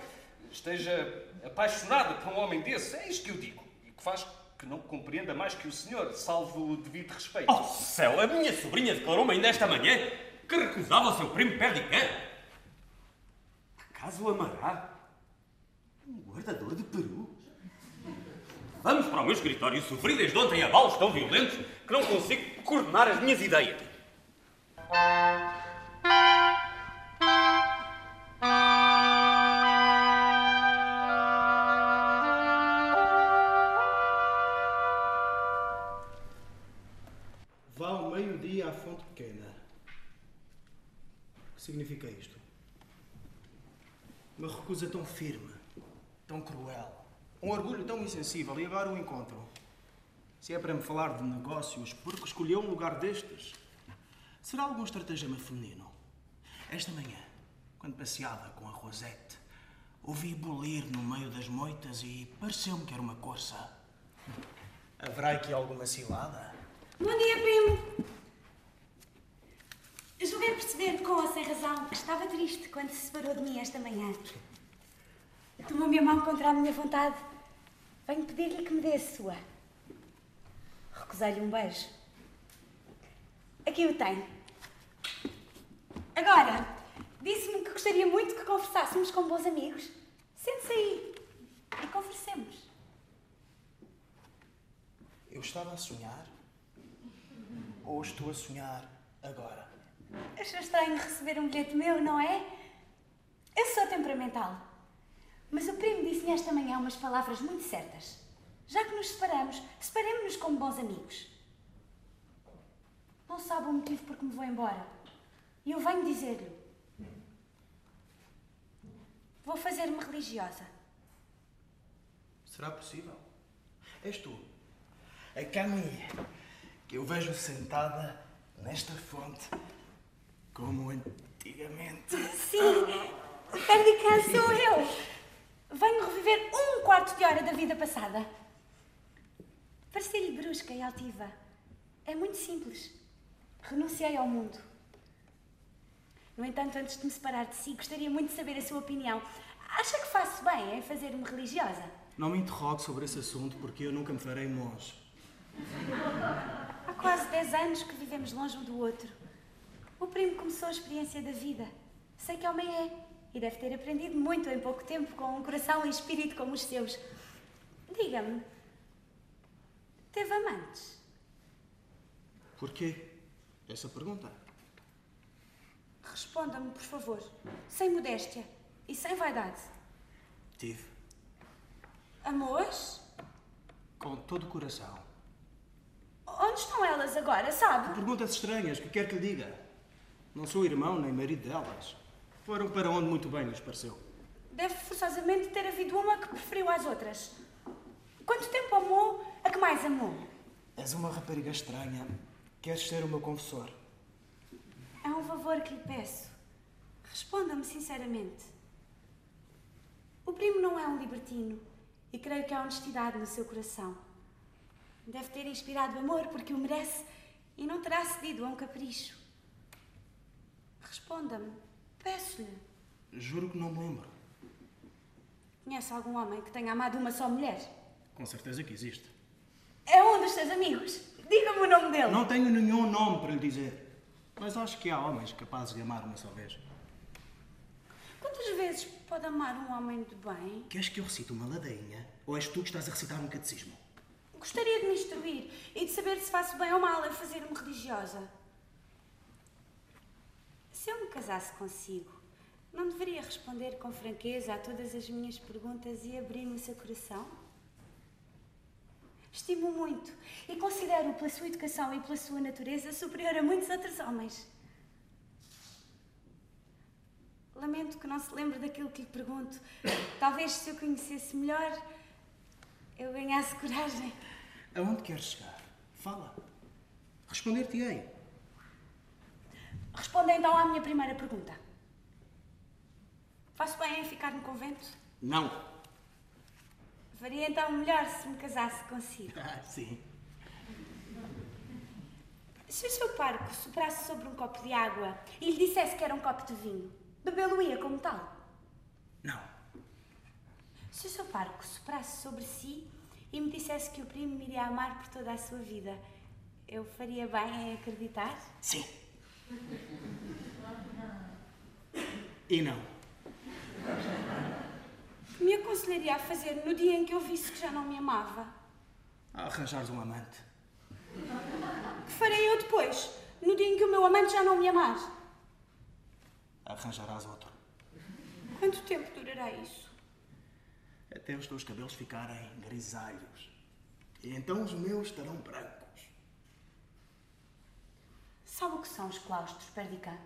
esteja 0.52 1.26
apaixonada 1.46 2.16
por 2.16 2.34
um 2.34 2.40
homem 2.40 2.60
desse. 2.60 2.98
É 2.98 3.08
isto 3.08 3.24
que 3.24 3.32
eu 3.32 3.38
digo. 3.38 3.64
E 3.86 3.92
que 3.92 4.04
faz 4.04 4.28
que 4.60 4.66
não 4.66 4.80
compreenda 4.80 5.34
mais 5.34 5.56
que 5.56 5.70
o 5.70 5.72
senhor, 5.72 6.14
salvo 6.14 6.74
o 6.74 6.76
devido 6.76 7.12
respeito. 7.12 7.50
Oh, 7.50 7.64
céu! 7.64 8.20
A 8.20 8.28
minha 8.28 8.52
sobrinha 8.62 8.96
declarou-me 8.96 9.32
ainda 9.32 9.48
esta 9.48 9.66
manhã 9.66 10.12
que 10.46 10.58
recusava 10.58 11.12
o 11.12 11.18
seu 11.18 11.30
primo 11.30 11.58
Perdicã. 11.58 12.06
Acaso 13.92 14.28
amará 14.28 14.94
um 16.06 16.20
guardador 16.30 16.76
de 16.76 16.84
peru? 16.84 17.14
Vamos 18.86 19.08
para 19.08 19.22
o 19.22 19.24
meu 19.24 19.34
escritório 19.34 19.82
sofri 19.82 20.16
desde 20.16 20.38
ontem 20.38 20.62
abalos 20.62 20.96
tão 20.98 21.12
violentos 21.12 21.58
que 21.88 21.92
não 21.92 22.06
consigo 22.06 22.62
coordenar 22.62 23.08
as 23.08 23.20
minhas 23.20 23.42
ideias. 23.42 23.82
Vá 37.76 37.88
ao 37.88 38.12
meio-dia 38.12 38.70
à 38.70 38.72
fonte 38.72 39.04
pequena. 39.06 39.48
O 41.50 41.56
que 41.56 41.62
significa 41.64 42.06
isto? 42.06 42.38
Uma 44.38 44.48
recusa 44.48 44.88
tão 44.88 45.04
firme, 45.04 45.56
tão 46.28 46.40
cruel, 46.40 47.05
um 47.46 47.52
orgulho 47.52 47.84
tão 47.84 48.02
insensível 48.02 48.60
e 48.60 48.66
agora 48.66 48.91
o 48.91 48.98
encontro. 48.98 49.38
Se 50.41 50.52
é 50.52 50.58
para 50.58 50.74
me 50.74 50.82
falar 50.82 51.10
de 51.10 51.24
negócios, 51.24 51.93
por 51.93 52.16
que 52.16 52.26
escolheu 52.26 52.60
um 52.60 52.68
lugar 52.68 53.00
destes? 53.00 53.54
Será 54.41 54.64
algum 54.64 54.84
estratagema 54.84 55.36
feminino? 55.38 55.86
Esta 56.72 56.91
manhã, 56.91 57.20
quando 57.78 57.96
passeava 57.96 58.50
com 58.56 58.68
a 58.68 58.72
Rosette, 58.72 59.38
ouvi 60.02 60.34
bolir 60.34 60.86
no 60.91 61.04
meio 61.04 61.30
das 61.30 61.48
moitas 61.48 62.02
e 62.02 62.28
pareceu-me 62.39 62.84
que 62.84 62.93
era 62.93 63.02
uma 63.02 63.16
corça. 63.16 63.56
Haverá 64.98 65.34
aqui 65.34 65.54
alguma 65.54 65.86
cilada? 65.86 66.52
Bom 67.00 67.16
dia, 67.16 67.41
primo. 67.43 68.08
Julguei 70.20 70.52
perceber, 70.52 71.04
com 71.04 71.12
ou 71.12 71.32
sem 71.32 71.43
razão, 71.43 71.86
que 71.86 71.93
estava 71.93 72.26
triste 72.26 72.70
quando 72.70 72.89
se 72.89 73.06
separou 73.06 73.36
de 73.36 73.41
mim 73.41 73.60
esta 73.60 73.78
manhã. 73.78 74.12
Tomou 75.68 75.88
minha 75.88 76.02
mão 76.02 76.22
contra 76.22 76.50
a 76.50 76.54
minha 76.54 76.74
vontade. 76.74 77.35
Venho 78.08 78.26
pedir-lhe 78.26 78.64
que 78.64 78.74
me 78.74 78.82
dê 78.82 78.95
a 78.95 78.99
sua. 78.99 79.36
Recusei-lhe 80.93 81.41
um 81.41 81.49
beijo. 81.49 81.88
Aqui 83.66 83.88
o 83.88 83.97
tem. 83.97 84.24
Agora, 86.16 86.68
disse-me 87.22 87.64
que 87.64 87.72
gostaria 87.72 88.06
muito 88.06 88.36
que 88.36 88.45
conversássemos 88.45 89.10
com 89.10 89.28
bons 89.28 89.45
amigos. 89.45 89.89
Sente-se 90.36 90.72
aí 90.72 91.16
e 91.84 91.88
conversemos. 91.88 92.70
Eu 95.32 95.41
estava 95.41 95.74
a 95.74 95.78
sonhar? 95.78 96.26
Ou 97.84 98.01
estou 98.01 98.30
a 98.30 98.34
sonhar 98.34 98.88
agora? 99.24 99.68
Achou 100.39 100.60
estranho 100.60 100.95
receber 100.95 101.39
um 101.39 101.47
bilhete 101.47 101.76
meu, 101.76 102.01
não 102.01 102.20
é? 102.20 102.45
Eu 103.56 103.66
sou 103.74 103.88
temperamental. 103.88 104.75
Mas 105.56 105.70
o 105.70 105.74
primo 105.76 106.03
disse-me 106.03 106.34
esta 106.34 106.51
manhã 106.51 106.78
umas 106.78 106.97
palavras 106.97 107.39
muito 107.39 107.64
certas. 107.64 108.18
Já 108.68 108.84
que 108.84 108.93
nos 108.93 109.08
separamos, 109.08 109.64
separemos-nos 109.80 110.36
como 110.36 110.60
bons 110.60 110.78
amigos. 110.78 111.28
Não 113.30 113.39
sabe 113.39 113.70
o 113.70 113.72
motivo 113.72 114.03
por 114.03 114.18
que 114.18 114.26
me 114.26 114.34
vou 114.34 114.43
embora. 114.43 114.86
E 115.66 115.72
eu 115.72 115.80
venho 115.80 116.03
dizer-lhe. 116.03 116.51
Vou 119.45 119.56
fazer-me 119.56 119.97
religiosa. 119.97 120.68
Será 122.53 122.70
possível? 122.72 123.16
És 124.03 124.18
tu, 124.18 124.38
a 125.38 125.45
Camille, 125.45 126.06
que 126.86 126.97
eu 126.97 127.06
vejo 127.06 127.34
sentada 127.34 128.22
nesta 128.58 128.91
fonte 128.91 129.47
como 130.53 130.89
antigamente. 130.89 132.18
Sim, 132.36 132.86
Perdicã 133.66 134.22
sou 134.22 134.51
eu. 134.51 135.14
Venho 135.76 136.06
reviver 136.06 136.52
um 136.54 136.84
quarto 136.84 137.18
de 137.18 137.26
hora 137.26 137.44
da 137.44 137.52
vida 137.52 137.76
passada. 137.76 138.26
Parecia-lhe 139.92 140.42
brusca 140.42 140.74
e 140.74 140.82
altiva. 140.82 141.30
É 142.06 142.16
muito 142.16 142.38
simples. 142.38 142.94
Renunciei 143.62 144.16
ao 144.16 144.26
mundo. 144.26 144.58
No 146.38 146.46
entanto, 146.46 146.78
antes 146.78 146.98
de 146.98 147.06
me 147.06 147.12
separar 147.12 147.48
de 147.48 147.56
si, 147.58 147.74
gostaria 147.74 148.10
muito 148.10 148.30
de 148.30 148.38
saber 148.38 148.58
a 148.58 148.62
sua 148.62 148.80
opinião. 148.80 149.22
Acha 149.78 150.00
que 150.00 150.06
faço 150.06 150.46
bem 150.46 150.78
em 150.78 150.82
fazer-me 150.82 151.26
religiosa? 151.26 151.84
Não 152.18 152.30
me 152.30 152.38
interrogue 152.38 152.82
sobre 152.82 153.04
esse 153.04 153.20
assunto 153.20 153.58
porque 153.58 153.84
eu 153.84 153.92
nunca 153.92 154.14
me 154.14 154.20
farei 154.20 154.48
monge. 154.48 154.94
Há 156.88 156.94
quase 156.94 157.28
10 157.28 157.54
anos 157.54 157.84
que 157.84 157.96
vivemos 157.96 158.32
longe 158.32 158.56
um 158.58 158.64
do 158.64 158.80
outro. 158.80 159.10
O 160.00 160.08
primo 160.08 160.38
começou 160.38 160.70
a 160.70 160.72
experiência 160.72 161.22
da 161.22 161.34
vida. 161.34 161.68
Sei 162.18 162.38
que 162.38 162.48
homem 162.48 162.66
é 162.66 162.92
e 163.36 163.40
deve 163.40 163.58
ter 163.58 163.74
aprendido 163.74 164.18
muito 164.18 164.50
em 164.50 164.60
pouco 164.62 164.82
tempo 164.86 165.14
com 165.16 165.38
um 165.38 165.44
coração 165.44 165.86
e 165.86 165.90
espírito 165.90 166.38
como 166.38 166.54
os 166.54 166.62
seus. 166.62 166.98
Diga-me, 167.94 168.42
teve 170.14 170.34
amantes? 170.34 170.98
Porquê? 172.58 173.10
Essa 173.68 173.90
pergunta. 173.90 174.32
Responda-me, 176.02 176.72
por 176.72 176.82
favor, 176.82 177.22
sem 177.68 177.90
modéstia 177.90 178.46
e 178.88 178.96
sem 178.96 179.16
vaidade. 179.16 179.62
Tive. 180.58 180.86
Amores? 182.24 183.02
Com 184.00 184.16
todo 184.16 184.46
o 184.46 184.50
coração. 184.50 184.98
Onde 186.26 186.60
estão 186.62 186.86
elas 186.86 187.18
agora, 187.18 187.52
sabe? 187.52 187.96
Perguntas 187.96 188.32
estranhas, 188.32 188.80
que 188.80 188.90
quer 188.90 189.10
que 189.10 189.16
lhe 189.16 189.36
diga? 189.36 189.60
Não 190.34 190.48
sou 190.48 190.64
irmão 190.64 191.02
nem 191.02 191.12
marido 191.12 191.50
delas. 191.50 192.05
Foram 192.46 192.70
para 192.70 192.91
onde 192.91 193.08
muito 193.10 193.28
bem 193.28 193.43
lhes 193.43 193.60
pareceu. 193.60 193.98
Deve 194.52 194.76
forçosamente 194.76 195.48
ter 195.48 195.66
havido 195.66 195.98
uma 195.98 196.20
que 196.20 196.28
preferiu 196.28 196.70
às 196.70 196.86
outras. 196.86 197.32
Quanto 198.24 198.48
tempo 198.50 198.76
amou 198.76 199.26
a 199.43 199.50
que 199.50 199.58
mais 199.58 199.84
amou? 199.84 200.14
És 200.78 200.93
uma 200.93 201.10
rapariga 201.10 201.50
estranha. 201.50 202.06
Queres 202.62 202.88
ser 202.88 203.04
o 203.04 203.08
meu 203.08 203.20
confessor? 203.20 203.68
É 205.04 205.10
um 205.10 205.24
favor 205.24 205.60
que 205.62 205.74
lhe 205.74 205.80
peço. 205.82 206.30
Responda-me 207.10 207.64
sinceramente. 207.64 208.46
O 210.24 210.32
primo 210.32 210.62
não 210.62 210.80
é 210.80 210.88
um 210.88 211.00
libertino 211.00 211.60
e 212.14 212.20
creio 212.20 212.46
que 212.46 212.54
há 212.54 212.62
honestidade 212.62 213.18
no 213.18 213.26
seu 213.26 213.46
coração. 213.46 213.98
Deve 215.08 215.30
ter 215.30 215.48
inspirado 215.48 215.98
amor 215.98 216.28
porque 216.28 216.54
o 216.54 216.60
merece 216.60 217.06
e 217.58 217.66
não 217.66 217.82
terá 217.82 218.06
cedido 218.06 218.46
a 218.46 218.50
um 218.50 218.56
capricho. 218.56 219.18
Responda-me. 220.82 221.64
Peço-lhe. 222.06 222.56
Juro 223.12 223.49
que 223.49 223.58
não 223.58 223.72
me 223.72 223.80
lembro. 223.80 224.08
Conhece 225.64 225.91
algum 225.91 226.16
homem 226.16 226.39
que 226.39 226.51
tenha 226.51 226.72
amado 226.72 226.99
uma 226.99 227.12
só 227.12 227.28
mulher? 227.28 227.60
Com 228.14 228.24
certeza 228.28 228.64
que 228.64 228.72
existe. 228.72 229.10
É 229.88 230.03
um 230.03 230.22
dos 230.22 230.32
seus 230.32 230.51
amigos. 230.51 231.01
Diga-me 231.28 231.62
o 231.62 231.68
nome 231.68 231.91
dele. 231.91 232.12
Não 232.12 232.28
tenho 232.28 232.47
nenhum 232.51 232.91
nome 232.91 233.22
para 233.22 233.32
lhe 233.32 233.39
dizer. 233.39 234.03
Mas 234.39 234.56
acho 234.56 234.78
que 234.78 234.91
há 234.91 234.99
homens 234.99 235.34
capazes 235.34 235.74
de 235.74 235.82
amar 235.82 236.03
uma 236.03 236.16
só 236.16 236.28
vez. 236.28 236.60
Quantas 238.22 238.56
vezes 238.56 238.86
pode 239.10 239.26
amar 239.26 239.56
um 239.56 239.74
homem 239.76 240.03
de 240.03 240.14
bem? 240.14 240.64
Queres 240.70 240.89
que 240.89 240.99
eu 240.99 241.06
recite 241.06 241.34
uma 241.34 241.47
ladainha? 241.47 242.08
Ou 242.28 242.36
és 242.36 242.47
tu 242.47 242.62
que 242.62 242.68
estás 242.68 242.88
a 242.88 242.91
recitar 242.91 243.20
um 243.20 243.28
catecismo? 243.28 243.76
Gostaria 244.38 244.80
de 244.80 244.86
me 244.86 244.93
instruir 244.93 245.49
e 245.74 245.86
de 245.86 245.91
saber 245.91 246.20
se 246.20 246.30
faço 246.30 246.56
bem 246.60 246.72
ou 246.72 246.80
mal 246.80 247.03
a 247.03 247.10
fazer-me 247.10 247.58
religiosa. 247.58 248.30
Se 250.86 250.92
eu 250.92 251.02
me 251.02 251.08
casasse 251.08 251.52
consigo, 251.54 252.12
não 252.72 252.88
deveria 252.88 253.20
responder 253.20 253.80
com 253.80 253.92
franqueza 253.92 254.54
a 254.54 254.60
todas 254.60 254.94
as 254.94 255.10
minhas 255.10 255.40
perguntas 255.40 256.06
e 256.06 256.16
abrir-me 256.16 256.58
o 256.58 256.60
seu 256.60 256.76
coração? 256.76 257.26
Estimo 259.34 259.72
muito 259.72 260.14
e 260.48 260.56
considero-o 260.58 261.16
pela 261.16 261.28
sua 261.28 261.48
educação 261.48 261.92
e 261.92 262.00
pela 262.02 262.16
sua 262.16 262.40
natureza 262.40 262.94
superior 262.94 263.36
a 263.36 263.42
muitos 263.42 263.68
outros 263.68 264.00
homens. 264.00 264.48
Lamento 267.56 267.98
que 267.98 268.06
não 268.06 268.20
se 268.20 268.32
lembre 268.36 268.60
daquilo 268.60 268.92
que 268.92 269.02
lhe 269.02 269.08
pergunto. 269.08 269.60
Talvez 270.20 270.52
se 270.52 270.70
eu 270.70 270.76
conhecesse 270.76 271.36
melhor, 271.36 271.82
eu 273.00 273.12
ganhasse 273.12 273.56
coragem. 273.56 274.14
Aonde 274.76 275.02
queres 275.02 275.32
chegar? 275.32 275.60
Fala. 275.96 276.36
Responder-te-ei. 277.28 278.14
Responda 279.96 280.34
então 280.34 280.56
à 280.56 280.66
minha 280.66 280.82
primeira 280.82 281.16
pergunta. 281.16 281.54
Faço 283.56 283.78
bem 283.80 284.02
em 284.02 284.06
ficar 284.06 284.32
no 284.32 284.41
convento? 284.41 284.86
Não. 285.22 285.50
Faria 287.16 287.50
então 287.50 287.72
melhor 287.72 288.06
se 288.06 288.28
me 288.28 288.38
casasse 288.38 288.84
consigo. 288.86 289.34
Ah, 289.39 289.62
sim. 289.64 290.04
Se 292.68 292.86
o 292.86 292.91
seu 292.91 293.10
parco 293.14 293.54
soprasse 293.54 294.06
sobre 294.06 294.28
um 294.28 294.36
copo 294.36 294.62
de 294.62 294.74
água 294.74 295.18
e 295.39 295.52
lhe 295.52 295.66
dissesse 295.66 295.96
que 295.96 296.04
era 296.04 296.14
um 296.14 296.20
copo 296.20 296.46
de 296.46 296.54
vinho, 296.56 296.91
bebê-lo-ia 297.24 297.78
como 297.78 297.98
tal? 298.00 298.36
Não. 299.24 299.41
Se 300.91 301.08
o 301.08 301.10
seu 301.10 301.26
parco 301.26 301.66
soprasse 301.66 302.22
sobre 302.22 302.43
si 302.43 302.86
e 303.32 303.39
me 303.39 303.50
dissesse 303.50 303.91
que 303.91 304.02
o 304.02 304.06
primo 304.06 304.38
me 304.38 304.46
iria 304.46 304.66
amar 304.66 304.98
por 304.98 305.08
toda 305.08 305.32
a 305.32 305.38
sua 305.38 305.60
vida, 305.60 305.98
eu 306.68 306.84
faria 306.84 307.28
bem 307.28 307.70
em 307.70 307.74
acreditar? 307.76 308.38
Sim. 308.60 308.86
E 312.50 312.62
não. 312.62 312.80
Que 315.38 315.43
me 315.43 315.54
aconselharia 315.56 316.16
a 316.16 316.20
fazer 316.20 316.64
no 316.66 316.74
dia 316.76 316.93
em 316.93 317.06
que 317.06 317.14
eu 317.14 317.20
visse 317.20 317.52
que 317.52 317.60
já 317.60 317.72
não 317.72 317.84
me 317.84 317.98
amava? 317.98 318.48
A 319.34 319.43
arranjares 319.43 319.89
um 319.89 320.00
amante. 320.00 320.39
Que 322.06 322.12
farei 322.12 322.50
eu 322.50 322.58
depois, 322.60 323.10
no 323.41 323.56
dia 323.56 323.68
em 323.68 323.78
que 323.78 323.84
o 323.84 323.91
meu 323.91 324.06
amante 324.06 324.32
já 324.32 324.43
não 324.43 324.58
me 324.58 324.68
amar? 324.68 324.98
Arranjarás 326.66 327.26
outro. 327.26 327.50
Quanto 328.60 328.82
tempo 328.84 329.10
durará 329.20 329.52
isso? 329.52 329.91
Até 331.14 331.36
os 331.36 331.48
teus 331.48 331.64
cabelos 331.64 331.93
ficarem 331.93 332.50
grisalhos. 332.60 333.50
E 334.24 334.36
então 334.36 334.64
os 334.64 334.74
meus 334.74 335.08
estarão 335.08 335.36
brancos. 335.38 335.75
Sabe 338.58 338.76
o 338.76 338.80
que 338.80 338.88
são 338.88 339.10
os 339.10 339.18
claustros, 339.18 339.70
Perdican? 339.72 340.18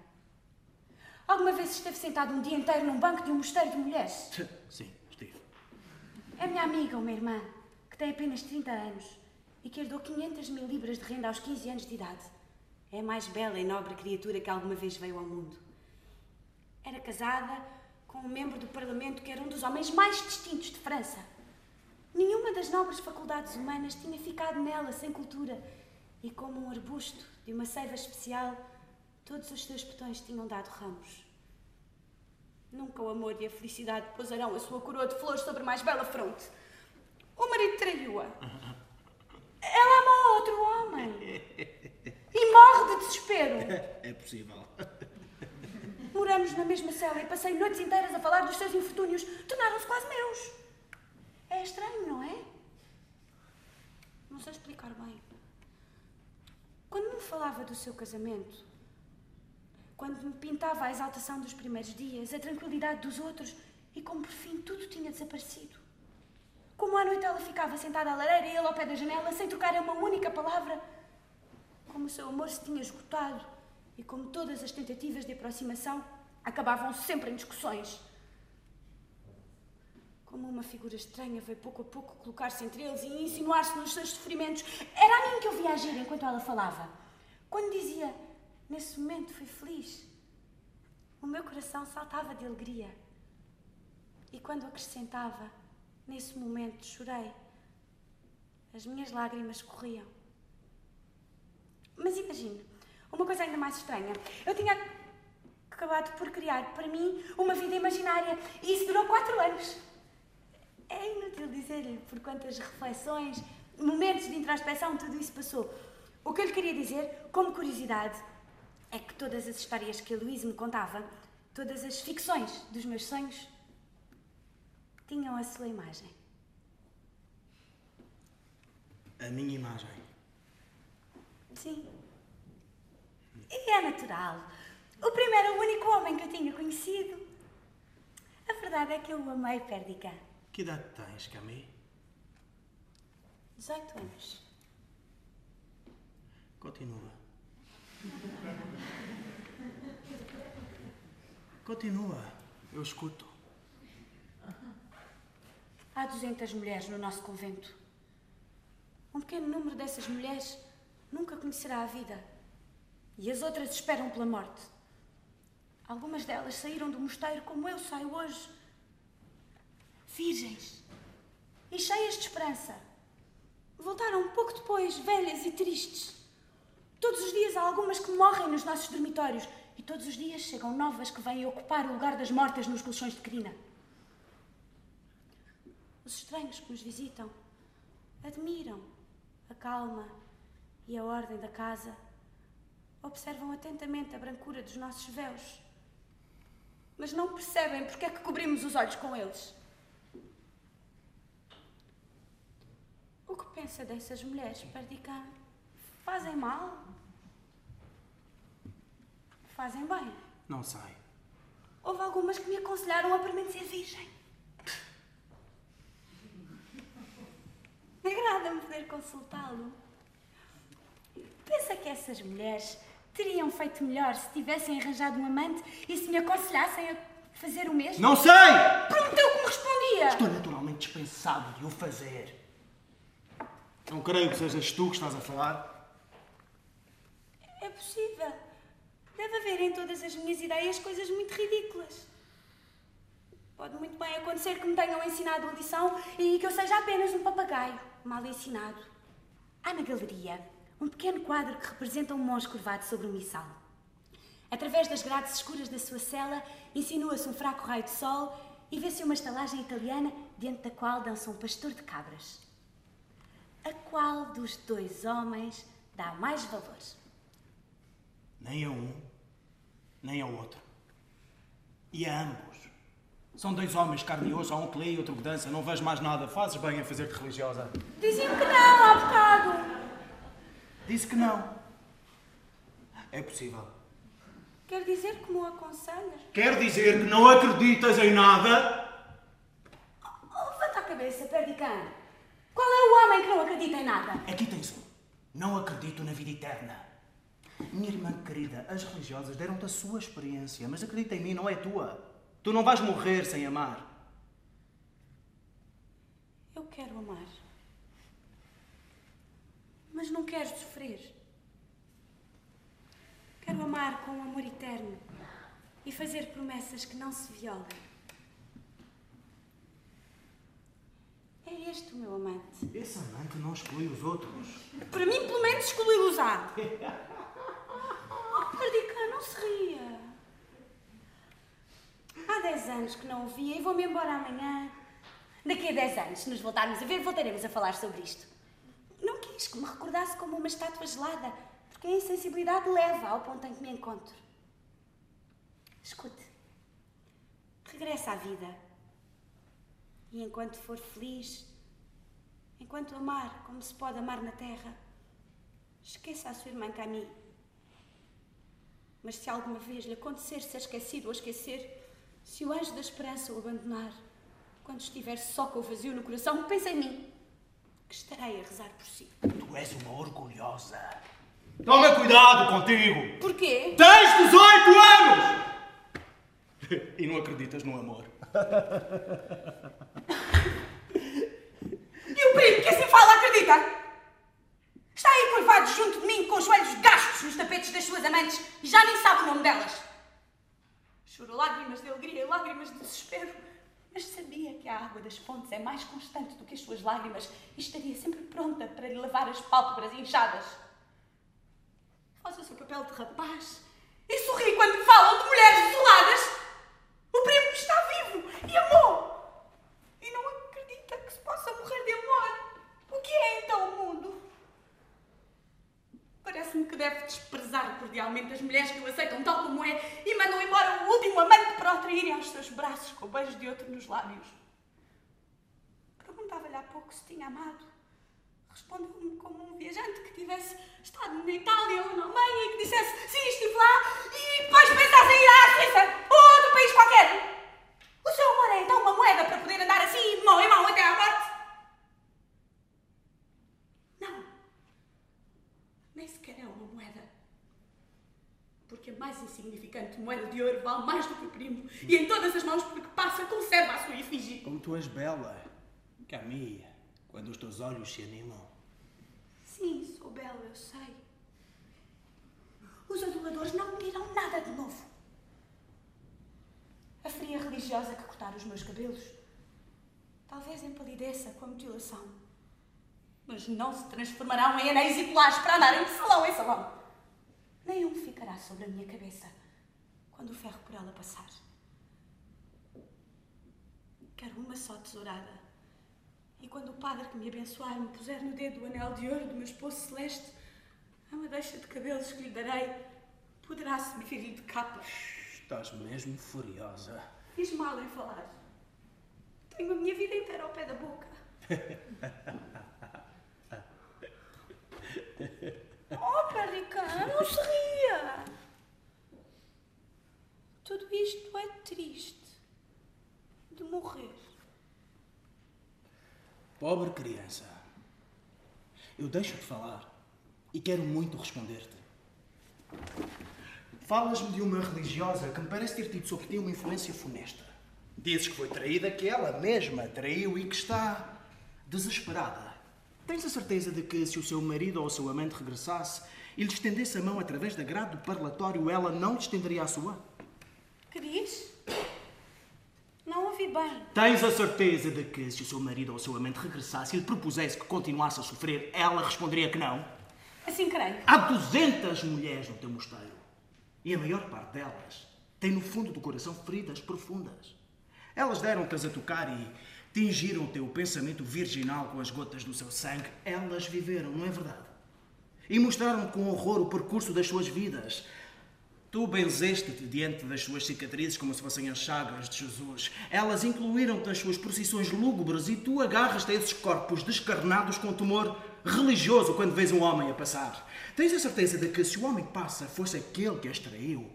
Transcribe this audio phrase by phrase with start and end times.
[1.28, 4.30] Alguma vez esteve sentado um dia inteiro num banco de um mosteiro de mulheres?
[4.70, 5.34] Sim, estive.
[6.38, 7.42] É minha amiga, uma irmã,
[7.90, 9.20] que tem apenas 30 anos
[9.64, 12.24] e que herdou 500 mil libras de renda aos 15 anos de idade.
[12.92, 15.58] É a mais bela e nobre criatura que alguma vez veio ao mundo.
[16.84, 17.60] Era casada
[18.08, 21.18] com um membro do Parlamento que era um dos homens mais distintos de França.
[22.14, 25.60] Nenhuma das nobres faculdades humanas tinha ficado nela sem cultura
[26.22, 28.56] e, como um arbusto de uma seiva especial,
[29.26, 31.26] todos os seus botões tinham dado ramos.
[32.72, 35.82] Nunca o amor e a felicidade pousarão a sua coroa de flores sobre a mais
[35.82, 36.48] bela fronte.
[37.36, 38.26] O marido traiu-a.
[39.64, 41.42] Ela amou outro homem.
[42.36, 43.56] E morre de desespero.
[44.04, 44.64] É possível.
[46.14, 49.24] Moramos na mesma cela e passei noites inteiras a falar dos seus infortúnios.
[49.48, 50.52] Tornaram-se quase meus.
[51.50, 52.44] É estranho, não é?
[54.30, 55.29] Não sei explicar bem.
[56.90, 58.66] Quando me falava do seu casamento,
[59.96, 63.56] quando me pintava a exaltação dos primeiros dias, a tranquilidade dos outros
[63.96, 65.78] e como por fim tudo tinha desaparecido.
[66.76, 69.48] Como à noite ela ficava sentada à lareira e ele ao pé da janela sem
[69.48, 70.82] trocar uma única palavra.
[71.90, 73.46] Como o seu amor se tinha esgotado
[73.98, 76.04] e como todas as tentativas de aproximação
[76.44, 78.00] acabavam sempre em discussões.
[80.30, 84.10] Como uma figura estranha veio pouco a pouco colocar-se entre eles e insinuar-se nos seus
[84.12, 84.64] sofrimentos.
[84.96, 86.88] Era a mim que eu via agir enquanto ela falava.
[87.50, 88.14] Quando dizia,
[88.70, 90.06] nesse momento fui feliz,
[91.20, 92.90] o meu coração saltava de alegria.
[94.32, 95.52] E quando acrescentava,
[96.08, 97.34] nesse momento chorei,
[98.72, 100.06] as minhas lágrimas corriam.
[101.98, 102.64] Mas imagine,
[103.12, 104.14] uma coisa ainda mais estranha.
[104.46, 104.78] Eu tinha
[105.72, 109.89] acabado por criar para mim uma vida imaginária e isso durou quatro anos.
[110.90, 113.42] É inútil dizer-lhe por quantas reflexões,
[113.78, 115.74] momentos de introspeção tudo isso passou.
[116.24, 118.20] O que eu lhe queria dizer, como curiosidade,
[118.92, 121.04] é que todas as histórias que a Luísa me contava,
[121.54, 123.48] todas as ficções dos meus sonhos,
[125.08, 126.10] tinham a sua imagem.
[129.20, 129.90] A minha imagem.
[131.54, 131.86] Sim.
[133.52, 134.42] E é natural.
[135.02, 137.28] O primeiro e o único homem que eu tinha conhecido.
[138.48, 140.12] A verdade é que eu o amei, Perdica.
[140.52, 141.68] Que idade tens, Camille?
[143.58, 144.42] 18 anos.
[146.60, 147.12] Continua.
[151.66, 152.34] Continua.
[152.74, 153.28] Eu escuto.
[155.96, 157.76] Há 200 mulheres no nosso convento.
[159.14, 160.58] Um pequeno número dessas mulheres
[161.12, 162.24] nunca conhecerá a vida.
[163.18, 164.62] E as outras esperam pela morte.
[165.88, 168.50] Algumas delas saíram do mosteiro como eu saio hoje.
[170.16, 170.84] Virgens.
[171.72, 172.76] E cheias de esperança.
[173.78, 176.16] Voltaram pouco depois, velhas e tristes.
[177.00, 179.48] Todos os dias há algumas que morrem nos nossos dormitórios.
[179.78, 183.14] E todos os dias chegam novas que vêm ocupar o lugar das mortas nos colchões
[183.14, 183.54] de crina.
[186.06, 187.30] Os estranhos que nos visitam
[188.24, 188.82] admiram
[189.50, 190.08] a calma
[190.88, 191.96] e a ordem da casa,
[193.02, 195.60] observam atentamente a brancura dos nossos véus,
[196.98, 199.54] mas não percebem porque é que cobrimos os olhos com eles.
[203.30, 205.24] O que pensa dessas mulheres, Perdicã?
[206.04, 206.84] Fazem mal?
[209.56, 210.12] Fazem bem?
[210.48, 210.98] Não sei.
[211.84, 214.10] Houve algumas que me aconselharam a permanecer virgem.
[218.04, 219.72] Agrada-me poder consultá-lo.
[221.46, 222.80] Pensa que essas mulheres
[223.14, 226.96] teriam feito melhor se tivessem arranjado um amante e se me aconselhassem a
[227.34, 228.02] fazer o mesmo?
[228.02, 228.32] Não sei!
[228.88, 230.08] Prometeu que me respondia!
[230.08, 232.39] Estou naturalmente dispensado de o fazer.
[233.90, 235.90] Não creio que sejas tu que estás a falar.
[237.60, 238.32] É possível.
[239.18, 242.08] Deve haver em todas as minhas ideias coisas muito ridículas.
[243.58, 247.14] Pode muito bem acontecer que me tenham ensinado a lição e que eu seja apenas
[247.16, 248.82] um papagaio mal ensinado.
[249.64, 250.40] Há na galeria
[250.80, 253.46] um pequeno quadro que representa um monge curvado sobre um missal.
[254.52, 258.40] Através das grades escuras da sua cela, insinua-se um fraco raio de sol
[258.72, 262.49] e vê-se uma estalagem italiana diante da qual dança um pastor de cabras.
[263.70, 265.64] A qual dos dois homens
[265.96, 266.76] dá mais valor?
[268.42, 268.92] Nem a um,
[270.02, 270.60] nem ao outro.
[271.94, 272.58] E a ambos.
[273.38, 275.52] São dois homens, carne e osso, há um que lê e outro que dança.
[275.52, 276.28] Não vejo mais nada.
[276.28, 277.70] Fazes bem em fazer-te religiosa.
[278.00, 279.52] Diziam que não, há bocado.
[280.88, 281.54] Disse que não.
[283.12, 283.68] É possível.
[284.68, 286.22] Quer dizer que me aconselhas?
[286.34, 288.90] Quer dizer que não acreditas em nada?
[290.04, 291.99] Oh, levanta a cabeça, Perdicã.
[292.54, 294.14] Qual é o homem que não acredita em nada?
[294.32, 294.82] Aqui tens um.
[295.34, 296.86] Não acredito na vida eterna.
[297.74, 301.56] Minha irmã querida, as religiosas deram-te a sua experiência, mas acredita em mim, não é
[301.56, 302.04] tua.
[302.42, 303.86] Tu não vais morrer sem amar.
[306.56, 307.28] Eu quero amar.
[309.94, 311.16] Mas não quero sofrer.
[313.42, 314.98] Quero amar com um amor eterno
[315.86, 317.89] e fazer promessas que não se violem.
[321.50, 322.70] É este o meu amante.
[322.76, 324.48] Esse amante não exclui os outros.
[324.92, 326.54] Para mim, pelo menos, exclui-los-á.
[328.12, 330.00] Oh, Perdica, não se ria.
[332.28, 334.72] Há 10 anos que não o via e vou-me embora amanhã.
[335.44, 338.28] Daqui a 10 anos, se nos voltarmos a ver, voltaremos a falar sobre isto.
[339.02, 341.34] Não quis que me recordasse como uma estátua gelada,
[341.72, 344.14] porque a insensibilidade leva ao ponto em que me encontro.
[345.82, 346.28] Escute.
[347.72, 348.69] Regressa à vida.
[350.12, 351.46] E enquanto for feliz,
[352.60, 354.76] enquanto amar como se pode amar na terra,
[355.84, 357.10] esqueça a sua irmã Camille.
[359.04, 361.80] Mas se alguma vez lhe acontecer ser esquecido ou esquecer,
[362.24, 363.94] se o anjo da esperança o abandonar,
[364.64, 367.12] quando estiver só com o vazio no coração, pense em mim,
[367.88, 369.10] que estarei a rezar por si.
[369.22, 370.80] Tu és uma orgulhosa.
[371.66, 373.20] Toma cuidado contigo!
[373.20, 373.76] Porquê?
[373.78, 374.36] Tens 18
[374.80, 375.49] anos!
[376.98, 378.06] E não acreditas no amor.
[382.08, 383.80] E o primo que assim fala acredita?
[384.96, 388.46] Está aí curvado junto de mim com os joelhos gastos nos tapetes das suas amantes
[388.62, 389.82] e já nem sabe o nome delas.
[391.06, 393.30] Chorou lágrimas de alegria e lágrimas de desespero
[393.94, 397.30] Mas sabia que a água das fontes é mais constante do que as suas lágrimas
[397.58, 400.46] e estaria sempre pronta para lhe lavar as pálpebras inchadas.
[402.22, 403.62] Faz o seu papel de rapaz
[404.08, 406.39] e sorri quando falam de mulheres desoladas.
[416.80, 420.94] Deve desprezar cordialmente as mulheres que o aceitam tal como é e mandam embora o
[420.94, 424.28] último amante para o traírem aos seus braços com o beijo de outro nos lábios.
[426.06, 427.68] Perguntava-lhe há pouco se tinha amado.
[428.50, 433.08] Respondeu-me como um viajante que tivesse estado na Itália ou na Alemanha e que dissesse
[433.10, 433.74] sim, estive lá
[434.16, 437.39] e depois pensasse em ir à Suíça ou outro país qualquer.
[438.10, 440.66] O seu amor é então uma moeda para poder andar assim de mão em mão
[440.66, 441.32] até à morte?
[444.00, 444.26] Não.
[445.94, 447.04] Nem sequer é uma moeda.
[448.68, 451.70] Porque a mais insignificante moeda de ouro vale mais do que o primo.
[451.84, 454.42] E em todas as mãos porque passa conserva a sua efígie.
[454.42, 455.40] Como tu és bela,
[456.08, 456.66] Camille,
[457.10, 458.50] quando os teus olhos se animam.
[459.44, 460.98] Sim, sou bela, eu sei.
[462.88, 464.89] Os aduladores não me dirão nada de novo.
[467.04, 469.00] A fria religiosa que cortara os meus cabelos
[470.28, 472.08] talvez empalideça com a mutilação.
[473.26, 476.80] Mas não se transformarão em anéis e colares para andarem de salão em salão.
[477.66, 479.28] Nenhum ficará sobre a minha cabeça
[480.12, 481.26] quando o ferro por ela passar.
[484.18, 485.40] Quero uma só tesourada.
[486.42, 489.28] E quando o padre que me abençoar me puser no dedo o anel de ouro
[489.28, 490.34] do meu esposo celeste,
[491.12, 492.70] a madeixa de cabelos que lhe darei
[493.42, 494.82] poderá servir-lhe de capa.
[495.50, 497.02] Estás mesmo furiosa.
[497.34, 498.24] Fiz mal em falar.
[499.58, 501.08] Tenho a minha vida inteira ao pé da boca.
[505.92, 508.24] Oh, Pericã, não se ria.
[510.64, 512.40] Tudo isto é triste.
[513.52, 514.16] De morrer.
[516.60, 517.44] Pobre criança.
[519.00, 519.92] Eu deixo-te falar
[520.54, 521.76] e quero muito responder-te.
[523.90, 527.44] Falas-me de uma religiosa que me parece ter tido sobre ti uma influência funesta.
[527.98, 531.18] Dizes que foi traída, que ela mesma traiu e que está
[531.66, 532.54] desesperada.
[533.08, 536.04] Tens a certeza de que se o seu marido ou o seu amante regressasse
[536.38, 539.68] e lhe estendesse a mão através da grade do parlatório, ela não lhe estenderia a
[539.68, 539.98] sua?
[540.92, 541.52] Que diz?
[543.08, 543.82] Não ouvi bem.
[543.96, 547.00] Tens a certeza de que se o seu marido ou o seu amante regressasse e
[547.00, 549.84] lhe propusesse que continuasse a sofrer, ela responderia que não?
[550.46, 550.98] Assim creio.
[551.08, 553.19] Há 200 mulheres no teu mosteiro.
[553.84, 555.08] E a maior parte delas
[555.40, 557.56] tem no fundo do coração feridas profundas.
[558.16, 559.48] Elas deram-te a tocar e
[559.94, 563.10] tingiram o teu pensamento virginal com as gotas do seu sangue.
[563.24, 564.68] Elas viveram, não é verdade?
[565.50, 568.04] E mostraram com horror o percurso das suas vidas.
[568.92, 572.92] Tu benzeste-te diante das suas cicatrizes como se fossem as chagas de Jesus.
[573.10, 578.36] Elas incluíram-te nas suas procissões lúgubres e tu agarras-te a esses corpos descarnados com temor
[578.66, 580.68] religioso quando vês um homem a passar.
[580.96, 584.10] Tens a certeza de que se o homem passa fosse aquele que as traiu,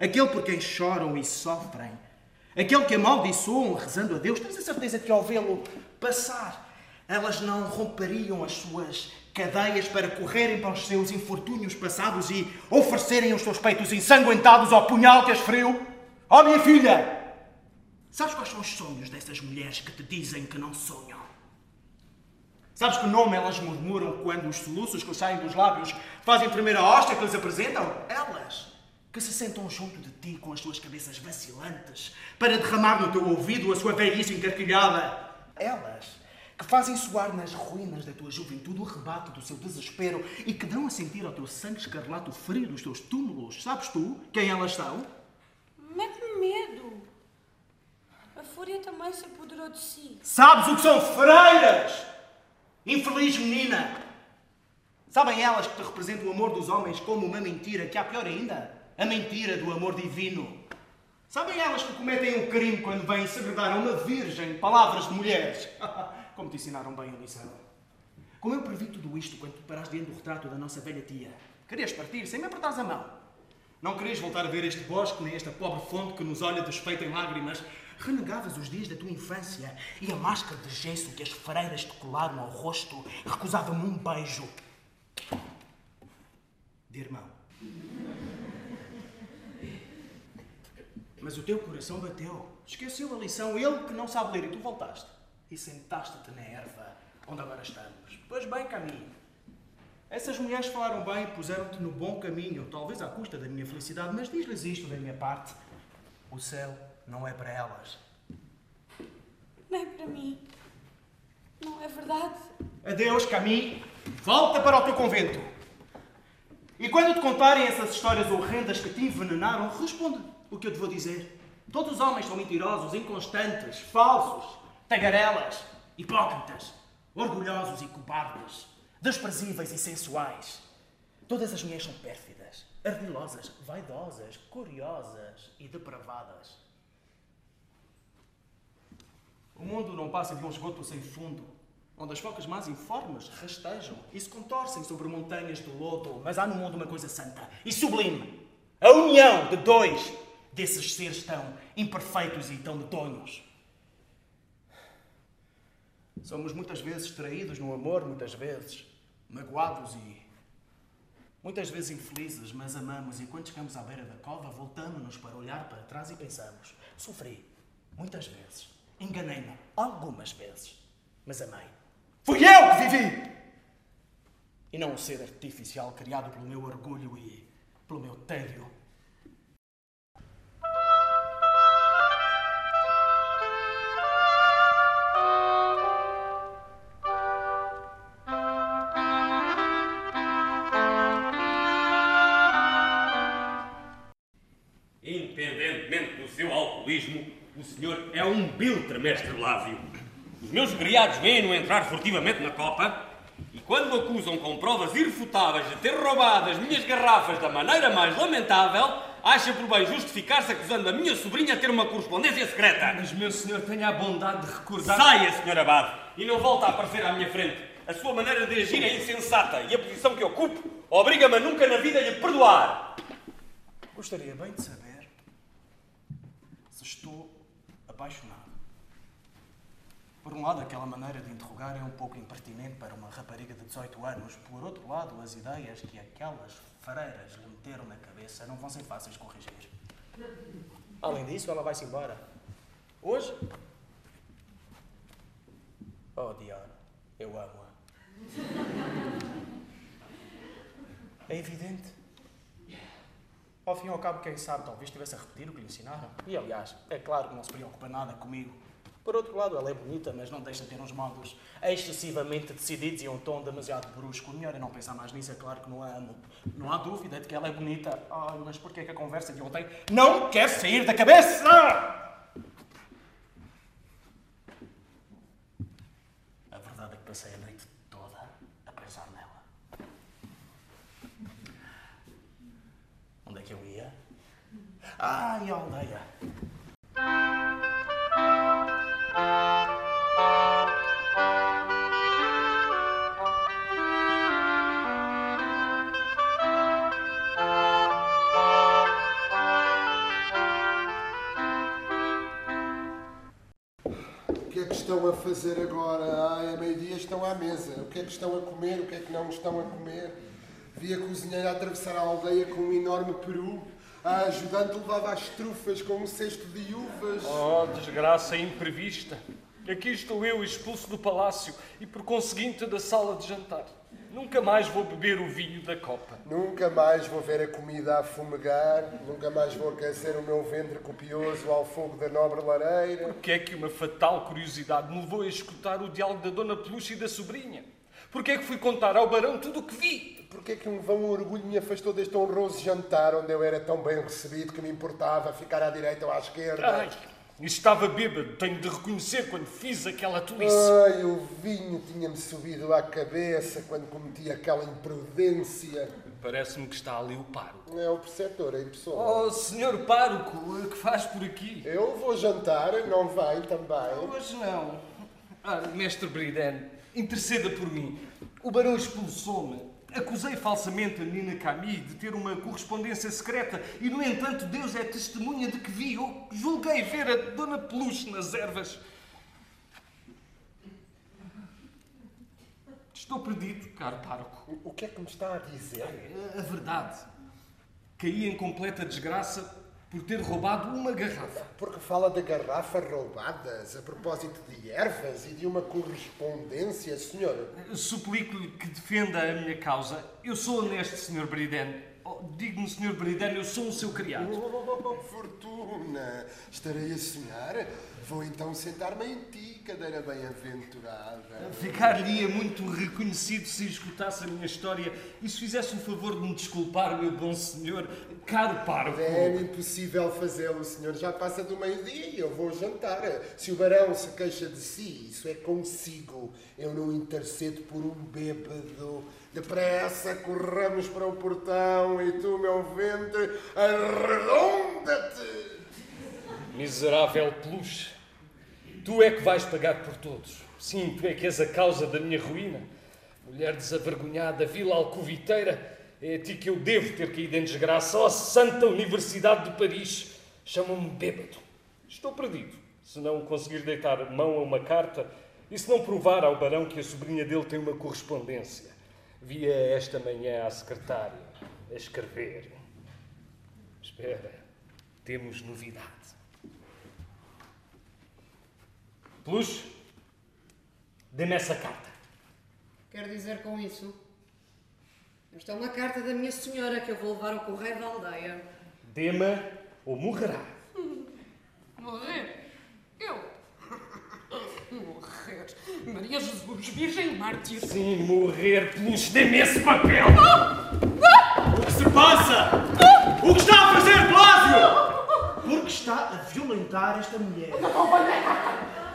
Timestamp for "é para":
107.26-107.50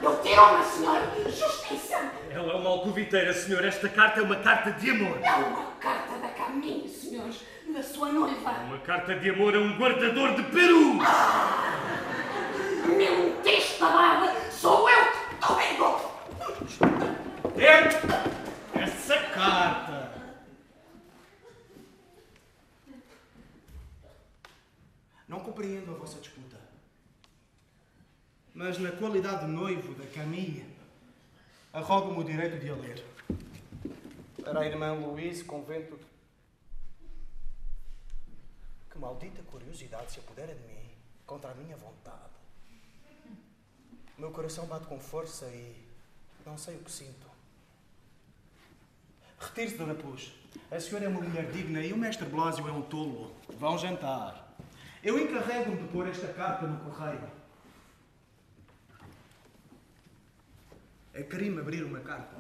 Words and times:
Eu 0.02 0.22
tiro 0.22 0.42
uma 0.42 0.64
senhora! 0.64 1.12
Justiça! 1.26 2.12
Ela 2.30 2.54
é 2.54 2.56
uma 2.56 2.70
alcoviteira, 2.70 3.34
senhor. 3.34 3.66
Esta 3.66 3.90
carta 3.90 4.22
é 4.22 4.24
uma 4.24 4.38
carta 4.38 4.72
de 4.72 4.92
amor. 4.92 5.20
É 5.22 5.32
uma 5.36 5.72
carta 5.80 6.18
da 6.20 6.30
caminho, 6.30 6.88
senhores, 6.88 7.42
da 7.68 7.84
sua 7.84 8.10
noiva. 8.10 8.52
Uma 8.52 8.80
carta 8.80 9.16
de 9.16 9.30
amor 9.30 9.56
a 9.56 9.60
um 9.60 9.78
guardador 9.78 10.36
de 10.36 10.44
peru. 10.44 11.00
Ah, 11.02 11.84
meu 12.88 13.36
testabada, 13.44 14.34
sou 14.52 14.90
eu, 14.90 15.06
Domingo! 15.46 16.00
É 17.58 18.82
essa 18.82 19.18
carta. 19.34 20.12
Não 25.28 25.40
compreendo 25.42 25.92
a 25.92 25.96
vossa. 25.96 26.19
Mas 28.60 28.78
na 28.78 28.92
qualidade 28.92 29.46
de 29.46 29.52
noivo 29.54 29.94
da 29.94 30.06
Camille, 30.08 30.66
arrogo-me 31.72 32.20
o 32.20 32.24
direito 32.26 32.60
de 32.60 32.70
a 32.70 32.76
ler. 32.76 33.06
Para 34.44 34.60
a 34.60 34.66
irmã 34.66 34.92
Louise, 34.92 35.46
convento. 35.46 35.98
Que 38.92 38.98
maldita 39.00 39.42
curiosidade 39.44 40.12
se 40.12 40.20
apodera 40.20 40.54
de 40.54 40.62
mim, 40.68 40.90
contra 41.26 41.52
a 41.52 41.54
minha 41.54 41.78
vontade. 41.78 42.34
Meu 44.18 44.30
coração 44.32 44.66
bate 44.66 44.88
com 44.88 45.00
força 45.00 45.46
e 45.46 45.82
não 46.46 46.58
sei 46.58 46.76
o 46.76 46.80
que 46.80 46.92
sinto. 46.92 47.28
Retire-se, 49.40 49.78
Dona 49.78 49.96
Pus. 49.96 50.34
A 50.70 50.78
senhora 50.82 51.06
é 51.06 51.08
uma 51.08 51.22
mulher 51.22 51.50
digna 51.50 51.82
e 51.82 51.94
o 51.94 51.98
mestre 51.98 52.28
Blásio 52.28 52.68
é 52.68 52.72
um 52.74 52.82
tolo. 52.82 53.34
Vão 53.58 53.78
jantar. 53.78 54.54
Eu 55.02 55.18
encarrego-me 55.18 55.78
de 55.78 55.88
pôr 55.88 56.10
esta 56.10 56.28
carta 56.34 56.68
no 56.68 56.78
correio. 56.84 57.39
É 61.14 61.24
crime 61.24 61.60
abrir 61.60 61.84
uma 61.84 62.00
carta. 62.00 62.36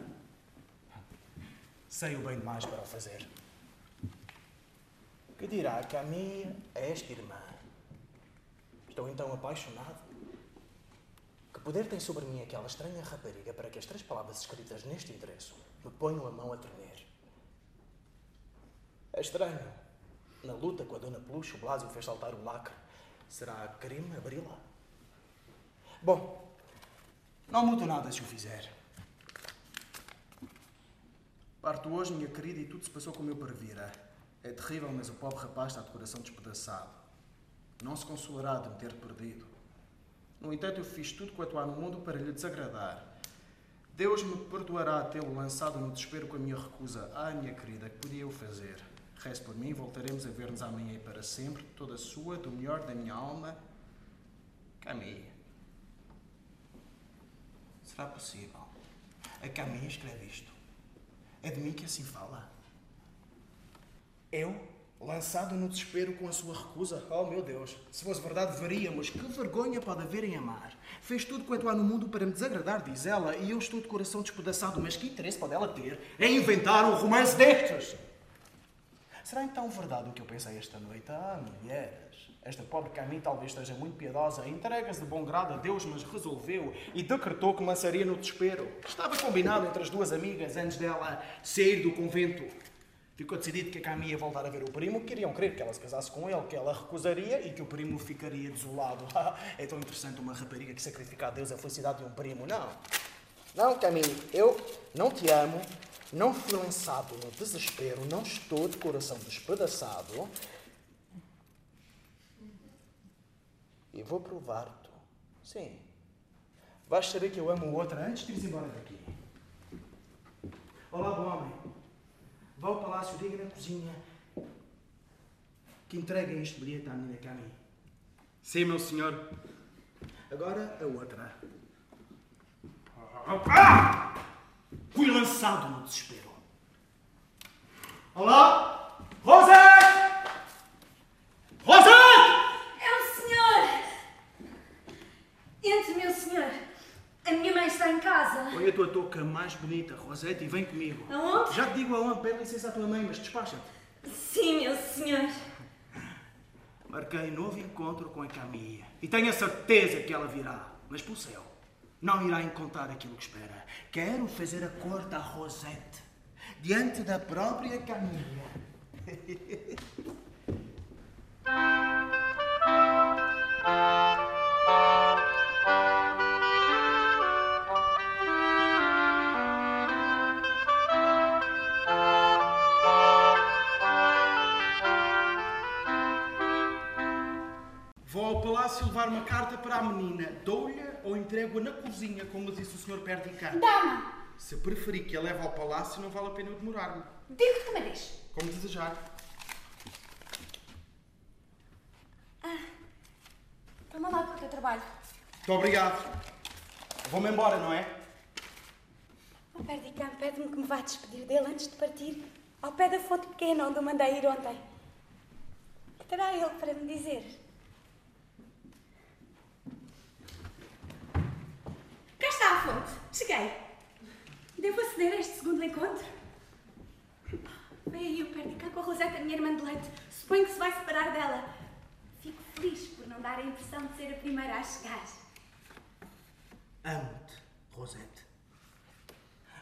Sei 1.87 2.15
o 2.15 2.19
bem 2.19 2.37
demais 2.37 2.65
para 2.65 2.81
o 2.81 2.85
fazer. 2.85 3.27
Que 5.37 5.47
dirá 5.47 5.83
que 5.83 5.97
a 5.97 6.03
minha 6.03 6.55
é 6.75 6.91
esta 6.91 7.11
irmã? 7.11 7.41
Estou 8.87 9.09
então 9.09 9.33
apaixonado. 9.33 9.99
Que 11.53 11.59
poder 11.61 11.87
tem 11.87 11.99
sobre 11.99 12.25
mim 12.25 12.43
aquela 12.43 12.67
estranha 12.67 13.03
rapariga 13.03 13.53
para 13.53 13.69
que 13.69 13.79
as 13.79 13.85
três 13.85 14.03
palavras 14.03 14.41
escritas 14.41 14.83
neste 14.83 15.11
endereço 15.11 15.55
me 15.83 15.91
ponham 15.91 16.27
a 16.27 16.31
mão 16.31 16.53
a 16.53 16.57
tremer? 16.57 17.07
É 19.13 19.21
estranho. 19.21 19.59
Na 20.43 20.53
luta 20.53 20.85
com 20.85 20.95
a 20.95 20.99
Dona 20.99 21.19
Peluche, 21.19 21.55
o 21.55 21.57
Blásio 21.57 21.89
fez 21.89 22.05
saltar 22.05 22.33
o 22.33 22.43
lacre. 22.43 22.73
Será 23.27 23.67
crime 23.79 24.15
abri-la? 24.15 24.57
Bom, 26.01 26.48
não 27.51 27.65
mudo 27.65 27.85
nada 27.85 28.11
se 28.11 28.21
o 28.21 28.23
fizer. 28.23 28.71
Parto 31.61 31.89
hoje, 31.89 32.13
minha 32.13 32.27
querida, 32.27 32.59
e 32.59 32.65
tudo 32.65 32.85
se 32.85 32.89
passou 32.89 33.11
como 33.11 33.29
eu 33.29 33.35
previra. 33.35 33.91
É 34.43 34.51
terrível, 34.51 34.91
mas 34.91 35.09
o 35.09 35.13
pobre 35.13 35.39
rapaz 35.39 35.73
está 35.73 35.81
de 35.81 35.91
coração 35.91 36.21
despedaçado. 36.21 36.89
Não 37.83 37.95
se 37.95 38.05
consolará 38.05 38.59
de 38.59 38.69
me 38.69 38.75
ter 38.75 38.93
perdido. 38.93 39.45
No 40.39 40.53
entanto, 40.53 40.79
eu 40.79 40.85
fiz 40.85 41.11
tudo 41.11 41.33
quanto 41.33 41.57
há 41.57 41.65
no 41.65 41.73
mundo 41.73 41.97
para 41.99 42.17
lhe 42.17 42.31
desagradar. 42.31 43.03
Deus 43.93 44.23
me 44.23 44.37
perdoará 44.45 45.03
tê-lo 45.03 45.35
lançado 45.35 45.77
no 45.77 45.91
desespero 45.91 46.27
com 46.27 46.37
a 46.37 46.39
minha 46.39 46.55
recusa. 46.55 47.11
Ah, 47.13 47.31
minha 47.31 47.53
querida, 47.53 47.89
que 47.89 47.97
podia 47.97 48.21
eu 48.21 48.31
fazer? 48.31 48.77
Reste 49.17 49.43
por 49.43 49.53
mim, 49.53 49.73
voltaremos 49.73 50.25
a 50.25 50.29
ver-nos 50.29 50.61
amanhã 50.61 50.93
e 50.93 50.99
para 50.99 51.21
sempre, 51.21 51.63
toda 51.75 51.97
sua, 51.97 52.37
do 52.37 52.49
melhor 52.49 52.79
da 52.85 52.95
minha 52.95 53.13
alma, 53.13 53.57
Camille. 54.79 55.38
Será 57.99 58.11
possível? 58.11 58.61
A 59.43 59.49
Camille 59.49 59.85
escreve 59.85 60.25
isto. 60.25 60.49
É 61.43 61.51
de 61.51 61.59
mim 61.59 61.73
que 61.73 61.83
assim 61.83 62.01
fala. 62.01 62.49
Eu, 64.31 64.55
lançado 65.01 65.53
no 65.53 65.67
desespero 65.67 66.13
com 66.13 66.29
a 66.29 66.31
sua 66.31 66.55
recusa? 66.55 67.05
Oh, 67.09 67.25
meu 67.25 67.41
Deus! 67.41 67.75
Se 67.91 68.05
fosse 68.05 68.21
verdade, 68.21 68.57
veríamos. 68.57 69.09
Que 69.09 69.19
vergonha 69.19 69.81
pode 69.81 70.03
haver 70.03 70.23
em 70.23 70.37
amar. 70.37 70.79
Fez 71.01 71.25
tudo 71.25 71.43
quanto 71.43 71.67
há 71.67 71.75
no 71.75 71.83
mundo 71.83 72.07
para 72.07 72.25
me 72.25 72.31
desagradar, 72.31 72.81
diz 72.83 73.05
ela, 73.05 73.35
e 73.35 73.51
eu 73.51 73.59
estou 73.59 73.81
de 73.81 73.89
coração 73.89 74.21
despedaçado. 74.21 74.79
Mas 74.79 74.95
que 74.95 75.07
interesse 75.07 75.37
pode 75.37 75.53
ela 75.53 75.67
ter 75.67 75.99
em 76.17 76.37
inventar 76.37 76.85
um 76.85 76.95
romance 76.95 77.35
destes? 77.35 77.97
Será 79.25 79.43
então 79.43 79.69
verdade 79.69 80.09
o 80.09 80.13
que 80.13 80.21
eu 80.21 80.25
pensei 80.25 80.57
esta 80.57 80.79
noite? 80.79 81.11
Ah, 81.11 81.43
mulheres, 81.61 82.08
esta 82.49 82.63
pobre 82.63 82.89
Camille 82.89 83.21
talvez 83.21 83.51
esteja 83.51 83.73
muito 83.75 83.95
piedosa, 83.95 84.47
entrega-se 84.47 85.01
de 85.01 85.05
bom 85.05 85.23
grado 85.23 85.53
a 85.53 85.57
Deus, 85.57 85.85
mas 85.85 86.03
resolveu 86.03 86.73
e 86.95 87.03
decretou 87.03 87.53
que 87.53 87.63
lançaria 87.63 88.03
no 88.03 88.15
desespero. 88.15 88.67
Estava 88.85 89.15
combinado 89.17 89.67
entre 89.67 89.83
as 89.83 89.89
duas 89.89 90.11
amigas 90.11 90.57
antes 90.57 90.77
dela 90.77 91.23
sair 91.43 91.83
do 91.83 91.91
convento. 91.91 92.43
Ficou 93.15 93.37
decidido 93.37 93.69
que 93.69 93.77
a 93.77 93.81
Camille 93.81 94.11
ia 94.11 94.17
voltar 94.17 94.45
a 94.45 94.49
ver 94.49 94.63
o 94.63 94.71
primo, 94.71 95.01
queriam 95.01 95.31
crer 95.31 95.55
que 95.55 95.61
ela 95.61 95.73
se 95.73 95.79
casasse 95.79 96.09
com 96.09 96.29
ele, 96.29 96.41
que 96.49 96.55
ela 96.55 96.73
recusaria 96.73 97.45
e 97.45 97.51
que 97.51 97.61
o 97.61 97.65
primo 97.65 97.99
ficaria 97.99 98.49
desolado. 98.49 99.05
é 99.57 99.65
tão 99.65 99.77
interessante 99.77 100.19
uma 100.19 100.33
rapariga 100.33 100.73
que 100.73 100.81
sacrifica 100.81 101.27
a 101.27 101.29
Deus 101.29 101.51
a 101.51 101.57
felicidade 101.57 101.99
de 101.99 102.05
um 102.05 102.11
primo. 102.11 102.47
Não. 102.47 102.69
Não, 103.53 103.77
Camille, 103.77 104.15
eu 104.33 104.55
não 104.95 105.11
te 105.11 105.29
amo, 105.29 105.61
não 106.13 106.33
fui 106.33 106.57
lançado 106.57 107.13
no 107.23 107.29
desespero, 107.31 108.03
não 108.09 108.21
estou 108.21 108.67
de 108.67 108.77
coração 108.77 109.17
despedaçado. 109.19 110.27
E 113.93 114.03
vou 114.03 114.19
provar-te. 114.19 114.89
Sim. 115.43 115.79
Vais 116.87 117.05
saber 117.07 117.31
que 117.31 117.39
eu 117.39 117.49
amo 117.49 117.73
outra 117.75 118.05
antes 118.05 118.25
de 118.25 118.33
ires 118.33 118.45
embora 118.45 118.67
daqui. 118.67 118.97
Olá, 120.91 121.11
bom 121.11 121.27
homem. 121.27 121.53
Vá 122.57 122.67
ao 122.67 122.81
palácio, 122.81 123.17
diga 123.17 123.43
na 123.43 123.49
cozinha 123.49 123.93
que 125.87 125.97
entreguem 125.97 126.41
este 126.41 126.59
bilhete 126.59 126.89
à 126.89 126.93
menina 126.93 127.17
Camille. 127.17 127.53
Sim, 128.43 128.65
meu 128.65 128.79
senhor. 128.79 129.31
Agora 130.31 130.77
a 130.79 130.85
outra. 130.85 131.35
Ah! 133.27 134.13
Fui 134.91 135.09
lançado 135.09 135.69
no 135.69 135.83
desespero. 135.83 136.29
Olá! 138.15 138.99
Rosé! 139.23 139.69
Entre, 145.61 145.93
meu 145.93 146.11
senhor. 146.13 146.51
A 147.25 147.31
minha 147.31 147.53
mãe 147.53 147.68
está 147.79 147.91
em 147.91 147.99
casa. 147.99 148.51
Põe 148.51 148.67
a 148.67 148.73
tua 148.73 148.87
touca 148.89 149.23
mais 149.23 149.55
bonita, 149.55 149.95
Rosete, 149.95 150.43
e 150.43 150.47
vem 150.47 150.65
comigo. 150.65 151.05
Aonde? 151.11 151.55
Já 151.55 151.67
te 151.67 151.75
digo 151.75 151.95
aonde, 151.95 152.19
pede 152.19 152.39
licença 152.39 152.67
à 152.67 152.71
tua 152.71 152.85
mãe, 152.85 153.03
mas 153.07 153.19
despacha-te. 153.19 154.09
Sim, 154.11 154.61
meu 154.61 154.75
senhor. 154.75 155.29
Marquei 156.89 157.31
novo 157.31 157.57
encontro 157.57 158.09
com 158.09 158.21
a 158.21 158.27
Camille. 158.27 158.83
E 159.01 159.07
tenho 159.07 159.29
a 159.29 159.33
certeza 159.33 160.01
que 160.01 160.13
ela 160.13 160.27
virá. 160.27 160.67
Mas 160.89 161.01
pelo 161.01 161.15
céu, 161.15 161.43
não 162.01 162.27
irá 162.27 162.41
encontrar 162.41 162.89
aquilo 162.89 163.15
que 163.15 163.23
espera. 163.23 163.65
Quero 163.91 164.27
fazer 164.27 164.63
a 164.63 164.69
corte 164.69 165.15
à 165.15 165.19
Rosette. 165.19 166.03
Diante 166.61 167.01
da 167.01 167.19
própria 167.19 167.77
Camille. 167.79 168.41
uma 189.19 189.25
carta 189.25 189.57
para 189.57 189.75
a 189.77 189.83
menina. 189.83 190.31
Dou-lhe 190.45 190.81
ou 191.03 191.17
entrego-a 191.17 191.61
na 191.61 191.71
cozinha, 191.71 192.25
como 192.25 192.51
disse 192.51 192.75
o 192.75 192.77
Sr. 192.77 192.99
Perdican. 193.03 193.59
Dama, 193.59 194.13
Se 194.37 194.55
preferir 194.57 195.05
que 195.05 195.17
a 195.17 195.21
leve 195.21 195.41
ao 195.41 195.51
palácio, 195.51 196.01
não 196.01 196.09
vale 196.09 196.27
a 196.27 196.31
pena 196.31 196.49
eu 196.49 196.55
demorar-me. 196.55 197.03
digo-te 197.29 197.65
que 197.65 197.71
me 197.73 197.81
deixe. 197.81 198.13
Como 198.33 198.51
desejar. 198.51 198.95
Toma 203.91 204.09
lá 204.09 204.23
para 204.23 204.35
o 204.35 204.39
teu 204.39 204.49
trabalho. 204.49 204.81
Muito 205.39 205.51
obrigado. 205.51 206.21
Vou-me 207.09 207.29
embora, 207.29 207.57
não 207.57 207.73
é? 207.73 207.85
O 209.53 209.63
Perdicam 209.63 210.09
pede-me 210.19 210.47
que 210.47 210.55
me 210.55 210.63
vá 210.63 210.79
despedir 210.79 211.25
dele 211.25 211.47
antes 211.47 211.67
de 211.67 211.75
partir 211.75 212.23
ao 212.61 212.71
pé 212.71 212.87
da 212.87 212.99
fonte 212.99 213.27
pequena 213.27 213.67
onde 213.67 213.79
o 213.79 213.81
mandei 213.83 214.17
ir 214.19 214.25
ontem. 214.27 214.57
Que 215.99 216.05
terá 216.05 216.33
ele 216.33 216.49
para 216.59 216.73
me 216.73 216.85
dizer? 216.95 217.25
Está 222.39 222.55
a 222.55 222.61
fonte. 222.61 222.91
Cheguei. 223.11 223.51
Devo 224.57 224.79
aceder 224.79 225.13
a 225.13 225.15
este 225.17 225.39
segundo 225.39 225.63
encontro? 225.63 226.05
Vem 227.87 228.07
aí 228.07 228.23
o 228.23 228.33
Perdicam 228.33 228.69
com 228.71 228.79
a 228.79 228.83
Roseta, 228.83 229.19
minha 229.19 229.35
irmã 229.35 229.55
de 229.55 229.63
leite. 229.63 229.89
Suponho 230.09 230.45
que 230.45 230.53
se 230.53 230.59
vai 230.59 230.71
separar 230.71 231.11
dela. 231.11 231.53
Fico 232.21 232.41
feliz 232.55 232.87
por 232.89 233.07
não 233.07 233.21
dar 233.21 233.39
a 233.39 233.43
impressão 233.43 233.85
de 233.87 233.97
ser 233.97 234.13
a 234.13 234.17
primeira 234.19 234.57
a 234.57 234.63
chegar. 234.63 235.03
Amo-te, 236.85 237.33
Rosette. 237.71 238.23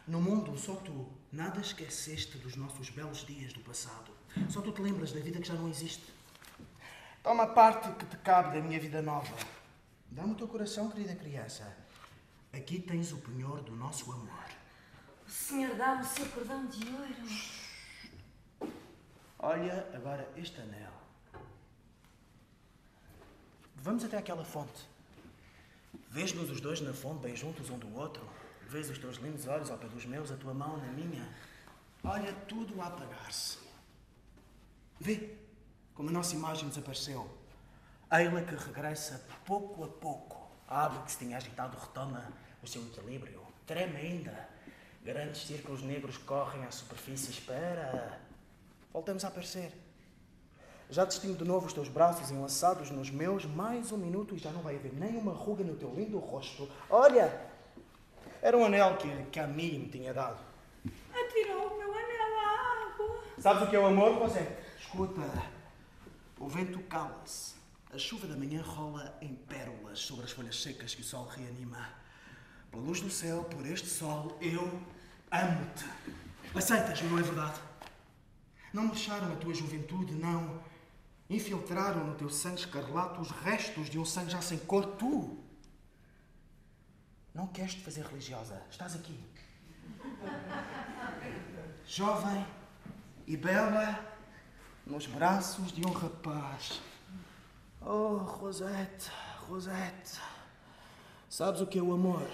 No 0.06 0.20
mundo, 0.20 0.56
só 0.56 0.76
tu 0.76 1.08
nada 1.32 1.60
esqueceste 1.60 2.38
dos 2.38 2.54
nossos 2.54 2.90
belos 2.90 3.26
dias 3.26 3.52
do 3.52 3.60
passado. 3.60 4.12
Só 4.50 4.60
tu 4.60 4.70
te 4.70 4.80
lembras 4.80 5.12
da 5.12 5.20
vida 5.20 5.40
que 5.40 5.48
já 5.48 5.54
não 5.54 5.68
existe. 5.68 6.04
Toma 7.22 7.42
a 7.42 7.48
parte 7.48 7.90
que 7.94 8.06
te 8.06 8.16
cabe 8.18 8.56
da 8.56 8.64
minha 8.64 8.78
vida 8.78 9.02
nova. 9.02 9.36
Dá-me 10.10 10.32
o 10.32 10.36
teu 10.36 10.46
coração, 10.48 10.90
querida 10.90 11.16
criança. 11.16 11.87
Aqui 12.52 12.80
tens 12.80 13.12
o 13.12 13.18
penhor 13.18 13.60
do 13.62 13.74
nosso 13.76 14.10
amor. 14.10 14.48
O 15.26 15.30
senhor 15.30 15.74
dá-me 15.76 16.02
o 16.02 16.06
seu 16.06 16.26
cordão 16.30 16.66
de 16.66 16.86
ouro. 16.86 18.72
Olha 19.38 19.88
agora 19.94 20.28
este 20.36 20.60
anel. 20.60 20.92
Vamos 23.76 24.04
até 24.04 24.18
aquela 24.18 24.44
fonte. 24.44 24.88
Vês-nos 26.10 26.50
os 26.50 26.60
dois 26.60 26.80
na 26.80 26.92
fonte, 26.92 27.22
bem 27.22 27.36
juntos 27.36 27.70
um 27.70 27.78
do 27.78 27.94
outro. 27.94 28.28
Vês 28.68 28.90
os 28.90 28.98
teus 28.98 29.16
lindos 29.18 29.46
olhos 29.46 29.70
ao 29.70 29.78
pé 29.78 29.86
dos 29.88 30.04
meus, 30.04 30.30
a 30.30 30.36
tua 30.36 30.52
mão 30.52 30.76
na 30.78 30.92
minha. 30.92 31.26
Olha 32.02 32.32
tudo 32.32 32.80
a 32.80 32.86
apagar-se. 32.86 33.58
Vê 34.98 35.36
como 35.94 36.08
a 36.08 36.12
nossa 36.12 36.34
imagem 36.34 36.68
desapareceu. 36.68 37.30
Eila 38.10 38.42
que 38.42 38.54
regressa 38.54 39.24
pouco 39.44 39.84
a 39.84 39.88
pouco. 39.88 40.37
A 40.68 40.84
ave 40.84 40.98
que 41.04 41.12
se 41.12 41.18
tinha 41.18 41.38
agitado 41.38 41.78
retoma 41.78 42.30
o 42.62 42.66
seu 42.66 42.82
equilíbrio. 42.82 43.40
Treme 43.66 43.96
ainda. 43.96 44.48
Grandes 45.02 45.46
círculos 45.46 45.82
negros 45.82 46.18
correm 46.18 46.64
à 46.64 46.70
superfície. 46.70 47.30
Espera. 47.30 48.20
Voltamos 48.92 49.24
a 49.24 49.28
aparecer. 49.28 49.72
Já 50.90 51.04
distingo 51.04 51.36
de 51.36 51.44
novo 51.44 51.66
os 51.66 51.72
teus 51.72 51.88
braços 51.88 52.30
enlaçados 52.30 52.90
nos 52.90 53.10
meus, 53.10 53.44
mais 53.44 53.92
um 53.92 53.98
minuto 53.98 54.34
e 54.34 54.38
já 54.38 54.50
não 54.50 54.62
vai 54.62 54.76
haver 54.76 54.92
nem 54.94 55.16
uma 55.16 55.32
ruga 55.32 55.62
no 55.62 55.76
teu 55.76 55.92
lindo 55.94 56.18
rosto. 56.18 56.68
Olha! 56.88 57.46
Era 58.40 58.56
um 58.56 58.64
anel 58.64 58.96
que 58.96 59.10
a 59.10 59.26
Camille 59.26 59.78
me 59.78 59.88
tinha 59.88 60.14
dado. 60.14 60.38
Atirou 61.12 61.66
o 61.66 61.78
meu 61.78 61.92
anel 61.92 62.38
à 62.40 62.86
água. 62.86 63.22
Sabes 63.38 63.62
o 63.64 63.66
que 63.70 63.76
é 63.76 63.78
o 63.78 63.86
amor, 63.86 64.18
José? 64.18 64.58
Escuta, 64.78 65.20
o 66.38 66.48
vento 66.48 66.78
cala-se. 66.84 67.57
A 67.90 67.96
chuva 67.96 68.26
da 68.26 68.36
manhã 68.36 68.60
rola 68.60 69.16
em 69.22 69.34
pérolas 69.34 70.00
sobre 70.00 70.24
as 70.26 70.30
folhas 70.30 70.60
secas 70.60 70.94
que 70.94 71.00
o 71.00 71.04
sol 71.04 71.26
reanima. 71.26 71.88
Pela 72.70 72.82
luz 72.82 73.00
do 73.00 73.08
céu, 73.08 73.44
por 73.44 73.64
este 73.64 73.88
sol, 73.88 74.36
eu 74.42 74.62
amo-te. 75.30 75.86
Aceitas-me, 76.54 77.08
não 77.08 77.18
é 77.18 77.22
verdade? 77.22 77.58
Não 78.74 78.82
me 78.82 78.90
deixaram 78.90 79.32
a 79.32 79.36
tua 79.36 79.54
juventude, 79.54 80.12
não. 80.12 80.62
Infiltraram 81.30 82.04
no 82.04 82.14
teu 82.14 82.28
sangue 82.28 82.60
escarlate 82.60 83.20
os 83.20 83.30
restos 83.30 83.88
de 83.88 83.98
um 83.98 84.04
sangue 84.04 84.32
já 84.32 84.42
sem 84.42 84.58
cor. 84.58 84.84
Tu 84.96 85.38
não 87.34 87.46
queres 87.46 87.74
te 87.74 87.80
fazer 87.80 88.04
religiosa. 88.04 88.62
Estás 88.70 88.94
aqui. 88.96 89.18
Jovem 91.86 92.46
e 93.26 93.34
bela 93.34 93.98
nos 94.86 95.06
braços 95.06 95.72
de 95.72 95.86
um 95.86 95.90
rapaz. 95.90 96.82
Oh, 97.90 98.18
Rosette, 98.18 99.10
Rosette. 99.48 100.20
Sabes 101.30 101.62
o 101.62 101.66
que 101.66 101.78
é 101.78 101.82
o 101.82 101.94
amor? 101.94 102.28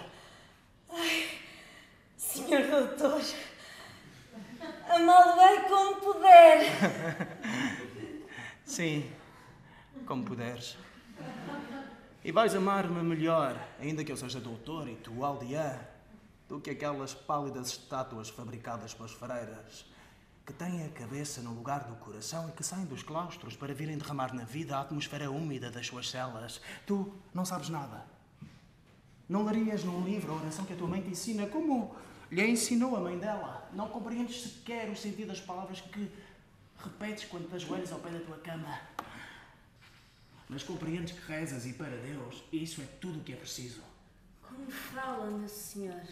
Senhor 2.17 2.67
doutor, 2.67 3.21
amá-lo-ei 4.89 5.61
como 5.69 5.95
puder. 6.01 6.59
Sim, 8.65 9.09
como 10.05 10.25
puderes. 10.25 10.77
E 12.21 12.33
vais 12.33 12.53
amar-me 12.53 13.01
melhor, 13.01 13.57
ainda 13.79 14.03
que 14.03 14.11
eu 14.11 14.17
seja 14.17 14.41
doutor 14.41 14.89
e 14.89 14.97
tu 14.97 15.23
aldeã, 15.23 15.79
do 16.49 16.59
que 16.59 16.71
aquelas 16.71 17.13
pálidas 17.13 17.67
estátuas 17.67 18.27
fabricadas 18.27 18.93
pelas 18.93 19.13
freiras, 19.13 19.85
que 20.45 20.53
têm 20.53 20.85
a 20.85 20.89
cabeça 20.89 21.41
no 21.41 21.53
lugar 21.53 21.85
do 21.85 21.95
coração 21.95 22.47
e 22.47 22.51
que 22.51 22.63
saem 22.63 22.85
dos 22.85 23.01
claustros 23.01 23.55
para 23.55 23.73
virem 23.73 23.97
derramar 23.97 24.33
na 24.33 24.43
vida 24.43 24.77
a 24.77 24.81
atmosfera 24.81 25.31
úmida 25.31 25.71
das 25.71 25.87
suas 25.87 26.09
celas. 26.09 26.61
Tu 26.85 27.11
não 27.33 27.43
sabes 27.43 27.69
nada. 27.69 28.05
Não 29.27 29.43
larias 29.43 29.83
num 29.83 30.03
livro 30.03 30.31
a 30.31 30.35
oração 30.35 30.65
que 30.65 30.73
a 30.73 30.75
tua 30.75 30.87
mãe 30.87 31.01
te 31.01 31.09
ensina, 31.09 31.47
como 31.47 31.95
lhe 32.29 32.45
ensinou 32.45 32.95
a 32.95 32.99
mãe 32.99 33.17
dela. 33.17 33.67
Não 33.73 33.89
compreendes 33.89 34.43
sequer 34.43 34.87
o 34.89 34.95
sentido 34.95 35.29
das 35.29 35.41
palavras 35.41 35.81
que 35.81 36.11
repetes 36.83 37.25
quando 37.25 37.49
te 37.49 37.55
ajoelhas 37.55 37.91
ao 37.91 37.99
pé 37.99 38.11
da 38.11 38.19
tua 38.19 38.37
cama. 38.37 38.79
Mas 40.47 40.61
compreendes 40.61 41.17
que 41.17 41.31
rezas 41.31 41.65
e 41.65 41.73
para 41.73 41.97
Deus, 41.97 42.43
e 42.51 42.61
isso 42.61 42.81
é 42.83 42.85
tudo 43.01 43.19
o 43.19 43.23
que 43.23 43.33
é 43.33 43.35
preciso. 43.35 43.81
Como 44.43 44.69
fala, 44.69 45.25
meu 45.31 45.49
senhor? 45.49 46.03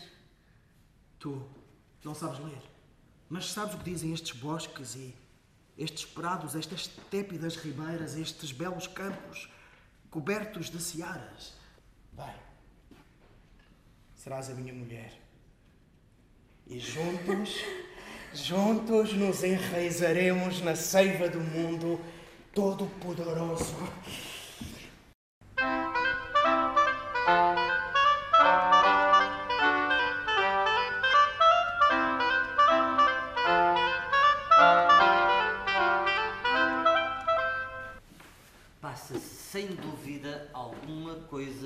Tu 1.19 1.47
não 2.03 2.15
sabes 2.15 2.39
ler, 2.39 2.72
mas 3.29 3.51
sabes 3.51 3.75
o 3.75 3.77
que 3.77 3.89
dizem 3.89 4.13
estes 4.13 4.31
bosques 4.31 4.95
e 4.95 5.15
estes 5.77 6.05
prados, 6.05 6.55
estas 6.55 6.87
tépidas 6.87 7.55
ribeiras, 7.55 8.15
estes 8.15 8.51
belos 8.51 8.87
campos 8.87 9.49
cobertos 10.09 10.69
de 10.69 10.79
searas. 10.79 11.53
Bem, 12.11 12.35
serás 14.15 14.49
a 14.49 14.53
minha 14.53 14.73
mulher. 14.73 15.11
E 16.67 16.79
juntos, 16.79 17.55
juntos 18.33 19.13
nos 19.13 19.43
enraizaremos 19.43 20.61
na 20.61 20.75
seiva 20.75 21.27
do 21.27 21.39
mundo 21.39 21.99
todo-poderoso. 22.53 23.75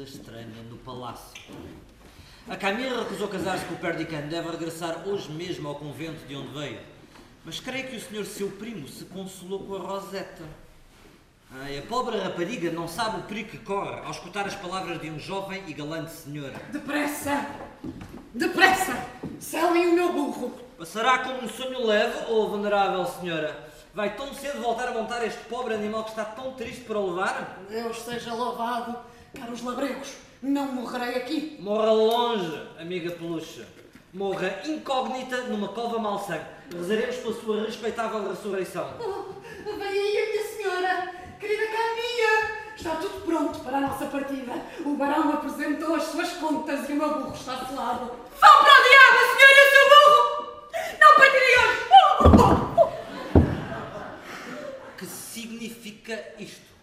Estranha 0.08 0.64
no 0.70 0.78
palácio. 0.78 1.42
A 2.48 2.56
Camila 2.56 3.04
recusou 3.04 3.28
casar-se 3.28 3.66
com 3.66 3.76
o 3.76 3.78
Perdican, 3.78 4.22
deve 4.22 4.50
regressar 4.50 5.08
hoje 5.08 5.30
mesmo 5.32 5.68
ao 5.68 5.76
convento 5.76 6.26
de 6.26 6.36
onde 6.36 6.54
veio. 6.54 6.80
Mas 7.44 7.60
creio 7.60 7.88
que 7.88 7.98
o 7.98 8.02
senhor 8.02 8.26
seu 8.26 8.50
primo 8.52 8.88
se 8.88 9.06
consolou 9.06 9.60
com 9.66 9.76
a 9.76 9.80
Rosetta. 9.80 10.44
Ai, 11.52 11.78
a 11.78 11.82
pobre 11.82 12.18
rapariga 12.18 12.72
não 12.72 12.88
sabe 12.88 13.20
o 13.20 13.24
perigo 13.24 13.52
que 13.52 13.58
corre 13.60 14.02
ao 14.02 14.12
escutar 14.12 14.46
as 14.46 14.56
palavras 14.56 15.00
de 15.00 15.10
um 15.10 15.20
jovem 15.20 15.64
e 15.68 15.74
galante 15.74 16.12
senhor. 16.12 16.52
Depressa! 16.72 17.46
Depressa! 18.34 18.94
Selem 19.40 19.88
o 19.88 19.94
meu 19.94 20.12
burro! 20.12 20.52
Passará 20.78 21.20
como 21.20 21.44
um 21.44 21.50
sonho 21.50 21.86
leve, 21.86 22.32
ou 22.32 22.52
venerável 22.52 23.06
senhora? 23.06 23.68
Vai 23.94 24.16
tão 24.16 24.34
cedo 24.34 24.62
voltar 24.62 24.90
a 24.90 24.92
montar 24.92 25.26
este 25.26 25.44
pobre 25.46 25.74
animal 25.74 26.04
que 26.04 26.12
está 26.12 26.24
tão 26.24 26.54
triste 26.54 26.82
para 26.82 27.00
o 27.00 27.10
levar? 27.10 27.60
Deus 27.68 28.00
seja 28.02 28.34
louvado, 28.34 28.96
caros 29.38 29.62
labregos. 29.64 30.14
Não 30.42 30.66
morrerei 30.68 31.16
aqui. 31.16 31.58
Morra 31.60 31.92
longe, 31.92 32.62
amiga 32.80 33.12
peluche. 33.12 33.66
Morra 34.14 34.62
incógnita 34.66 35.44
numa 35.44 35.70
cova 35.70 36.00
malsã. 36.00 36.40
Rezaremos 36.74 37.18
pela 37.18 37.34
sua 37.42 37.66
respeitável 37.66 38.30
ressurreição. 38.30 38.94
Oh, 39.00 39.34
vem 39.78 39.88
aí 39.88 40.18
a 40.18 40.32
minha 40.32 40.44
senhora, 40.44 41.12
querida 41.40 41.68
Caminha. 41.68 42.58
Está 42.76 42.96
tudo 42.96 43.26
pronto 43.26 43.60
para 43.60 43.78
a 43.78 43.82
nossa 43.82 44.06
partida. 44.06 44.54
O 44.86 44.96
barão 44.96 45.34
apresentou 45.34 45.96
as 45.96 46.04
suas 46.04 46.30
contas 46.34 46.90
e 46.90 46.94
o 46.94 46.96
meu 46.96 47.14
burro 47.16 47.34
está 47.34 47.66
selado. 47.66 48.06
Vão 48.06 48.58
para 48.60 48.74
o 48.74 48.84
diabo, 48.84 49.18
senhora 49.34 49.58
e 49.58 49.64
o 49.64 49.72
seu 49.72 49.86
burro! 49.90 50.22
Não 51.00 51.12
partirei 51.18 51.58
hoje! 51.58 51.80
Oh, 51.92 52.24
oh, 52.24 52.92
oh. 53.36 54.98
Que 54.98 55.06
significa 55.06 56.34
isto? 56.38 56.77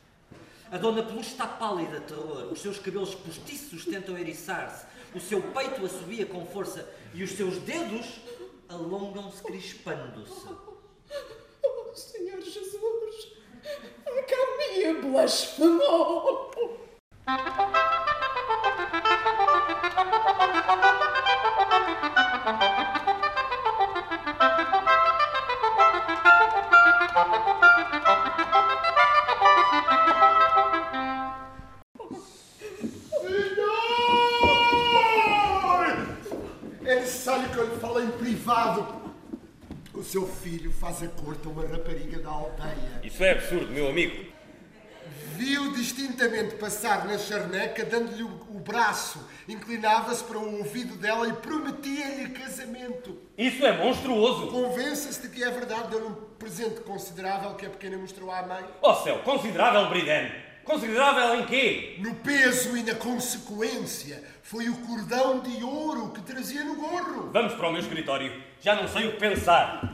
A 0.75 0.77
Dona 0.77 1.05
Peluche 1.05 1.31
está 1.31 1.47
pálida 1.47 2.01
de 2.01 2.07
terror. 2.07 2.51
Os 2.51 2.61
seus 2.61 2.81
cabelos 2.81 3.15
postiços 3.15 3.85
tentam 3.85 4.19
eriçar-se. 4.19 4.85
O 5.15 5.21
seu 5.21 5.41
peito 5.41 5.87
assobia 5.87 6.27
com 6.27 6.45
força 6.45 6.93
e 7.15 7.23
os 7.23 7.31
seus 7.31 7.59
dedos 7.59 8.05
alongam-se 8.69 9.41
crispando-se. 9.45 10.49
Oh, 11.63 11.95
Senhor 11.95 12.41
Jesus! 12.41 13.37
A 14.05 14.23
Caminha 14.25 15.01
blasfemou! 15.01 16.51
Isso 43.15 43.23
é 43.23 43.31
absurdo, 43.31 43.71
meu 43.71 43.89
amigo. 43.89 44.25
Viu 45.37 45.73
distintamente 45.73 46.57
passar 46.57 47.07
na 47.07 47.17
charneca, 47.17 47.85
dando-lhe 47.85 48.25
o, 48.25 48.59
braço, 48.59 49.25
inclinava-se 49.49 50.25
para 50.25 50.37
o 50.37 50.59
ouvido 50.59 50.97
dela 50.97 51.29
e 51.29 51.33
prometia-lhe 51.35 52.31
casamento. 52.31 53.17
Isso 53.39 53.65
é 53.65 53.71
monstruoso. 53.71 54.49
Convença-se 54.49 55.23
de 55.23 55.29
que 55.29 55.45
é 55.45 55.51
verdade, 55.53 55.91
deu-lhe 55.91 56.07
um 56.07 56.15
presente 56.37 56.81
considerável 56.81 57.55
que 57.55 57.67
a 57.67 57.71
pequena 57.71 57.97
mostrou 57.99 58.33
à 58.33 58.43
mãe. 58.43 58.65
Ó 58.83 58.95
céu, 59.05 59.21
considerável, 59.21 59.89
Briden. 59.91 60.33
Considerável 60.65 61.41
em 61.41 61.47
quê? 61.47 61.99
No 62.01 62.17
peso 62.17 62.77
e 62.77 62.83
na 62.83 62.97
consequência, 62.97 64.25
foi 64.43 64.69
o 64.69 64.77
cordão 64.79 65.39
de 65.39 65.63
ouro 65.63 66.11
que 66.11 66.21
trazia 66.23 66.65
no 66.65 66.75
gorro. 66.75 67.31
Vamos 67.33 67.55
para 67.55 67.69
o 67.69 67.71
meu 67.71 67.81
escritório. 67.81 68.43
Já 68.61 68.75
não 68.75 68.89
sei 68.89 69.07
o 69.07 69.13
que 69.13 69.19
pensar. 69.19 69.94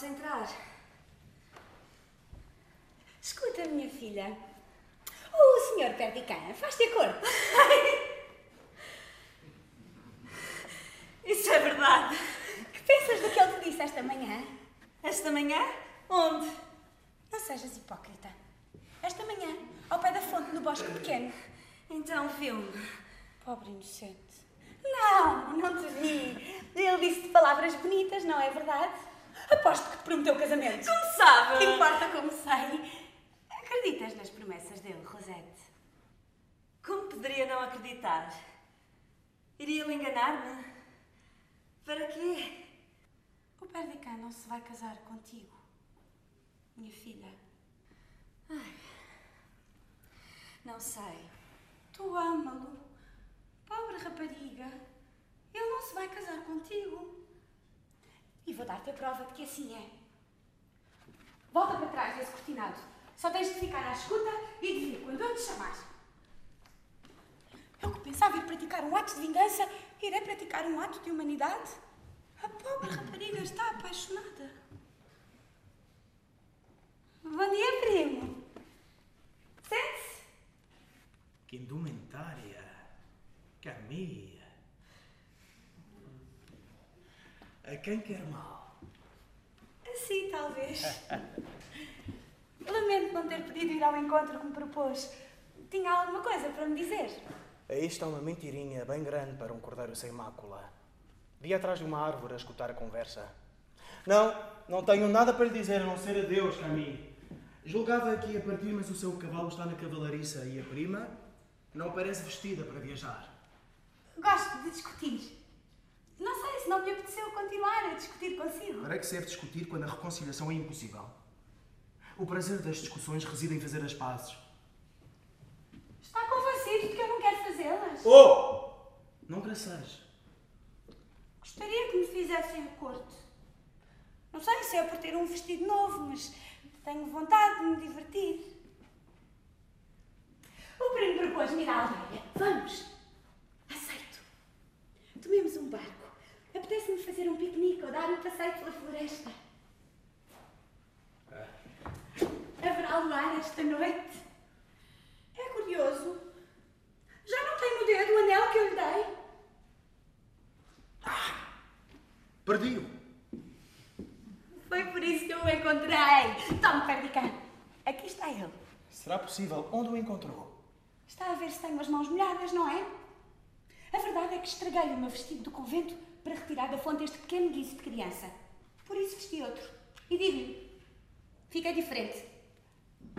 Posso 0.00 0.12
entrar? 0.14 0.48
Escuta, 3.20 3.68
minha 3.68 3.90
filha. 3.90 4.34
O 5.30 5.74
senhor 5.74 5.92
Perdicã 5.92 6.36
faz-te 6.54 6.84
acordo. 6.84 7.20
Isso 11.22 11.50
é 11.50 11.58
verdade. 11.58 12.16
Que 12.72 12.80
pensas 12.80 13.20
do 13.20 13.28
que 13.28 13.38
ele 13.40 13.52
te 13.52 13.64
disse 13.68 13.82
esta 13.82 14.02
manhã? 14.02 14.42
Esta 15.02 15.30
manhã? 15.30 15.60
Onde? 16.08 16.50
Não 17.30 17.38
sejas 17.38 17.76
hipócrita. 17.76 18.30
Esta 19.02 19.26
manhã, 19.26 19.54
ao 19.90 19.98
pé 19.98 20.12
da 20.12 20.22
fonte, 20.22 20.54
no 20.54 20.62
bosque 20.62 20.90
pequeno. 20.92 21.30
Então 21.90 22.26
viu-me. 22.26 22.88
Pobre 23.44 23.68
inocente. 23.68 24.46
Não, 24.82 25.58
não 25.58 25.76
te 25.76 25.88
vi. 25.92 26.64
Ele 26.74 27.06
disse-te 27.06 27.28
palavras 27.28 27.74
bonitas, 27.74 28.24
não 28.24 28.40
é 28.40 28.48
verdade? 28.48 29.09
Aposto 29.50 29.90
que 29.90 29.96
te 29.98 30.04
prometeu 30.04 30.36
casamento. 30.36 30.86
Como 30.86 31.16
sabe? 31.16 31.58
Que 31.58 31.64
importa 31.64 32.08
como 32.10 32.30
sei. 32.30 33.10
Acreditas 33.50 34.16
nas 34.16 34.30
promessas 34.30 34.80
dele, 34.80 35.04
Rosette? 35.04 35.62
Como 36.84 37.08
poderia 37.08 37.46
não 37.46 37.60
acreditar? 37.60 38.32
Iria 39.58 39.84
ele 39.84 39.94
enganar-me? 39.94 40.64
Para 41.84 42.06
quê? 42.06 42.66
O 43.60 43.66
Perdicã 43.66 44.10
não 44.12 44.32
se 44.32 44.48
vai 44.48 44.60
casar 44.62 44.96
contigo, 44.98 45.54
minha 46.76 46.92
filha. 46.92 47.28
Não 50.64 50.80
sei. 50.80 51.28
Tu 51.92 52.16
ama-lo. 52.16 52.78
Pobre 53.66 53.98
rapariga. 53.98 54.66
Ele 55.52 55.70
não 55.70 55.82
se 55.82 55.94
vai 55.94 56.08
casar 56.08 56.44
contigo. 56.44 57.19
E 58.50 58.52
vou 58.52 58.66
dar-te 58.66 58.90
a 58.90 58.92
prova 58.92 59.24
de 59.26 59.34
que 59.34 59.44
assim 59.44 59.72
é. 59.72 59.88
Volta 61.52 61.78
para 61.78 61.86
trás 61.86 62.16
desse 62.16 62.32
cortinado. 62.32 62.80
Só 63.16 63.30
tens 63.30 63.46
de 63.46 63.60
ficar 63.60 63.88
à 63.88 63.92
escuta 63.92 64.28
e 64.60 64.72
de 64.74 64.80
vir 64.86 65.04
quando 65.04 65.20
eu 65.20 65.36
te 65.36 65.40
chamar. 65.42 65.72
Eu 67.80 67.92
que 67.92 68.00
pensava 68.00 68.38
ir 68.38 68.44
praticar 68.46 68.82
um 68.82 68.96
ato 68.96 69.14
de 69.14 69.20
vingança, 69.20 69.70
irei 70.02 70.20
praticar 70.22 70.66
um 70.66 70.80
ato 70.80 70.98
de 70.98 71.12
humanidade? 71.12 71.70
A 72.42 72.48
pobre 72.48 72.90
rapariga 72.90 73.40
está 73.40 73.70
apaixonada. 73.70 74.50
Bom 77.22 77.50
dia, 77.50 77.80
primo. 77.82 78.44
Sente-se. 79.62 80.24
Que 81.46 81.56
indumentária. 81.56 82.64
Camilla. 83.62 84.39
A 87.70 87.76
quem 87.76 88.00
quer 88.00 88.20
mal? 88.26 88.74
Assim, 89.88 90.28
talvez. 90.28 90.82
Lamento 92.66 93.14
não 93.14 93.28
ter 93.28 93.44
podido 93.44 93.72
ir 93.72 93.84
ao 93.84 93.96
encontro 93.96 94.40
que 94.40 94.46
me 94.46 94.52
propôs. 94.52 95.12
Tinha 95.70 95.92
alguma 95.92 96.20
coisa 96.20 96.48
para 96.48 96.66
me 96.66 96.74
dizer? 96.74 97.22
Aí 97.68 97.86
está 97.86 98.08
uma 98.08 98.20
mentirinha 98.20 98.84
bem 98.84 99.04
grande 99.04 99.36
para 99.36 99.52
um 99.52 99.60
cordeiro 99.60 99.94
sem 99.94 100.10
mácula. 100.10 100.68
Vi 101.40 101.54
atrás 101.54 101.78
de 101.78 101.84
uma 101.84 102.04
árvore 102.04 102.34
a 102.34 102.36
escutar 102.36 102.72
a 102.72 102.74
conversa. 102.74 103.32
Não, 104.04 104.34
não 104.68 104.82
tenho 104.82 105.06
nada 105.06 105.32
para 105.32 105.44
lhe 105.44 105.56
dizer 105.56 105.80
a 105.80 105.84
não 105.84 105.96
ser 105.96 106.24
adeus, 106.24 106.56
Camille. 106.56 107.14
Julgava 107.64 108.16
que 108.16 108.32
ia 108.32 108.40
partir, 108.40 108.72
mas 108.72 108.90
o 108.90 108.96
seu 108.96 109.16
cavalo 109.16 109.46
está 109.46 109.64
na 109.64 109.76
cavalariça 109.76 110.44
e 110.44 110.58
a 110.58 110.64
prima 110.64 111.06
não 111.72 111.92
parece 111.92 112.24
vestida 112.24 112.64
para 112.64 112.80
viajar. 112.80 113.32
Gosto 114.18 114.64
de 114.64 114.70
discutir. 114.70 115.39
Não 116.20 116.34
sei 116.38 116.60
se 116.60 116.68
não 116.68 116.84
me 116.84 116.90
apeteceu 116.90 117.30
continuar 117.32 117.86
a 117.86 117.94
discutir 117.94 118.36
consigo. 118.36 118.82
Para 118.82 118.98
que 118.98 119.06
serve 119.06 119.24
discutir 119.24 119.64
quando 119.64 119.84
a 119.84 119.86
reconciliação 119.86 120.50
é 120.50 120.54
impossível? 120.54 121.08
O 122.18 122.26
prazer 122.26 122.60
das 122.60 122.76
discussões 122.76 123.24
reside 123.24 123.54
em 123.54 123.60
fazer 123.60 123.82
as 123.82 123.94
pazes. 123.94 124.36
Está 126.02 126.20
convencido 126.28 126.88
de 126.88 126.94
que 126.94 127.00
eu 127.00 127.08
não 127.08 127.20
quero 127.22 127.44
fazê-las? 127.44 128.04
Oh! 128.04 128.70
Não 129.26 129.40
graceis. 129.40 130.00
Gostaria 131.40 131.90
que 131.90 131.96
me 131.96 132.06
fizessem 132.06 132.66
o 132.66 132.70
corte. 132.72 133.14
Não 134.30 134.40
sei 134.42 134.62
se 134.64 134.76
é 134.76 134.82
por 134.84 134.98
ter 134.98 135.16
um 135.16 135.26
vestido 135.26 135.66
novo, 135.66 136.00
mas 136.00 136.34
tenho 136.84 137.06
vontade 137.06 137.60
de 137.60 137.64
me 137.64 137.76
divertir. 137.76 138.60
O 140.78 140.90
primo 140.90 141.18
propôs-me 141.20 141.62
ir 141.62 141.68
à 141.70 141.82
aldeia. 141.82 142.22
Vamos! 142.34 142.84
Aceito. 143.70 144.20
Tomemos 145.22 145.56
um 145.56 145.70
barco. 145.70 145.99
Apetece-me 146.54 147.02
fazer 147.02 147.28
um 147.28 147.36
piquenique 147.36 147.84
ou 147.84 147.92
dar 147.92 148.08
um 148.10 148.22
passeio 148.22 148.52
pela 148.54 148.72
floresta. 148.72 149.30
Haverá 152.62 152.98
luar 152.98 153.38
esta 153.38 153.62
noite? 153.62 154.22
É 155.36 155.48
curioso. 155.50 156.20
Já 157.24 157.42
não 157.44 157.58
tem 157.58 157.78
no 157.78 157.86
dedo 157.86 158.12
o 158.12 158.18
anel 158.18 158.52
que 158.52 158.58
eu 158.58 158.68
lhe 158.68 158.76
dei? 158.76 159.20
Perdi-o. 162.44 162.90
Foi 164.68 164.84
por 164.86 165.02
isso 165.02 165.26
que 165.26 165.32
eu 165.32 165.38
o 165.38 165.48
encontrei. 165.48 166.58
Tome, 166.60 166.86
Perdican. 166.86 167.30
Aqui 167.86 168.06
está 168.06 168.28
ele. 168.28 168.52
Será 168.90 169.18
possível? 169.18 169.68
Onde 169.72 169.88
o 169.90 169.96
encontrou? 169.96 170.50
Está 171.06 171.30
a 171.30 171.34
ver 171.34 171.50
se 171.50 171.60
tenho 171.60 171.80
as 171.80 171.88
mãos 171.88 172.08
molhadas, 172.08 172.52
não 172.52 172.68
é? 172.68 172.84
A 173.92 173.98
verdade 173.98 174.34
é 174.34 174.38
que 174.38 174.48
estraguei 174.48 174.82
o 174.82 174.96
meu 174.96 175.10
vestido 175.10 175.44
do 175.44 175.50
convento 175.50 175.96
para 176.22 176.34
retirar 176.34 176.70
da 176.70 176.78
fonte 176.78 177.04
este 177.04 177.18
pequeno 177.18 177.50
guiso 177.50 177.76
de 177.76 177.82
criança. 177.82 178.30
Por 178.86 178.96
isso 178.96 179.16
vesti 179.16 179.42
outro. 179.42 179.68
E 180.08 180.18
digo-lhe, 180.18 180.80
fica 181.48 181.72
diferente. 181.72 182.24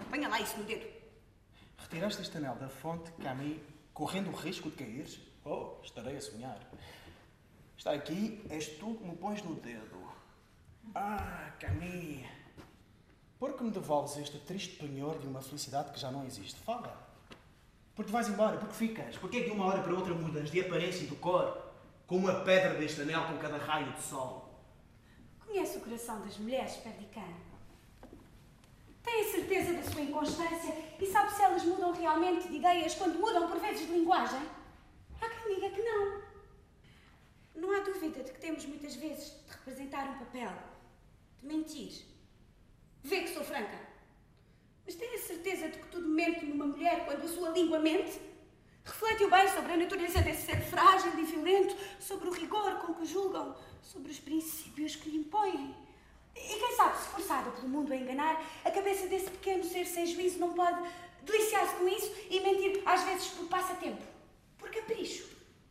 Ponha 0.09 0.27
lá 0.27 0.39
isso 0.39 0.57
no 0.57 0.63
dedo. 0.63 0.85
Retiraste 1.77 2.21
este 2.21 2.37
anel 2.37 2.55
da 2.55 2.69
fonte, 2.69 3.11
Camille, 3.13 3.63
correndo 3.93 4.29
o 4.29 4.35
risco 4.35 4.69
de 4.69 4.75
caíres? 4.77 5.19
Oh, 5.43 5.77
estarei 5.83 6.17
a 6.17 6.21
sonhar. 6.21 6.59
Está 7.77 7.93
aqui, 7.93 8.41
és 8.49 8.67
tu 8.77 8.95
que 8.95 9.03
me 9.03 9.15
pões 9.15 9.41
no 9.43 9.55
dedo. 9.55 9.97
Ah, 10.93 11.51
Camille. 11.59 12.27
Por 13.39 13.53
que 13.53 13.63
me 13.63 13.71
devolves 13.71 14.17
este 14.17 14.37
triste 14.37 14.77
penhor 14.77 15.17
de 15.17 15.25
uma 15.27 15.41
felicidade 15.41 15.91
que 15.91 15.99
já 15.99 16.11
não 16.11 16.25
existe? 16.25 16.59
Fala. 16.59 17.09
Porque 17.95 18.11
vais 18.11 18.29
embora, 18.29 18.57
porque 18.57 18.75
ficas. 18.75 19.17
Porque 19.17 19.37
é 19.37 19.41
que 19.41 19.49
de 19.49 19.55
uma 19.55 19.65
hora 19.65 19.81
para 19.81 19.93
outra 19.93 20.13
mudas 20.13 20.51
de 20.51 20.61
aparência 20.61 21.03
e 21.03 21.07
de 21.07 21.15
cor, 21.15 21.60
como 22.11 22.27
a 22.27 22.41
pedra 22.41 22.73
deste 22.73 23.03
anel 23.03 23.23
com 23.23 23.37
cada 23.37 23.55
raio 23.55 23.93
de 23.93 24.01
sol? 24.03 24.49
Conhece 25.39 25.77
o 25.77 25.79
coração 25.79 26.19
das 26.19 26.37
mulheres, 26.37 26.75
Perdican? 26.75 27.33
Tem 29.01 29.21
a 29.21 29.31
certeza 29.31 29.71
da 29.71 29.83
sua 29.83 30.01
inconstância 30.01 30.75
e 30.99 31.05
sabe 31.05 31.31
se 31.31 31.41
elas 31.41 31.63
mudam 31.63 31.93
realmente 31.93 32.49
de 32.49 32.57
ideias 32.57 32.95
quando 32.95 33.17
mudam 33.17 33.47
por 33.47 33.61
vezes 33.61 33.87
de 33.87 33.93
linguagem? 33.93 34.41
Há 35.21 35.29
quem 35.29 35.55
diga 35.55 35.69
que 35.69 35.81
não. 35.81 36.21
Não 37.55 37.71
há 37.71 37.79
dúvida 37.79 38.21
de 38.21 38.31
que 38.33 38.41
temos 38.41 38.65
muitas 38.65 38.93
vezes 38.95 39.31
de 39.45 39.51
representar 39.53 40.09
um 40.09 40.19
papel, 40.19 40.51
de 41.39 41.47
mentir. 41.47 42.03
Vê 43.03 43.21
que 43.21 43.33
sou 43.33 43.45
franca. 43.45 43.79
Mas 44.85 44.95
tenho 44.95 45.15
a 45.15 45.17
certeza 45.17 45.69
de 45.69 45.77
que 45.77 45.87
tudo 45.87 46.09
mente 46.09 46.43
numa 46.43 46.65
mulher 46.65 47.05
quando 47.05 47.23
a 47.23 47.29
sua 47.29 47.51
língua 47.51 47.79
mente? 47.79 48.19
Reflete-o 48.83 49.29
bem 49.29 49.47
sobre 49.49 49.73
a 49.73 49.77
natureza 49.77 50.21
desse 50.21 50.47
ser 50.47 50.61
frágil 50.61 51.17
e 51.19 51.23
violento, 51.23 51.75
sobre 51.99 52.27
o 52.27 52.33
rigor 52.33 52.79
com 52.79 52.93
que 52.95 53.05
julgam, 53.05 53.55
sobre 53.81 54.11
os 54.11 54.19
princípios 54.19 54.95
que 54.95 55.09
lhe 55.09 55.17
impõem. 55.17 55.75
E 56.35 56.59
quem 56.59 56.75
sabe, 56.75 56.97
se 56.97 57.09
forçada 57.09 57.51
pelo 57.51 57.69
mundo 57.69 57.93
a 57.93 57.95
enganar, 57.95 58.41
a 58.65 58.71
cabeça 58.71 59.07
desse 59.07 59.29
pequeno 59.29 59.63
ser 59.63 59.85
sem 59.85 60.05
juízo 60.07 60.39
não 60.39 60.53
pode 60.53 60.81
deliciar-se 61.23 61.75
com 61.75 61.87
isso 61.87 62.11
e 62.29 62.39
mentir, 62.39 62.81
às 62.85 63.03
vezes, 63.03 63.27
por 63.27 63.47
passatempo, 63.47 64.03
por 64.57 64.71
capricho, 64.71 65.27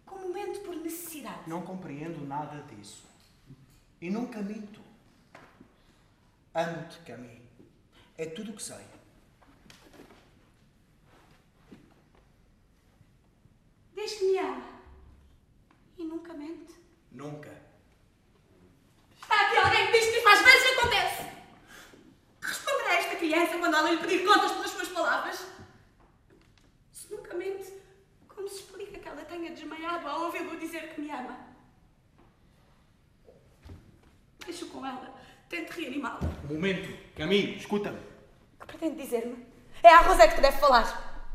com 0.06 0.16
momento 0.18 0.60
por 0.60 0.76
necessidade. 0.76 1.48
Não 1.48 1.62
compreendo 1.62 2.24
nada 2.26 2.62
disso. 2.62 3.04
E 4.00 4.08
nunca 4.10 4.40
minto. 4.40 4.80
Amo-te, 6.54 6.98
Camille. 7.00 7.48
É 8.16 8.26
tudo 8.26 8.52
o 8.52 8.54
que 8.54 8.62
sei. 8.62 8.99
Diz 14.00 14.14
que 14.14 14.24
me 14.24 14.38
ama. 14.38 14.62
E 15.98 16.04
nunca 16.04 16.32
mente. 16.32 16.74
Nunca. 17.12 17.50
Está 19.20 19.46
aqui 19.46 19.56
alguém 19.58 19.86
que 19.86 19.92
diz 19.92 20.10
que 20.10 20.18
isso 20.18 20.28
às 20.28 20.40
vezes 20.40 20.78
acontece. 20.78 21.22
Responderá 22.40 22.94
esta 22.94 23.16
criança 23.16 23.58
quando 23.58 23.76
ela 23.76 23.90
lhe 23.90 23.98
pedir 23.98 24.24
contas 24.24 24.52
pelas 24.52 24.70
suas 24.70 24.88
palavras? 24.88 25.46
Se 26.92 27.12
nunca 27.12 27.34
mente, 27.34 27.74
como 28.26 28.48
se 28.48 28.60
explica 28.60 28.98
que 28.98 29.06
ela 29.06 29.22
tenha 29.26 29.50
desmaiado 29.50 30.08
ao 30.08 30.22
ouvi-lo 30.22 30.58
dizer 30.58 30.94
que 30.94 31.02
me 31.02 31.10
ama? 31.10 31.38
Deixo 34.46 34.66
com 34.68 34.86
ela. 34.86 35.14
Tente 35.50 35.72
reanimá-la. 35.78 36.20
Um 36.48 36.54
momento. 36.54 36.88
Camille, 37.14 37.58
escuta-me. 37.58 37.98
O 37.98 38.60
que 38.60 38.66
pretende 38.66 39.02
dizer-me? 39.02 39.46
É 39.82 39.90
a 39.90 40.00
Rosette 40.00 40.36
que 40.36 40.40
deve 40.40 40.56
falar. 40.56 41.28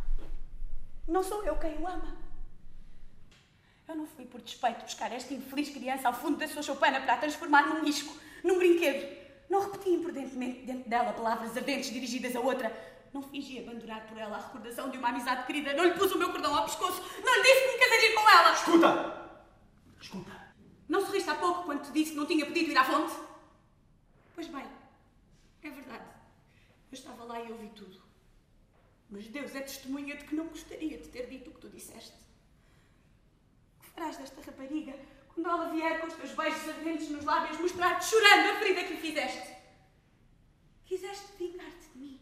Não 1.08 1.22
sou 1.22 1.44
eu 1.44 1.56
quem 1.58 1.78
o 1.78 1.88
ama. 1.88 2.24
Eu 3.88 3.95
não 3.95 4.07
fui 4.07 4.26
por 4.26 4.41
despeito 4.41 4.84
buscar 4.84 5.12
esta 5.12 5.34
infeliz 5.34 5.70
criança 5.70 6.07
ao 6.07 6.14
fundo 6.14 6.38
da 6.38 6.48
sua 6.48 6.64
choupana 6.64 6.99
para 7.02 7.14
a 7.14 7.18
transformar 7.18 7.68
num 7.68 7.86
isco, 7.86 8.16
num 8.44 8.57
brinquedo. 8.57 9.26
Não 9.48 9.62
repeti 9.62 9.91
imprudentemente 9.91 10.66
dentro 10.66 10.90
dela 10.90 11.14
palavras 11.14 11.56
ardentes 11.56 11.91
dirigidas 11.91 12.36
a 12.36 12.40
outra. 12.40 12.76
Não 13.14 13.22
fingi 13.22 13.60
abandonar 13.60 14.07
por 14.07 14.18
ela 14.18 14.38
a 14.38 14.41
recordação 14.41 14.90
de 14.90 14.98
uma 14.98 15.10
amizade 15.10 15.45
querida. 15.45 15.74
Não 15.74 15.86
lhe 15.86 15.94
pus 15.94 16.12
o 16.12 16.18
meu 16.18 16.32
cordão 16.32 16.56
ao 16.56 16.66
pescoço. 16.66 17.02
Não 17.24 17.36
lhe 17.36 17.44
disse 17.44 17.62
que 17.62 17.72
me 17.74 17.80
casaria 17.80 18.16
com 18.16 18.30
ela. 18.30 18.53
Escuta! 18.53 19.26
Escuta. 20.02 20.45
Não 20.90 21.06
sorriste 21.06 21.30
há 21.30 21.36
pouco 21.36 21.64
quando 21.64 21.86
te 21.86 21.91
disse 21.91 22.12
que 22.12 22.18
não 22.18 22.26
tinha 22.26 22.45
pedido 22.45 22.72
ir 22.72 22.78
à 22.78 22.84
fonte? 22.84 23.14
Pois 24.34 24.48
bem, 24.48 24.66
é 25.64 25.70
verdade. 25.70 26.06
Eu 26.91 26.95
estava 26.95 27.24
lá 27.24 27.40
e 27.40 27.52
ouvi 27.52 27.70
tudo. 27.70 28.02
Mas 29.10 29.28
Deus 29.28 29.53
é 29.56 29.62
testemunha 29.62 30.16
de 30.18 30.26
que 30.26 30.36
não 30.36 30.48
gostaria 30.48 30.98
de 30.98 31.07
ter 31.07 31.28
dito 31.28 31.52
o 31.52 31.53
que 31.53 31.62
tu 31.62 31.70
disseste. 31.70 32.24
Farás 33.96 34.18
desta 34.18 34.42
rapariga 34.42 34.94
quando 35.34 35.50
ela 35.50 35.70
vier 35.70 36.02
com 36.02 36.08
os 36.08 36.14
teus 36.16 36.32
beijos 36.34 36.68
ardentes 36.68 37.10
nos 37.10 37.24
lábios 37.24 37.58
mostrar-te 37.62 38.06
chorando 38.06 38.50
a 38.50 38.60
ferida 38.60 38.84
que 38.84 38.94
lhe 38.94 39.00
fizeste? 39.00 39.56
Quiseste 40.84 41.32
vingar-te 41.40 41.88
de 41.94 41.98
mim 41.98 42.20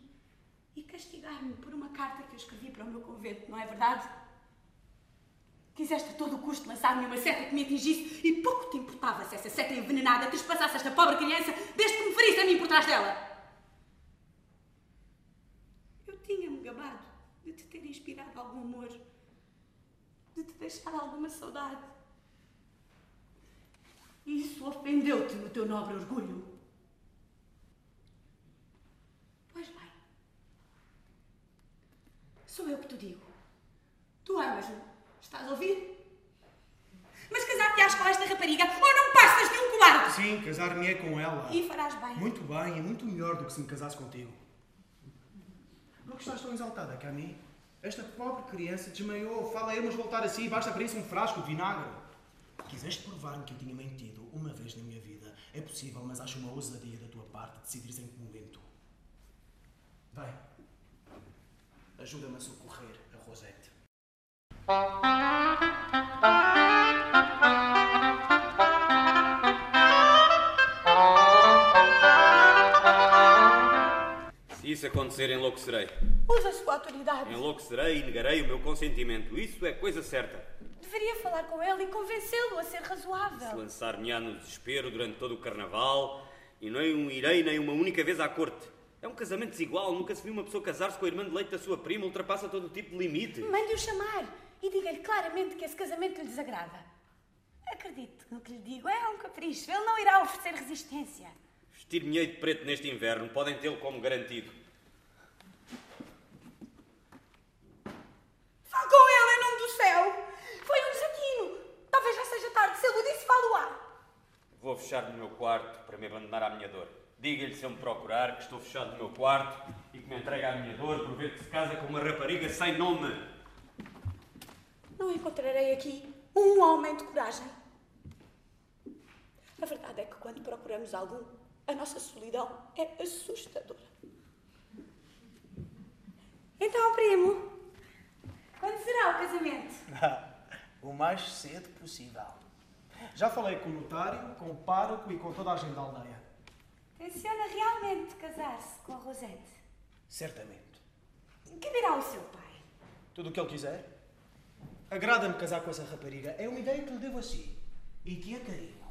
e 0.76 0.84
castigar-me 0.84 1.54
por 1.54 1.74
uma 1.74 1.90
carta 1.90 2.22
que 2.22 2.34
eu 2.34 2.38
escrevi 2.38 2.70
para 2.70 2.84
o 2.84 2.88
meu 2.88 3.02
convento, 3.02 3.50
não 3.50 3.60
é 3.60 3.66
verdade? 3.66 4.08
Quiseste 5.74 6.12
a 6.12 6.14
todo 6.14 6.36
o 6.36 6.40
custo 6.40 6.70
lançar-me 6.70 7.08
uma 7.08 7.18
seta 7.18 7.45
que 7.45 7.56
me 7.56 7.64
atingisse 7.64 8.22
e 8.26 8.44
pouco 8.44 8.70
te 8.70 8.78
importava 8.78 9.26
se 9.26 9.34
essa 9.34 9.50
seta 9.50 9.74
envenenada 9.74 10.28
trespassasse 10.28 10.76
esta 10.76 10.91
pobre 10.91 11.18
criança 11.18 11.52
desde 11.76 11.98
que 11.98 12.06
me 12.06 12.16
ferisse 12.16 12.40
a 12.40 12.45
mim 12.45 12.60
por 12.60 12.68
trás 12.68 12.86
dela. 12.86 13.18
Eu 16.06 16.20
tinha-me 16.20 16.62
gabado 16.62 17.04
de 17.44 17.54
te 17.54 17.64
ter 17.64 17.84
inspirado 17.84 18.40
algum 18.40 18.62
amor, 18.62 18.90
de 20.44 20.53
te 20.53 20.60
deixar 20.60 20.94
alguma 20.94 21.30
saudade. 21.30 21.82
Isso 24.26 24.65
ofendeu-te 24.65 25.36
no 25.36 25.49
teu 25.49 25.65
nobre 25.65 25.95
orgulho. 25.95 26.45
Pois 29.52 29.68
bem, 29.68 29.91
sou 32.48 32.68
eu 32.70 32.78
que 32.78 32.88
te 32.88 32.98
digo. 32.98 33.26
Tu 34.24 34.40
amas-me, 34.40 34.82
estás 35.22 35.48
a 35.48 35.52
ouvir? 35.52 35.91
Mas 37.30 37.44
casar-te-ás 37.45 37.95
com 37.95 38.06
esta 38.06 38.26
rapariga 38.26 38.64
ou 38.64 38.94
não 38.94 39.14
passas 39.14 39.49
de 39.49 39.57
um 39.57 39.72
cobarde? 39.72 40.14
Sim, 40.14 40.41
casar-me-é 40.41 40.94
com 40.95 41.20
ela. 41.20 41.49
E 41.52 41.68
farás 41.68 41.95
bem. 41.95 42.15
Muito 42.15 42.41
bem, 42.41 42.80
é 42.80 42.82
muito 42.82 43.06
melhor 43.06 43.36
do 43.38 43.45
que 43.45 43.53
se 43.53 43.61
me 43.61 43.68
casasse 43.68 43.98
contigo. 43.98 44.32
Por 46.06 46.15
que 46.15 46.22
estás 46.22 46.41
tão 46.41 46.53
exaltada, 46.53 46.95
Camille? 46.98 47.38
Esta 47.84 48.01
pobre 48.01 48.43
criança 48.43 48.89
desmaiou. 48.91 49.51
Fala, 49.51 49.76
irmos 49.76 49.93
voltar 49.93 50.23
assim, 50.23 50.47
basta 50.47 50.72
para 50.72 50.84
isso 50.84 50.97
um 50.97 51.03
frasco 51.03 51.41
de 51.41 51.47
vinagre. 51.47 51.91
Quiseste 52.69 53.03
provar-me 53.03 53.43
que 53.43 53.53
eu 53.53 53.57
tinha 53.57 53.76
mentido 53.76 54.26
uma 54.31 54.53
vez 54.53 54.73
na 54.77 54.84
minha 54.84 55.01
vida. 55.01 55.35
É 55.53 55.60
possível, 55.60 56.01
mas 56.05 56.22
acho 56.22 56.39
uma 56.39 56.53
ousadia 56.53 56.97
da 56.97 57.07
tua 57.10 57.26
parte 57.26 57.60
decidires 57.60 57.99
em 57.99 58.07
que 58.07 58.18
momento. 58.18 58.61
Bem, 60.14 60.34
ajuda-me 61.99 62.38
a 62.38 62.39
socorrer 62.39 62.95
a 63.14 63.18
Rosette. 63.27 63.69
Isso 74.74 74.86
acontecer, 74.88 75.30
enlouquecerei. 75.30 75.88
Usa 76.28 76.50
a 76.50 76.54
sua 76.54 76.74
autoridade. 76.76 77.32
Enlouquecerei 77.34 78.00
e 78.00 78.04
negarei 78.04 78.41
o 78.41 78.48
meu 78.48 78.60
consentimento. 78.60 79.38
Isso 79.40 79.66
é 79.66 79.72
coisa 79.72 80.02
certa. 80.04 80.45
Deveria 80.82 81.16
falar 81.18 81.44
com 81.44 81.62
ele 81.62 81.84
e 81.84 81.88
convencê-lo 81.88 82.60
a 82.60 82.64
ser 82.64 82.82
Se 82.84 82.90
razoável. 82.90 83.58
lançar-me-á 83.58 84.20
no 84.20 84.36
desespero 84.38 84.91
durante 84.91 85.18
todo 85.18 85.34
o 85.36 85.38
carnaval 85.38 86.28
e 86.62 86.70
não 86.70 86.82
irei 86.82 87.44
nem 87.44 87.58
uma 87.60 87.74
única 87.74 88.04
vez 88.04 88.20
à 88.20 88.28
corte. 88.28 88.68
É 89.02 89.08
um 89.08 89.16
casamento 89.16 89.52
desigual. 89.52 89.94
Nunca 89.94 90.14
se 90.16 90.24
viu 90.24 90.34
uma 90.34 90.44
pessoa 90.44 90.64
casar-se 90.64 90.98
com 90.98 91.06
a 91.06 91.08
irmã 91.08 91.26
de 91.26 91.32
leite 91.32 91.52
da 91.52 91.60
sua 91.60 91.78
prima. 91.78 92.06
Ultrapassa 92.06 92.48
todo 92.50 92.68
o 92.68 92.70
tipo 92.70 92.91
de 92.91 92.98
limite. 92.98 93.41
Mande-o 93.41 93.78
chamar 93.78 94.26
e 94.62 94.70
diga-lhe 94.70 95.00
claramente 95.00 95.56
que 95.56 95.66
esse 95.66 95.76
casamento 95.76 96.20
lhe 96.22 96.28
desagrada. 96.28 96.80
Acredite 97.68 98.26
no 98.32 98.40
que 98.40 98.52
lhe 98.52 98.60
digo, 98.60 98.88
é 98.88 99.10
um 99.10 99.18
capricho. 99.18 99.70
Ele 99.72 99.84
não 99.84 100.00
irá 100.00 100.22
oferecer 100.22 100.54
resistência. 100.54 101.28
Vestir-me-ei 101.72 102.28
de 102.28 102.38
preto 102.38 102.66
neste 102.66 102.88
inverno, 102.90 103.28
podem 103.30 103.58
tê-lo 103.58 103.78
como 103.78 104.00
garantido. 104.00 104.52
Fale 108.64 108.90
com 108.90 109.10
ele 109.10 109.38
em 109.38 109.41
nome 109.44 109.58
do 109.58 109.70
céu! 109.70 110.26
Foi 110.64 110.80
um 110.80 110.91
desatino! 110.91 111.58
Talvez 111.91 112.16
já 112.16 112.26
seja 112.26 112.50
tarde, 112.52 112.80
se 112.80 112.88
ele 112.88 112.98
o 112.98 113.04
disse, 113.04 113.26
falo-á! 113.26 113.80
Vou 114.64 114.77
fechar 114.77 115.11
no 115.11 115.18
meu 115.18 115.30
quarto 115.31 115.85
para 115.85 115.98
me 115.98 116.07
abandonar 116.07 116.41
à 116.41 116.49
minha 116.52 116.69
dor. 116.69 116.88
Diga-lhe 117.19 117.53
se 117.53 117.65
eu 117.65 117.69
me 117.69 117.76
procurar 117.76 118.38
que 118.38 118.44
estou 118.44 118.61
fechado 118.61 118.91
no 118.91 118.98
meu 118.98 119.10
quarto 119.10 119.73
e 119.94 119.99
que 119.99 120.07
me 120.07 120.15
entrega 120.15 120.53
à 120.53 120.56
minha 120.56 120.77
dor 120.77 120.99
por 120.99 121.18
ver 121.18 121.34
que 121.34 121.44
se 121.44 121.49
casa 121.49 121.76
com 121.76 121.88
uma 121.88 121.99
rapariga 121.99 122.48
sem 122.48 122.77
nome. 122.77 123.10
Não 124.98 125.11
encontrarei 125.11 125.73
aqui 125.73 126.15
um 126.34 126.61
homem 126.64 126.95
de 126.95 127.03
coragem. 127.03 127.45
A 129.61 129.65
verdade 129.65 129.99
é 129.99 130.06
que 130.06 130.15
quando 130.15 130.41
procuramos 130.41 130.94
algum, 130.94 131.22
a 131.68 131.76
nossa 131.76 131.99
solidão 131.99 132.49
é 132.77 133.03
assustadora. 133.03 133.81
Então, 136.57 136.94
primo, 136.94 137.52
quando 138.61 138.81
será 138.81 139.10
o 139.10 139.14
casamento? 139.19 139.73
o 140.81 140.94
mais 140.94 141.22
cedo 141.22 141.68
possível. 141.81 142.43
Já 143.15 143.30
falei 143.30 143.57
com 143.57 143.69
o 143.69 143.73
notário, 143.73 144.35
com 144.35 144.49
o 144.49 144.56
pároco 144.56 145.11
e 145.11 145.19
com 145.19 145.31
toda 145.34 145.52
a 145.52 145.56
gente 145.56 145.76
da 145.76 145.81
aldeia. 145.81 146.22
Tenciona 146.98 147.45
realmente 147.48 148.15
casar-se 148.15 148.80
com 148.84 148.94
a 148.94 148.98
Rosette? 148.98 149.53
Certamente. 150.10 150.81
Que 151.61 151.69
dirá 151.72 151.95
o 151.98 152.02
seu 152.02 152.22
pai? 152.22 152.41
Tudo 153.14 153.30
o 153.30 153.31
que 153.31 153.40
ele 153.40 153.49
quiser. 153.49 153.88
Agrada-me 154.90 155.35
casar 155.35 155.61
com 155.61 155.69
essa 155.69 155.84
rapariga. 155.84 156.31
É 156.40 156.49
uma 156.49 156.60
ideia 156.60 156.81
que 156.81 156.90
lhe 156.90 156.98
devo 156.98 157.19
a 157.19 157.22
si. 157.22 157.56
E 158.03 158.15
que 158.15 158.35
a 158.35 158.40
carinho. 158.40 158.84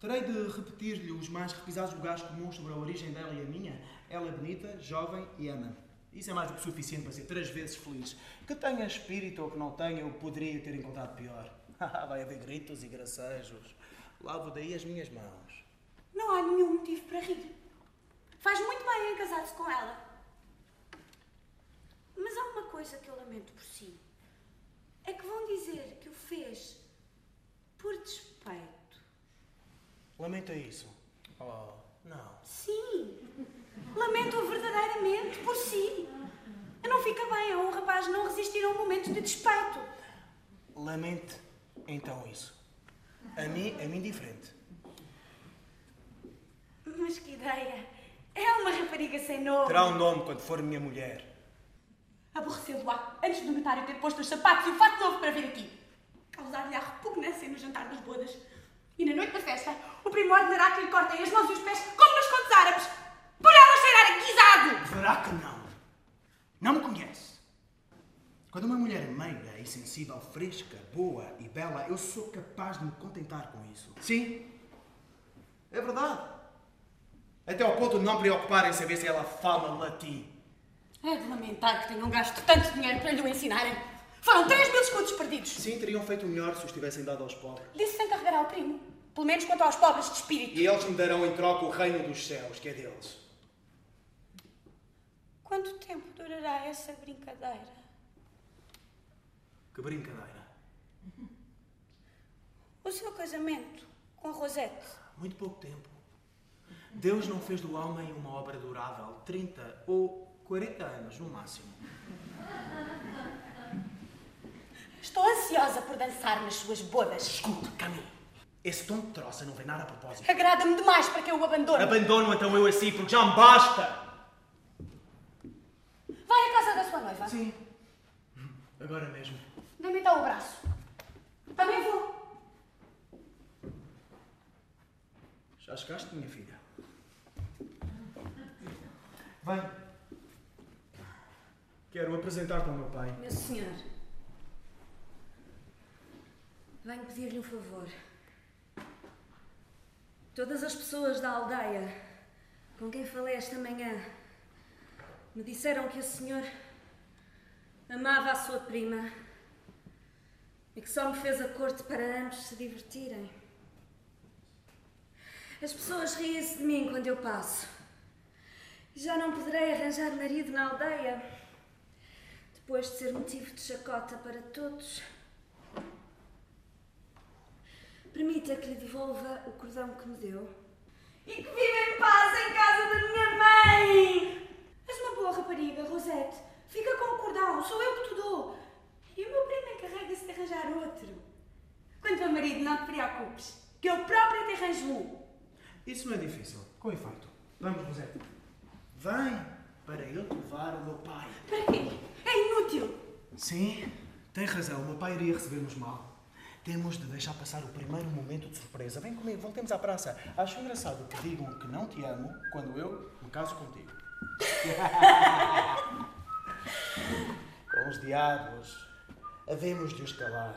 Terei 0.00 0.22
de 0.22 0.48
repetir-lhe 0.50 1.12
os 1.12 1.28
mais 1.28 1.52
repisados 1.52 1.94
lugares 1.94 2.22
comuns 2.22 2.56
sobre 2.56 2.72
a 2.72 2.76
origem 2.76 3.12
dela 3.12 3.32
e 3.34 3.42
a 3.42 3.44
minha. 3.44 3.78
Ela 4.08 4.28
é 4.28 4.32
bonita, 4.32 4.80
jovem 4.80 5.28
e 5.38 5.48
ama. 5.48 5.76
Isso 6.12 6.30
é 6.30 6.34
mais 6.34 6.50
do 6.50 6.56
que 6.56 6.62
suficiente 6.62 7.04
para 7.04 7.12
ser 7.12 7.24
três 7.24 7.50
vezes 7.50 7.76
feliz. 7.76 8.16
Que 8.46 8.54
tenha 8.54 8.86
espírito 8.86 9.42
ou 9.42 9.50
que 9.50 9.58
não 9.58 9.70
tenha, 9.70 10.00
eu 10.00 10.10
poderia 10.10 10.60
ter 10.60 10.74
encontrado 10.74 11.14
pior. 11.14 11.50
Vai 12.08 12.22
haver 12.22 12.38
gritos 12.38 12.82
e 12.82 12.88
gracejos. 12.88 13.74
Lavo 14.20 14.50
daí 14.50 14.74
as 14.74 14.84
minhas 14.84 15.08
mãos. 15.08 15.64
Não 16.14 16.34
há 16.34 16.42
nenhum 16.42 16.74
motivo 16.74 17.06
para 17.06 17.20
rir. 17.20 17.54
Faz 18.38 18.58
muito 18.60 18.84
bem 18.84 19.12
em 19.12 19.16
casar-se 19.16 19.54
com 19.54 19.70
ela. 19.70 20.04
Mas 22.16 22.36
há 22.36 22.42
uma 22.50 22.62
coisa 22.64 22.98
que 22.98 23.08
eu 23.08 23.16
lamento 23.16 23.52
por 23.52 23.62
si. 23.62 23.98
É 25.04 25.12
que 25.12 25.26
vão 25.26 25.46
dizer 25.46 25.98
que 26.00 26.08
o 26.08 26.12
fez 26.12 26.76
por 27.78 27.96
despeito. 27.98 29.02
Lamenta 30.18 30.54
isso? 30.54 30.88
Oh, 31.40 31.72
não. 32.04 32.38
Sim. 32.44 33.18
Lamento-o 33.96 34.48
verdadeiramente 34.48 35.38
por 35.40 35.56
si. 35.56 36.08
Não 36.84 37.02
fica 37.02 37.24
bem 37.26 37.52
a 37.52 37.58
um 37.58 37.70
rapaz 37.70 38.06
não 38.08 38.24
resistir 38.24 38.62
a 38.64 38.68
um 38.68 38.78
momento 38.78 39.12
de 39.12 39.20
despeito. 39.20 39.80
Lamente 40.76 41.40
então 41.86 42.26
isso. 42.26 42.54
A 43.36 43.42
mim 43.42 43.76
é-me 43.78 43.98
indiferente. 43.98 44.52
Mas 46.84 47.18
que 47.18 47.32
ideia! 47.32 47.86
É 48.34 48.52
uma 48.60 48.70
rapariga 48.70 49.18
sem 49.18 49.42
nome. 49.42 49.66
Terá 49.66 49.86
um 49.86 49.94
nome 49.94 50.24
quando 50.24 50.40
for 50.40 50.62
minha 50.62 50.80
mulher. 50.80 51.24
Aborrecendo-a 52.34 53.18
antes 53.22 53.42
do 53.42 53.52
notário 53.52 53.86
ter 53.86 53.94
posto 53.94 54.20
os 54.20 54.26
sapatos 54.26 54.66
e 54.66 54.70
o 54.70 54.74
fato 54.74 55.00
novo 55.00 55.18
para 55.18 55.30
vir 55.30 55.44
aqui. 55.44 55.70
Causar-lhe 56.30 56.74
a 56.74 56.80
repugnância 56.80 57.48
no 57.48 57.58
jantar 57.58 57.88
das 57.88 58.00
bodas. 58.00 58.34
E 58.98 59.04
na 59.04 59.14
noite 59.14 59.32
da 59.32 59.40
festa, 59.40 59.74
o 60.04 60.10
primo 60.10 60.32
ordenará 60.32 60.72
que 60.72 60.82
lhe 60.82 60.90
cortem 60.90 61.22
as 61.22 61.30
mãos 61.30 61.50
e 61.50 61.52
os 61.52 61.58
pés 61.58 61.78
como 61.96 62.16
nos 62.16 62.26
contos 62.26 62.52
árabes. 62.52 62.88
Por 63.40 63.52
ela 63.52 63.80
cheirar 63.82 64.06
a 64.06 64.18
guisado! 64.18 64.94
Verá 64.94 65.16
que 65.16 65.34
não. 65.34 65.62
Não 66.60 66.72
me 66.74 66.80
conhece. 66.80 67.31
Quando 68.52 68.64
uma 68.64 68.76
mulher 68.76 69.04
é 69.04 69.06
meiga 69.06 69.58
e 69.58 69.66
sensível, 69.66 70.20
fresca, 70.20 70.76
boa 70.92 71.26
e 71.40 71.48
bela, 71.48 71.86
eu 71.88 71.96
sou 71.96 72.28
capaz 72.28 72.78
de 72.78 72.84
me 72.84 72.92
contentar 72.92 73.50
com 73.50 73.58
isso. 73.72 73.90
Sim, 73.98 74.46
é 75.72 75.80
verdade. 75.80 76.20
Até 77.46 77.64
ao 77.64 77.76
ponto 77.76 77.98
de 77.98 78.04
não 78.04 78.20
preocupar 78.20 78.68
em 78.68 78.74
saber 78.74 78.98
se 78.98 79.06
ela 79.06 79.24
fala 79.24 79.78
latim. 79.78 80.30
É 81.02 81.16
de 81.16 81.28
lamentar 81.28 81.80
que 81.80 81.94
tenham 81.94 82.10
gasto 82.10 82.44
tanto 82.44 82.70
dinheiro 82.74 83.00
para 83.00 83.12
lhe 83.12 83.22
o 83.22 83.26
ensinarem. 83.26 83.74
Foram 84.20 84.46
três 84.46 84.70
mil 84.70 84.82
escudos 84.82 85.12
perdidos. 85.12 85.50
Sim, 85.50 85.78
teriam 85.78 86.02
feito 86.04 86.26
melhor 86.26 86.54
se 86.54 86.66
os 86.66 86.72
tivessem 86.72 87.04
dado 87.04 87.22
aos 87.22 87.34
pobres. 87.34 87.66
Disse 87.74 87.96
sem 87.96 88.08
carregar 88.10 88.34
ao 88.34 88.44
primo. 88.44 88.78
Pelo 89.14 89.26
menos 89.26 89.46
quanto 89.46 89.62
aos 89.62 89.76
pobres 89.76 90.10
de 90.10 90.16
espírito. 90.16 90.60
E 90.60 90.66
eles 90.66 90.84
me 90.84 90.94
darão 90.94 91.24
em 91.24 91.34
troca 91.34 91.64
o 91.64 91.70
reino 91.70 92.06
dos 92.06 92.26
céus, 92.26 92.58
que 92.60 92.68
é 92.68 92.74
deles. 92.74 93.16
Quanto 95.42 95.72
tempo 95.78 96.06
durará 96.14 96.66
essa 96.66 96.92
brincadeira? 96.92 97.81
Que 99.74 99.80
brincadeira. 99.80 100.42
O 102.84 102.90
seu 102.90 103.12
casamento 103.12 103.86
com 104.16 104.28
a 104.28 104.32
Rosette. 104.32 104.86
Muito 105.16 105.36
pouco 105.36 105.60
tempo. 105.60 105.88
Deus 106.94 107.26
não 107.26 107.40
fez 107.40 107.60
do 107.60 107.74
homem 107.74 108.12
uma 108.12 108.30
obra 108.30 108.58
durável. 108.58 109.20
30 109.24 109.84
ou 109.86 110.30
40 110.44 110.84
anos, 110.84 111.18
no 111.18 111.28
máximo. 111.28 111.72
Estou 115.00 115.24
ansiosa 115.24 115.82
por 115.82 115.96
dançar 115.96 116.42
nas 116.42 116.54
suas 116.54 116.80
bodas. 116.82 117.26
Escute, 117.26 117.70
Camille. 117.72 118.06
Esse 118.62 118.86
tom 118.86 119.00
de 119.00 119.06
troça 119.08 119.44
não 119.44 119.54
vem 119.54 119.66
nada 119.66 119.82
a 119.82 119.86
propósito. 119.86 120.30
Agrada-me 120.30 120.76
demais 120.76 121.08
para 121.08 121.22
que 121.22 121.30
eu 121.30 121.40
o 121.40 121.44
abandone. 121.44 121.82
Abandono 121.82 122.32
então 122.32 122.56
eu 122.56 122.66
assim, 122.66 122.92
porque 122.92 123.08
já 123.08 123.24
me 123.26 123.34
basta. 123.34 123.82
Vai 126.08 126.50
à 126.50 126.52
casa 126.52 126.74
da 126.76 126.90
sua 126.90 127.00
noiva. 127.00 127.28
Sim. 127.28 127.52
Agora 128.78 129.08
mesmo. 129.08 129.36
Dê-me 129.82 129.98
então 129.98 130.20
o 130.20 130.22
braço. 130.22 130.62
Também 131.56 131.82
vou. 131.82 132.02
Já 135.58 135.76
chegaste, 135.76 136.14
minha 136.14 136.28
filha? 136.28 136.56
Vem. 139.42 139.70
Quero 141.90 142.14
apresentar-te 142.14 142.68
ao 142.68 142.76
meu 142.76 142.88
pai. 142.90 143.10
Meu 143.18 143.30
senhor, 143.30 143.72
venho 146.84 147.04
pedir-lhe 147.06 147.40
um 147.40 147.42
favor. 147.42 147.88
Todas 150.32 150.62
as 150.62 150.76
pessoas 150.76 151.20
da 151.20 151.30
aldeia 151.32 151.92
com 152.78 152.88
quem 152.88 153.04
falei 153.04 153.34
esta 153.34 153.58
manhã 153.58 154.00
me 155.34 155.42
disseram 155.42 155.88
que 155.88 155.98
o 155.98 156.02
senhor 156.02 156.44
amava 157.90 158.30
a 158.30 158.34
sua 158.36 158.60
prima 158.60 159.10
e 160.74 160.80
que 160.80 160.90
só 160.90 161.10
me 161.10 161.18
fez 161.20 161.40
a 161.40 161.48
corte 161.48 161.82
para 161.84 162.22
ambos 162.22 162.38
se 162.46 162.56
divertirem. 162.56 163.30
As 165.62 165.72
pessoas 165.72 166.14
riem-se 166.14 166.58
de 166.58 166.64
mim 166.64 166.88
quando 166.90 167.06
eu 167.06 167.16
passo. 167.18 167.68
Já 168.94 169.16
não 169.16 169.32
poderei 169.32 169.72
arranjar 169.72 170.10
marido 170.16 170.50
na 170.50 170.70
aldeia 170.70 171.22
depois 172.54 172.90
de 172.90 172.98
ser 172.98 173.12
motivo 173.12 173.54
de 173.54 173.60
chacota 173.60 174.16
para 174.18 174.40
todos. 174.42 175.02
Permita 178.12 178.56
que 178.56 178.68
lhe 178.68 178.74
devolva 178.74 179.42
o 179.46 179.52
cordão 179.52 179.94
que 179.94 180.08
me 180.08 180.16
deu. 180.18 180.48
E 181.26 181.34
que 181.34 181.42
viva 181.42 181.54
em 181.54 181.98
paz 181.98 182.50
em 182.50 182.54
casa 182.54 182.88
da 182.88 183.08
minha 183.08 183.30
mãe! 183.38 184.48
És 184.88 185.00
uma 185.00 185.14
boa 185.14 185.32
rapariga, 185.32 185.84
Rosette. 185.84 186.36
Fica 186.68 186.96
com 186.96 187.14
o 187.14 187.18
cordão, 187.18 187.64
sou 187.64 187.82
eu 187.82 188.02
que 188.02 188.08
te 188.08 188.14
dou. 188.16 188.61
E 189.22 189.24
o 189.24 189.30
meu 189.30 189.42
primo 189.44 189.78
encarrega-se 189.78 190.24
de 190.24 190.32
arranjar 190.32 190.66
outro. 190.76 191.06
Quanto 192.00 192.24
ao 192.24 192.32
marido, 192.32 192.64
não 192.64 192.76
te 192.78 192.86
preocupes, 192.86 193.56
que 193.80 193.88
eu 193.88 194.04
própria 194.04 194.46
te 194.46 194.54
arranjo 194.54 194.84
um. 194.86 195.22
Isso 195.86 196.08
não 196.08 196.16
é 196.16 196.18
difícil. 196.18 196.58
Com 196.80 196.90
efeito. 196.90 197.28
Vamos, 197.60 197.86
Rosete. 197.86 198.18
Vem 198.96 199.46
para 199.86 200.02
eu 200.02 200.28
te 200.28 200.34
levar 200.34 200.74
ao 200.74 200.80
meu 200.80 200.94
pai. 200.94 201.28
Para 201.48 201.62
quê? 201.72 201.82
É 202.24 202.48
inútil. 202.48 202.98
Sim, 203.36 203.92
tem 204.34 204.44
razão. 204.44 204.80
O 204.80 204.86
meu 204.86 204.96
pai 204.96 205.14
iria 205.14 205.34
receber-nos 205.34 205.76
mal. 205.76 206.18
Temos 206.64 206.98
de 206.98 207.04
deixar 207.04 207.34
passar 207.34 207.62
o 207.62 207.68
primeiro 207.68 208.10
momento 208.10 208.48
de 208.48 208.58
surpresa. 208.58 208.98
Vem 208.98 209.14
comigo, 209.14 209.40
voltemos 209.40 209.70
à 209.70 209.78
praça. 209.78 210.18
Acho 210.36 210.58
engraçado 210.58 211.06
que 211.06 211.22
digam 211.22 211.46
que 211.60 211.68
não 211.68 211.86
te 211.86 212.04
amo 212.04 212.34
quando 212.50 212.76
eu 212.76 213.12
me 213.22 213.30
caso 213.30 213.54
contigo. 213.54 213.92
Com 217.72 217.88
os 217.88 218.00
diabos, 218.00 218.91
havemos 219.52 219.92
de 219.92 220.02
os 220.02 220.12
calar. 220.12 220.54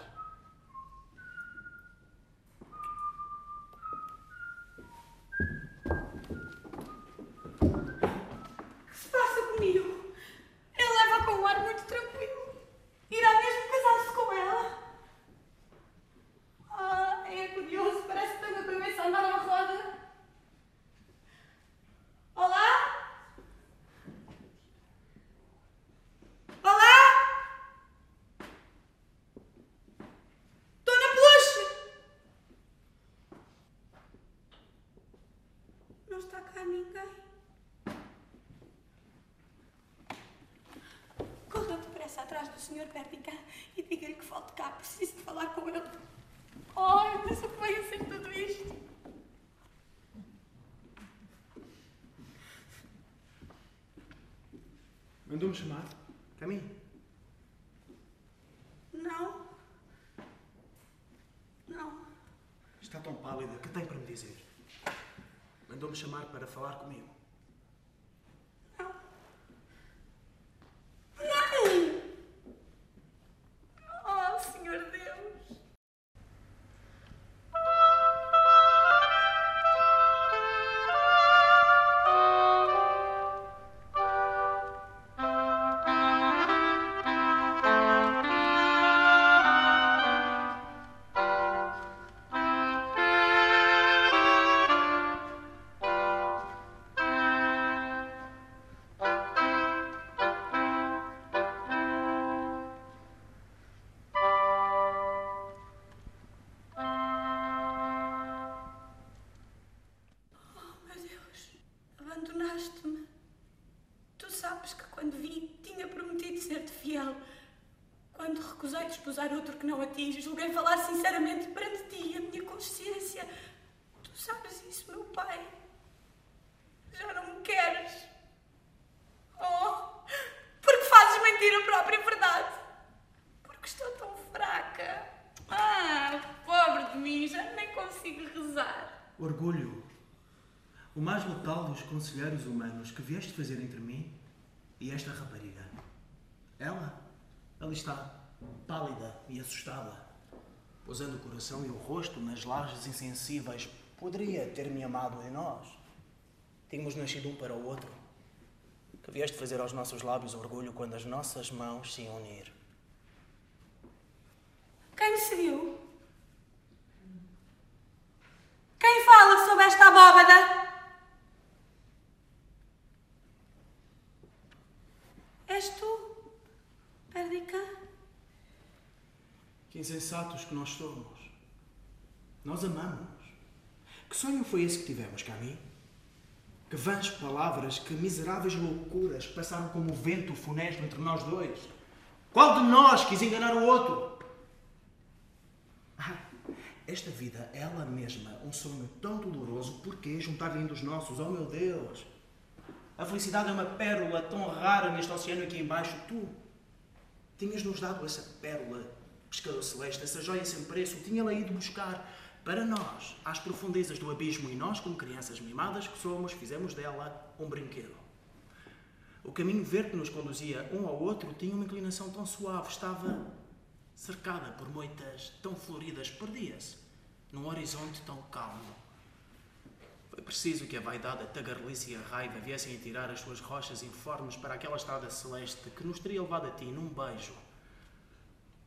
Se 8.93 9.09
passa 9.09 9.41
comigo? 9.53 10.13
Ele 10.77 10.93
leva 10.93 11.25
com 11.25 11.31
um 11.33 11.45
ar 11.45 11.59
muito 11.61 11.83
tranquilo. 11.83 12.55
Irá 13.11 13.33
mesmo 13.33 13.71
casar-se 13.71 14.15
com 14.15 14.33
ela? 14.33 14.79
Ah, 16.71 17.23
é 17.29 17.47
curioso, 17.49 18.03
parece 18.07 18.37
que 18.37 18.45
tenho 18.45 18.59
a 18.59 18.63
cabeça 18.63 19.01
a 19.01 19.07
andar 19.07 19.25
à 19.25 19.37
roda. 19.37 19.95
está 36.25 36.41
cá 36.41 36.65
ninguém. 36.65 37.09
Corra 41.49 41.77
do 42.65 42.75
Sr. 42.75 42.87
Perdican 42.87 43.37
e 43.77 43.83
diga-lhe 43.83 44.15
que 44.15 44.25
volte 44.25 44.53
cá. 44.53 44.69
Preciso 44.71 45.13
de 45.13 45.21
falar 45.21 45.53
com 45.53 45.69
ele. 45.69 45.81
Ai, 46.75 47.23
mas 47.25 47.43
o 47.43 47.49
que 47.49 47.61
veio 47.61 47.79
a 47.79 47.89
ser 47.89 47.99
tudo 48.05 48.31
isto? 48.31 48.75
Mandou-me 55.27 55.55
chamar? 55.55 55.85
Caminho. 56.39 56.69
Não. 58.93 59.45
Não. 61.67 62.05
Está 62.81 62.99
tão 62.99 63.15
pálida. 63.15 63.57
que 63.59 63.69
tem 63.69 63.85
para 63.85 63.97
me 63.97 64.05
dizer? 64.05 64.45
Mandou-me 65.67 65.95
chamar 65.95 66.25
para 66.25 66.47
falar 66.47 66.75
comigo. 66.75 67.14
Que 119.65 119.71
não 119.71 119.81
a 119.81 119.87
ti, 119.87 120.21
julguei 120.21 120.53
falar 120.53 120.77
sinceramente 120.77 121.47
perante 121.47 121.89
ti 121.89 122.15
a 122.15 122.21
minha 122.21 122.43
consciência. 122.43 123.27
Tu 124.03 124.11
sabes 124.15 124.63
isso, 124.69 124.91
meu 124.91 125.03
pai. 125.05 125.43
Já 126.93 127.13
não 127.13 127.35
me 127.35 127.41
queres. 127.41 128.05
Oh, 129.39 130.03
porque 130.61 130.83
fazes 130.83 131.23
mentir 131.23 131.53
a 131.55 131.65
própria 131.65 132.05
verdade. 132.05 132.59
Porque 133.41 133.67
estou 133.67 133.91
tão 133.93 134.15
fraca. 134.31 135.07
Ah, 135.49 136.21
pobre 136.45 136.93
de 136.93 136.97
mim, 136.99 137.27
já 137.27 137.51
nem 137.53 137.73
consigo 137.73 138.27
rezar. 138.27 139.11
Orgulho. 139.17 139.83
O 140.95 141.01
mais 141.01 141.25
letal 141.25 141.65
dos 141.65 141.81
conselheiros 141.81 142.45
humanos 142.45 142.91
que 142.91 143.01
vieste 143.01 143.33
fazer 143.33 143.59
entre 143.59 143.79
mim 143.79 144.13
e 144.79 144.91
esta 144.91 145.11
rapariga. 145.11 145.65
Ela, 146.57 147.01
ali 147.59 147.73
está, 147.73 148.24
e 149.35 149.41
assustada, 149.41 149.91
pousando 150.85 151.17
o 151.17 151.19
coração 151.19 151.65
e 151.65 151.69
o 151.69 151.75
rosto 151.75 152.19
nas 152.19 152.45
lajes 152.45 152.87
insensíveis. 152.87 153.67
Poderia 153.97 154.47
ter-me 154.47 154.83
amado 154.83 155.21
em 155.27 155.31
nós. 155.31 155.67
Tínhamos 156.69 156.95
nascido 156.95 157.29
um 157.29 157.35
para 157.35 157.53
o 157.53 157.65
outro. 157.65 157.91
Que 159.03 159.11
vieste 159.11 159.37
fazer 159.37 159.59
aos 159.59 159.73
nossos 159.73 160.01
lábios 160.01 160.33
orgulho 160.33 160.73
quando 160.73 160.95
as 160.95 161.05
nossas 161.05 161.51
mãos 161.51 161.93
se 161.93 162.03
unir. 162.03 162.51
Quem 164.95 165.17
se 165.17 165.35
viu? 165.35 165.79
Quem 168.79 169.03
fala 169.03 169.45
sobre 169.45 169.65
esta 169.65 169.87
abóbada? 169.87 170.65
És 175.47 175.69
tu, 175.69 176.15
Perdica? 177.11 177.85
Que 179.69 179.74
insensatos 179.89 180.45
que 180.45 180.55
nós 180.55 180.69
somos. 180.69 181.19
Nós 182.43 182.63
amamos. 182.63 183.07
Que 184.09 184.15
sonho 184.15 184.43
foi 184.43 184.63
esse 184.63 184.79
que 184.79 184.85
tivemos, 184.85 185.21
Cami? 185.23 185.57
Que 186.69 186.75
vãs 186.75 187.09
palavras, 187.09 187.79
que 187.79 187.93
miseráveis 187.93 188.55
loucuras 188.55 189.27
passaram 189.27 189.69
como 189.69 189.91
o 189.91 189.95
vento 189.95 190.33
funesto 190.33 190.83
entre 190.83 190.99
nós 191.01 191.23
dois. 191.23 191.59
Qual 192.33 192.55
de 192.55 192.69
nós 192.69 193.05
quis 193.05 193.21
enganar 193.21 193.55
o 193.55 193.63
outro? 193.63 194.19
Ah, 195.97 196.17
esta 196.87 197.09
vida, 197.11 197.49
ela 197.53 197.85
mesma, 197.85 198.31
um 198.43 198.51
sonho 198.51 198.89
tão 199.01 199.19
doloroso, 199.19 199.79
por 199.79 199.95
que 199.97 200.19
juntar-lhe 200.19 200.59
um 200.59 200.67
dos 200.67 200.81
nossos? 200.81 201.19
Oh 201.19 201.29
meu 201.29 201.45
Deus! 201.45 202.05
A 202.97 203.05
felicidade 203.05 203.49
é 203.49 203.51
uma 203.51 203.65
pérola 203.65 204.21
tão 204.21 204.47
rara 204.47 204.91
neste 204.91 205.11
oceano 205.11 205.43
aqui 205.43 205.59
embaixo. 205.59 205.95
Tu 206.07 206.27
tinhas-nos 207.37 207.79
dado 207.79 208.05
essa 208.05 208.21
pérola, 208.41 208.85
pescador 209.35 209.63
celeste, 209.63 210.03
essa 210.03 210.21
joia 210.21 210.45
sem 210.45 210.63
preço, 210.63 211.01
tinha-la 211.03 211.33
ido 211.33 211.53
buscar 211.53 212.09
para 212.43 212.63
nós, 212.63 213.15
às 213.25 213.39
profundezas 213.39 213.99
do 213.99 214.09
abismo, 214.09 214.49
e 214.49 214.55
nós, 214.55 214.79
como 214.79 214.95
crianças 214.95 215.39
mimadas 215.39 215.87
que 215.87 215.97
somos, 215.97 216.31
fizemos 216.31 216.73
dela 216.73 217.33
um 217.39 217.47
brinquedo. 217.47 217.95
O 219.23 219.31
caminho 219.31 219.63
verde 219.63 219.89
que 219.89 219.95
nos 219.95 220.09
conduzia 220.09 220.69
um 220.71 220.87
ao 220.87 221.01
outro 221.01 221.33
tinha 221.33 221.53
uma 221.53 221.65
inclinação 221.65 222.09
tão 222.11 222.25
suave, 222.25 222.69
estava 222.69 223.25
cercada 223.95 224.51
por 224.51 224.69
moitas 224.69 225.31
tão 225.41 225.55
floridas, 225.55 226.09
perdia-se 226.09 226.77
num 227.31 227.47
horizonte 227.47 228.01
tão 228.05 228.21
calmo. 228.31 228.75
Foi 230.11 230.21
preciso 230.21 230.67
que 230.67 230.77
a 230.77 230.81
vaidade, 230.81 231.23
a 231.23 231.27
tagarelice 231.27 231.91
e 231.91 231.95
a 231.95 232.01
raiva 232.01 232.39
viessem 232.39 232.75
a 232.75 232.79
tirar 232.79 233.09
as 233.09 233.19
suas 233.19 233.41
rochas 233.41 233.83
informes 233.83 234.37
para 234.37 234.53
aquela 234.53 234.77
estrada 234.77 235.09
celeste 235.09 235.69
que 235.71 235.85
nos 235.85 235.99
teria 235.99 236.21
levado 236.21 236.47
a 236.47 236.51
ti 236.51 236.65
num 236.65 236.87
beijo. 236.87 237.33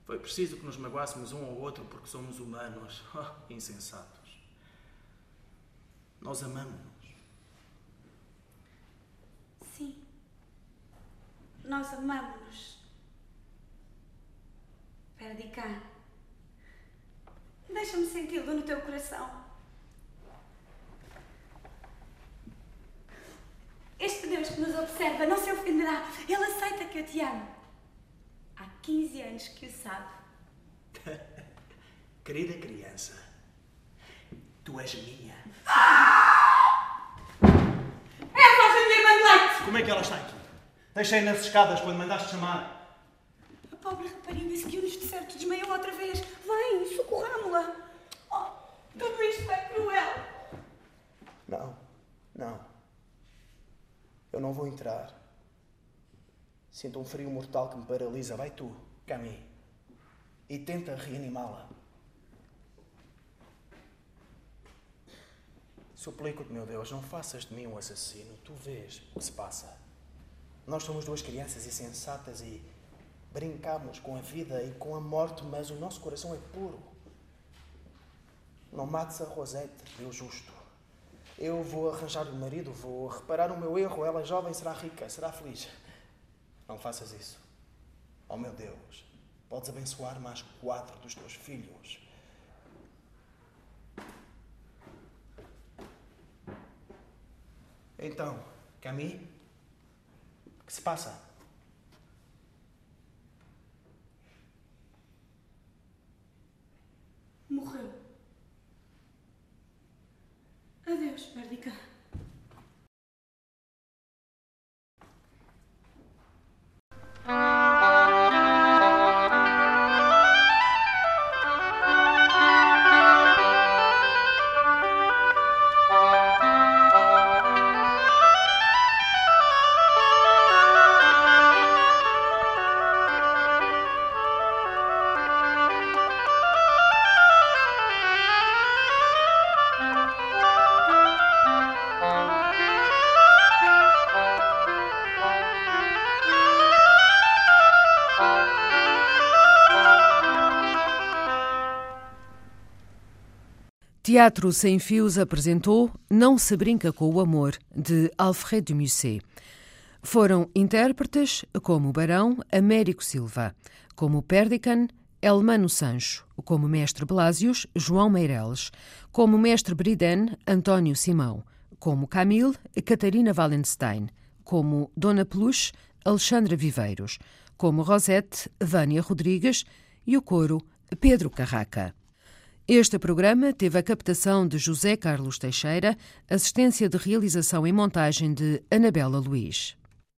Foi 0.09 0.18
preciso 0.18 0.56
que 0.56 0.64
nos 0.64 0.78
magoássemos 0.78 1.32
um 1.32 1.44
ao 1.44 1.59
outro 1.59 1.85
porque 1.85 2.09
somos 2.09 2.40
humanos. 2.40 3.02
Oh, 3.14 3.52
insensatos. 3.52 4.39
Nós 6.18 6.43
amamos-nos. 6.43 7.09
Sim. 9.76 10.02
Nós 11.62 11.93
amamos-nos. 11.93 12.78
Perdica. 15.18 15.82
Deixa-me 17.68 18.06
senti-lo 18.06 18.55
no 18.55 18.62
teu 18.62 18.80
coração. 18.80 19.44
Este 24.01 24.26
Deus 24.28 24.48
que 24.48 24.60
nos 24.62 24.74
observa 24.74 25.26
não 25.26 25.36
se 25.36 25.52
ofenderá. 25.52 26.02
Ele 26.26 26.44
aceita 26.44 26.86
que 26.86 27.01
eu 27.01 27.06
te 27.06 27.20
amo. 27.20 27.57
Há 28.89 28.90
15 28.90 29.20
anos 29.20 29.48
que 29.48 29.66
o 29.66 29.70
sabe. 29.70 30.09
Querida 32.24 32.55
criança, 32.55 33.23
tu 34.65 34.81
és 34.81 34.94
minha. 34.94 35.35
É 35.35 35.66
a 37.44 38.56
voz 38.56 38.73
da 38.73 38.81
minha 38.86 38.98
irmã 38.98 39.12
de 39.19 39.24
leite! 39.24 39.65
Como 39.66 39.77
é 39.77 39.82
que 39.82 39.90
ela 39.90 40.01
está 40.01 40.16
aqui? 40.16 40.35
Deixei 40.94 41.20
nas 41.20 41.40
escadas 41.40 41.82
quando 41.82 41.98
mandaste 41.98 42.31
chamar. 42.31 42.98
A 43.70 43.77
pobre 43.77 44.09
rapariga 44.09 44.56
seguiu-nos 44.56 44.93
de 44.93 45.06
certo, 45.06 45.36
desmaiou 45.36 45.70
outra 45.70 45.93
vez. 45.93 46.20
Vem, 46.20 46.97
socorramo-la. 46.97 47.77
Oh, 48.31 48.47
tudo 48.98 49.23
isto 49.23 49.51
é 49.51 49.69
cruel. 49.69 50.15
Não, 51.47 51.77
não. 52.35 52.59
Eu 54.32 54.40
não 54.40 54.55
vou 54.55 54.66
entrar. 54.66 55.12
Sinto 56.78 57.00
um 57.00 57.05
frio 57.05 57.28
mortal 57.28 57.68
que 57.70 57.76
me 57.76 57.84
paralisa. 57.84 58.36
Vai 58.36 58.52
tu, 58.52 58.72
Cami, 59.05 59.44
e 60.48 60.60
tenta 60.60 60.94
reanimá-la. 60.94 61.68
Suplico-te, 65.92 66.52
meu 66.52 66.64
Deus, 66.64 66.92
não 66.92 67.02
faças 67.02 67.46
de 67.46 67.52
mim 67.52 67.66
um 67.66 67.76
assassino. 67.76 68.32
Tu 68.44 68.52
vês 68.55 69.02
o 69.10 69.18
que 69.18 69.24
se 69.24 69.32
passa. 69.32 69.76
Nós 70.68 70.84
somos 70.84 71.05
duas 71.05 71.20
crianças 71.20 71.66
insensatas 71.66 72.42
e 72.42 72.62
brincamos 73.32 73.98
com 73.98 74.14
a 74.14 74.20
vida 74.20 74.62
e 74.62 74.70
com 74.74 74.94
a 74.94 75.00
morte, 75.00 75.42
mas 75.46 75.70
o 75.70 75.74
nosso 75.74 76.00
coração 76.00 76.32
é 76.32 76.38
puro. 76.52 76.78
Não 78.72 78.86
mates 78.86 79.20
a 79.20 79.24
Rosette, 79.24 79.82
Deus 79.98 80.14
justo. 80.14 80.52
Eu 81.36 81.60
vou 81.60 81.90
arranjar 81.90 82.28
o 82.28 82.36
marido, 82.36 82.72
vou 82.72 83.09
reparar 83.09 83.50
o 83.50 83.59
meu 83.59 83.76
erro. 83.76 84.05
Ela 84.05 84.24
jovem 84.24 84.55
será 84.55 84.72
rica, 84.72 85.09
será 85.09 85.32
feliz. 85.32 85.66
Não 86.69 86.78
faças 86.78 87.12
isso. 87.12 87.40
Oh 88.28 88.36
meu 88.36 88.53
Deus, 88.53 89.05
podes 89.49 89.70
abençoar 89.70 90.20
mais 90.20 90.43
quatro 90.61 90.99
dos 90.99 91.15
teus 91.15 91.32
filhos. 91.32 91.99
Então, 97.99 98.39
Camille, 98.82 99.27
o 100.61 100.65
que 100.65 100.73
se 100.73 100.82
passa? 100.82 101.20
Morreu. 107.49 107.93
Adeus, 110.86 111.32
Perdica. 117.28 117.77
Teatro 154.09 154.51
Sem 154.55 154.78
Fios 154.78 155.18
apresentou 155.18 155.90
Não 156.09 156.39
se 156.39 156.56
brinca 156.56 156.90
com 156.94 157.12
o 157.12 157.20
amor, 157.20 157.59
de 157.76 158.10
Alfred 158.16 158.64
de 158.64 158.72
Musset. 158.72 159.20
Foram 160.02 160.48
intérpretes 160.55 161.44
como 161.62 161.93
Barão 161.93 162.39
Américo 162.51 163.05
Silva, 163.05 163.55
como 163.94 164.22
Perdican 164.22 164.89
Elmano 165.20 165.68
Sancho, 165.68 166.26
como 166.43 166.66
Mestre 166.66 167.05
Blasius 167.05 167.66
João 167.76 168.09
Meireles, 168.09 168.72
como 169.12 169.36
Mestre 169.36 169.74
Briden 169.74 170.39
António 170.47 170.97
Simão, 170.97 171.44
como 171.78 172.09
Camille 172.09 172.55
Catarina 172.86 173.35
Wallenstein, 173.36 174.09
como 174.43 174.90
Dona 174.97 175.26
Peluche 175.26 175.70
Alexandra 176.02 176.56
Viveiros, 176.56 177.18
como 177.59 177.82
Rosette 177.82 178.51
Vânia 178.59 179.02
Rodrigues 179.02 179.66
e 180.06 180.16
o 180.16 180.22
coro 180.22 180.62
Pedro 180.98 181.28
Carraca. 181.28 181.94
Este 182.70 182.99
programa 182.99 183.51
teve 183.51 183.78
a 183.78 183.82
captação 183.82 184.47
de 184.47 184.59
José 184.59 184.95
Carlos 184.95 185.39
Teixeira, 185.39 185.97
assistência 186.28 186.86
de 186.86 186.99
realização 186.99 187.66
e 187.66 187.73
montagem 187.73 188.35
de 188.35 188.62
Anabela 188.70 189.19
Luiz. 189.19 189.77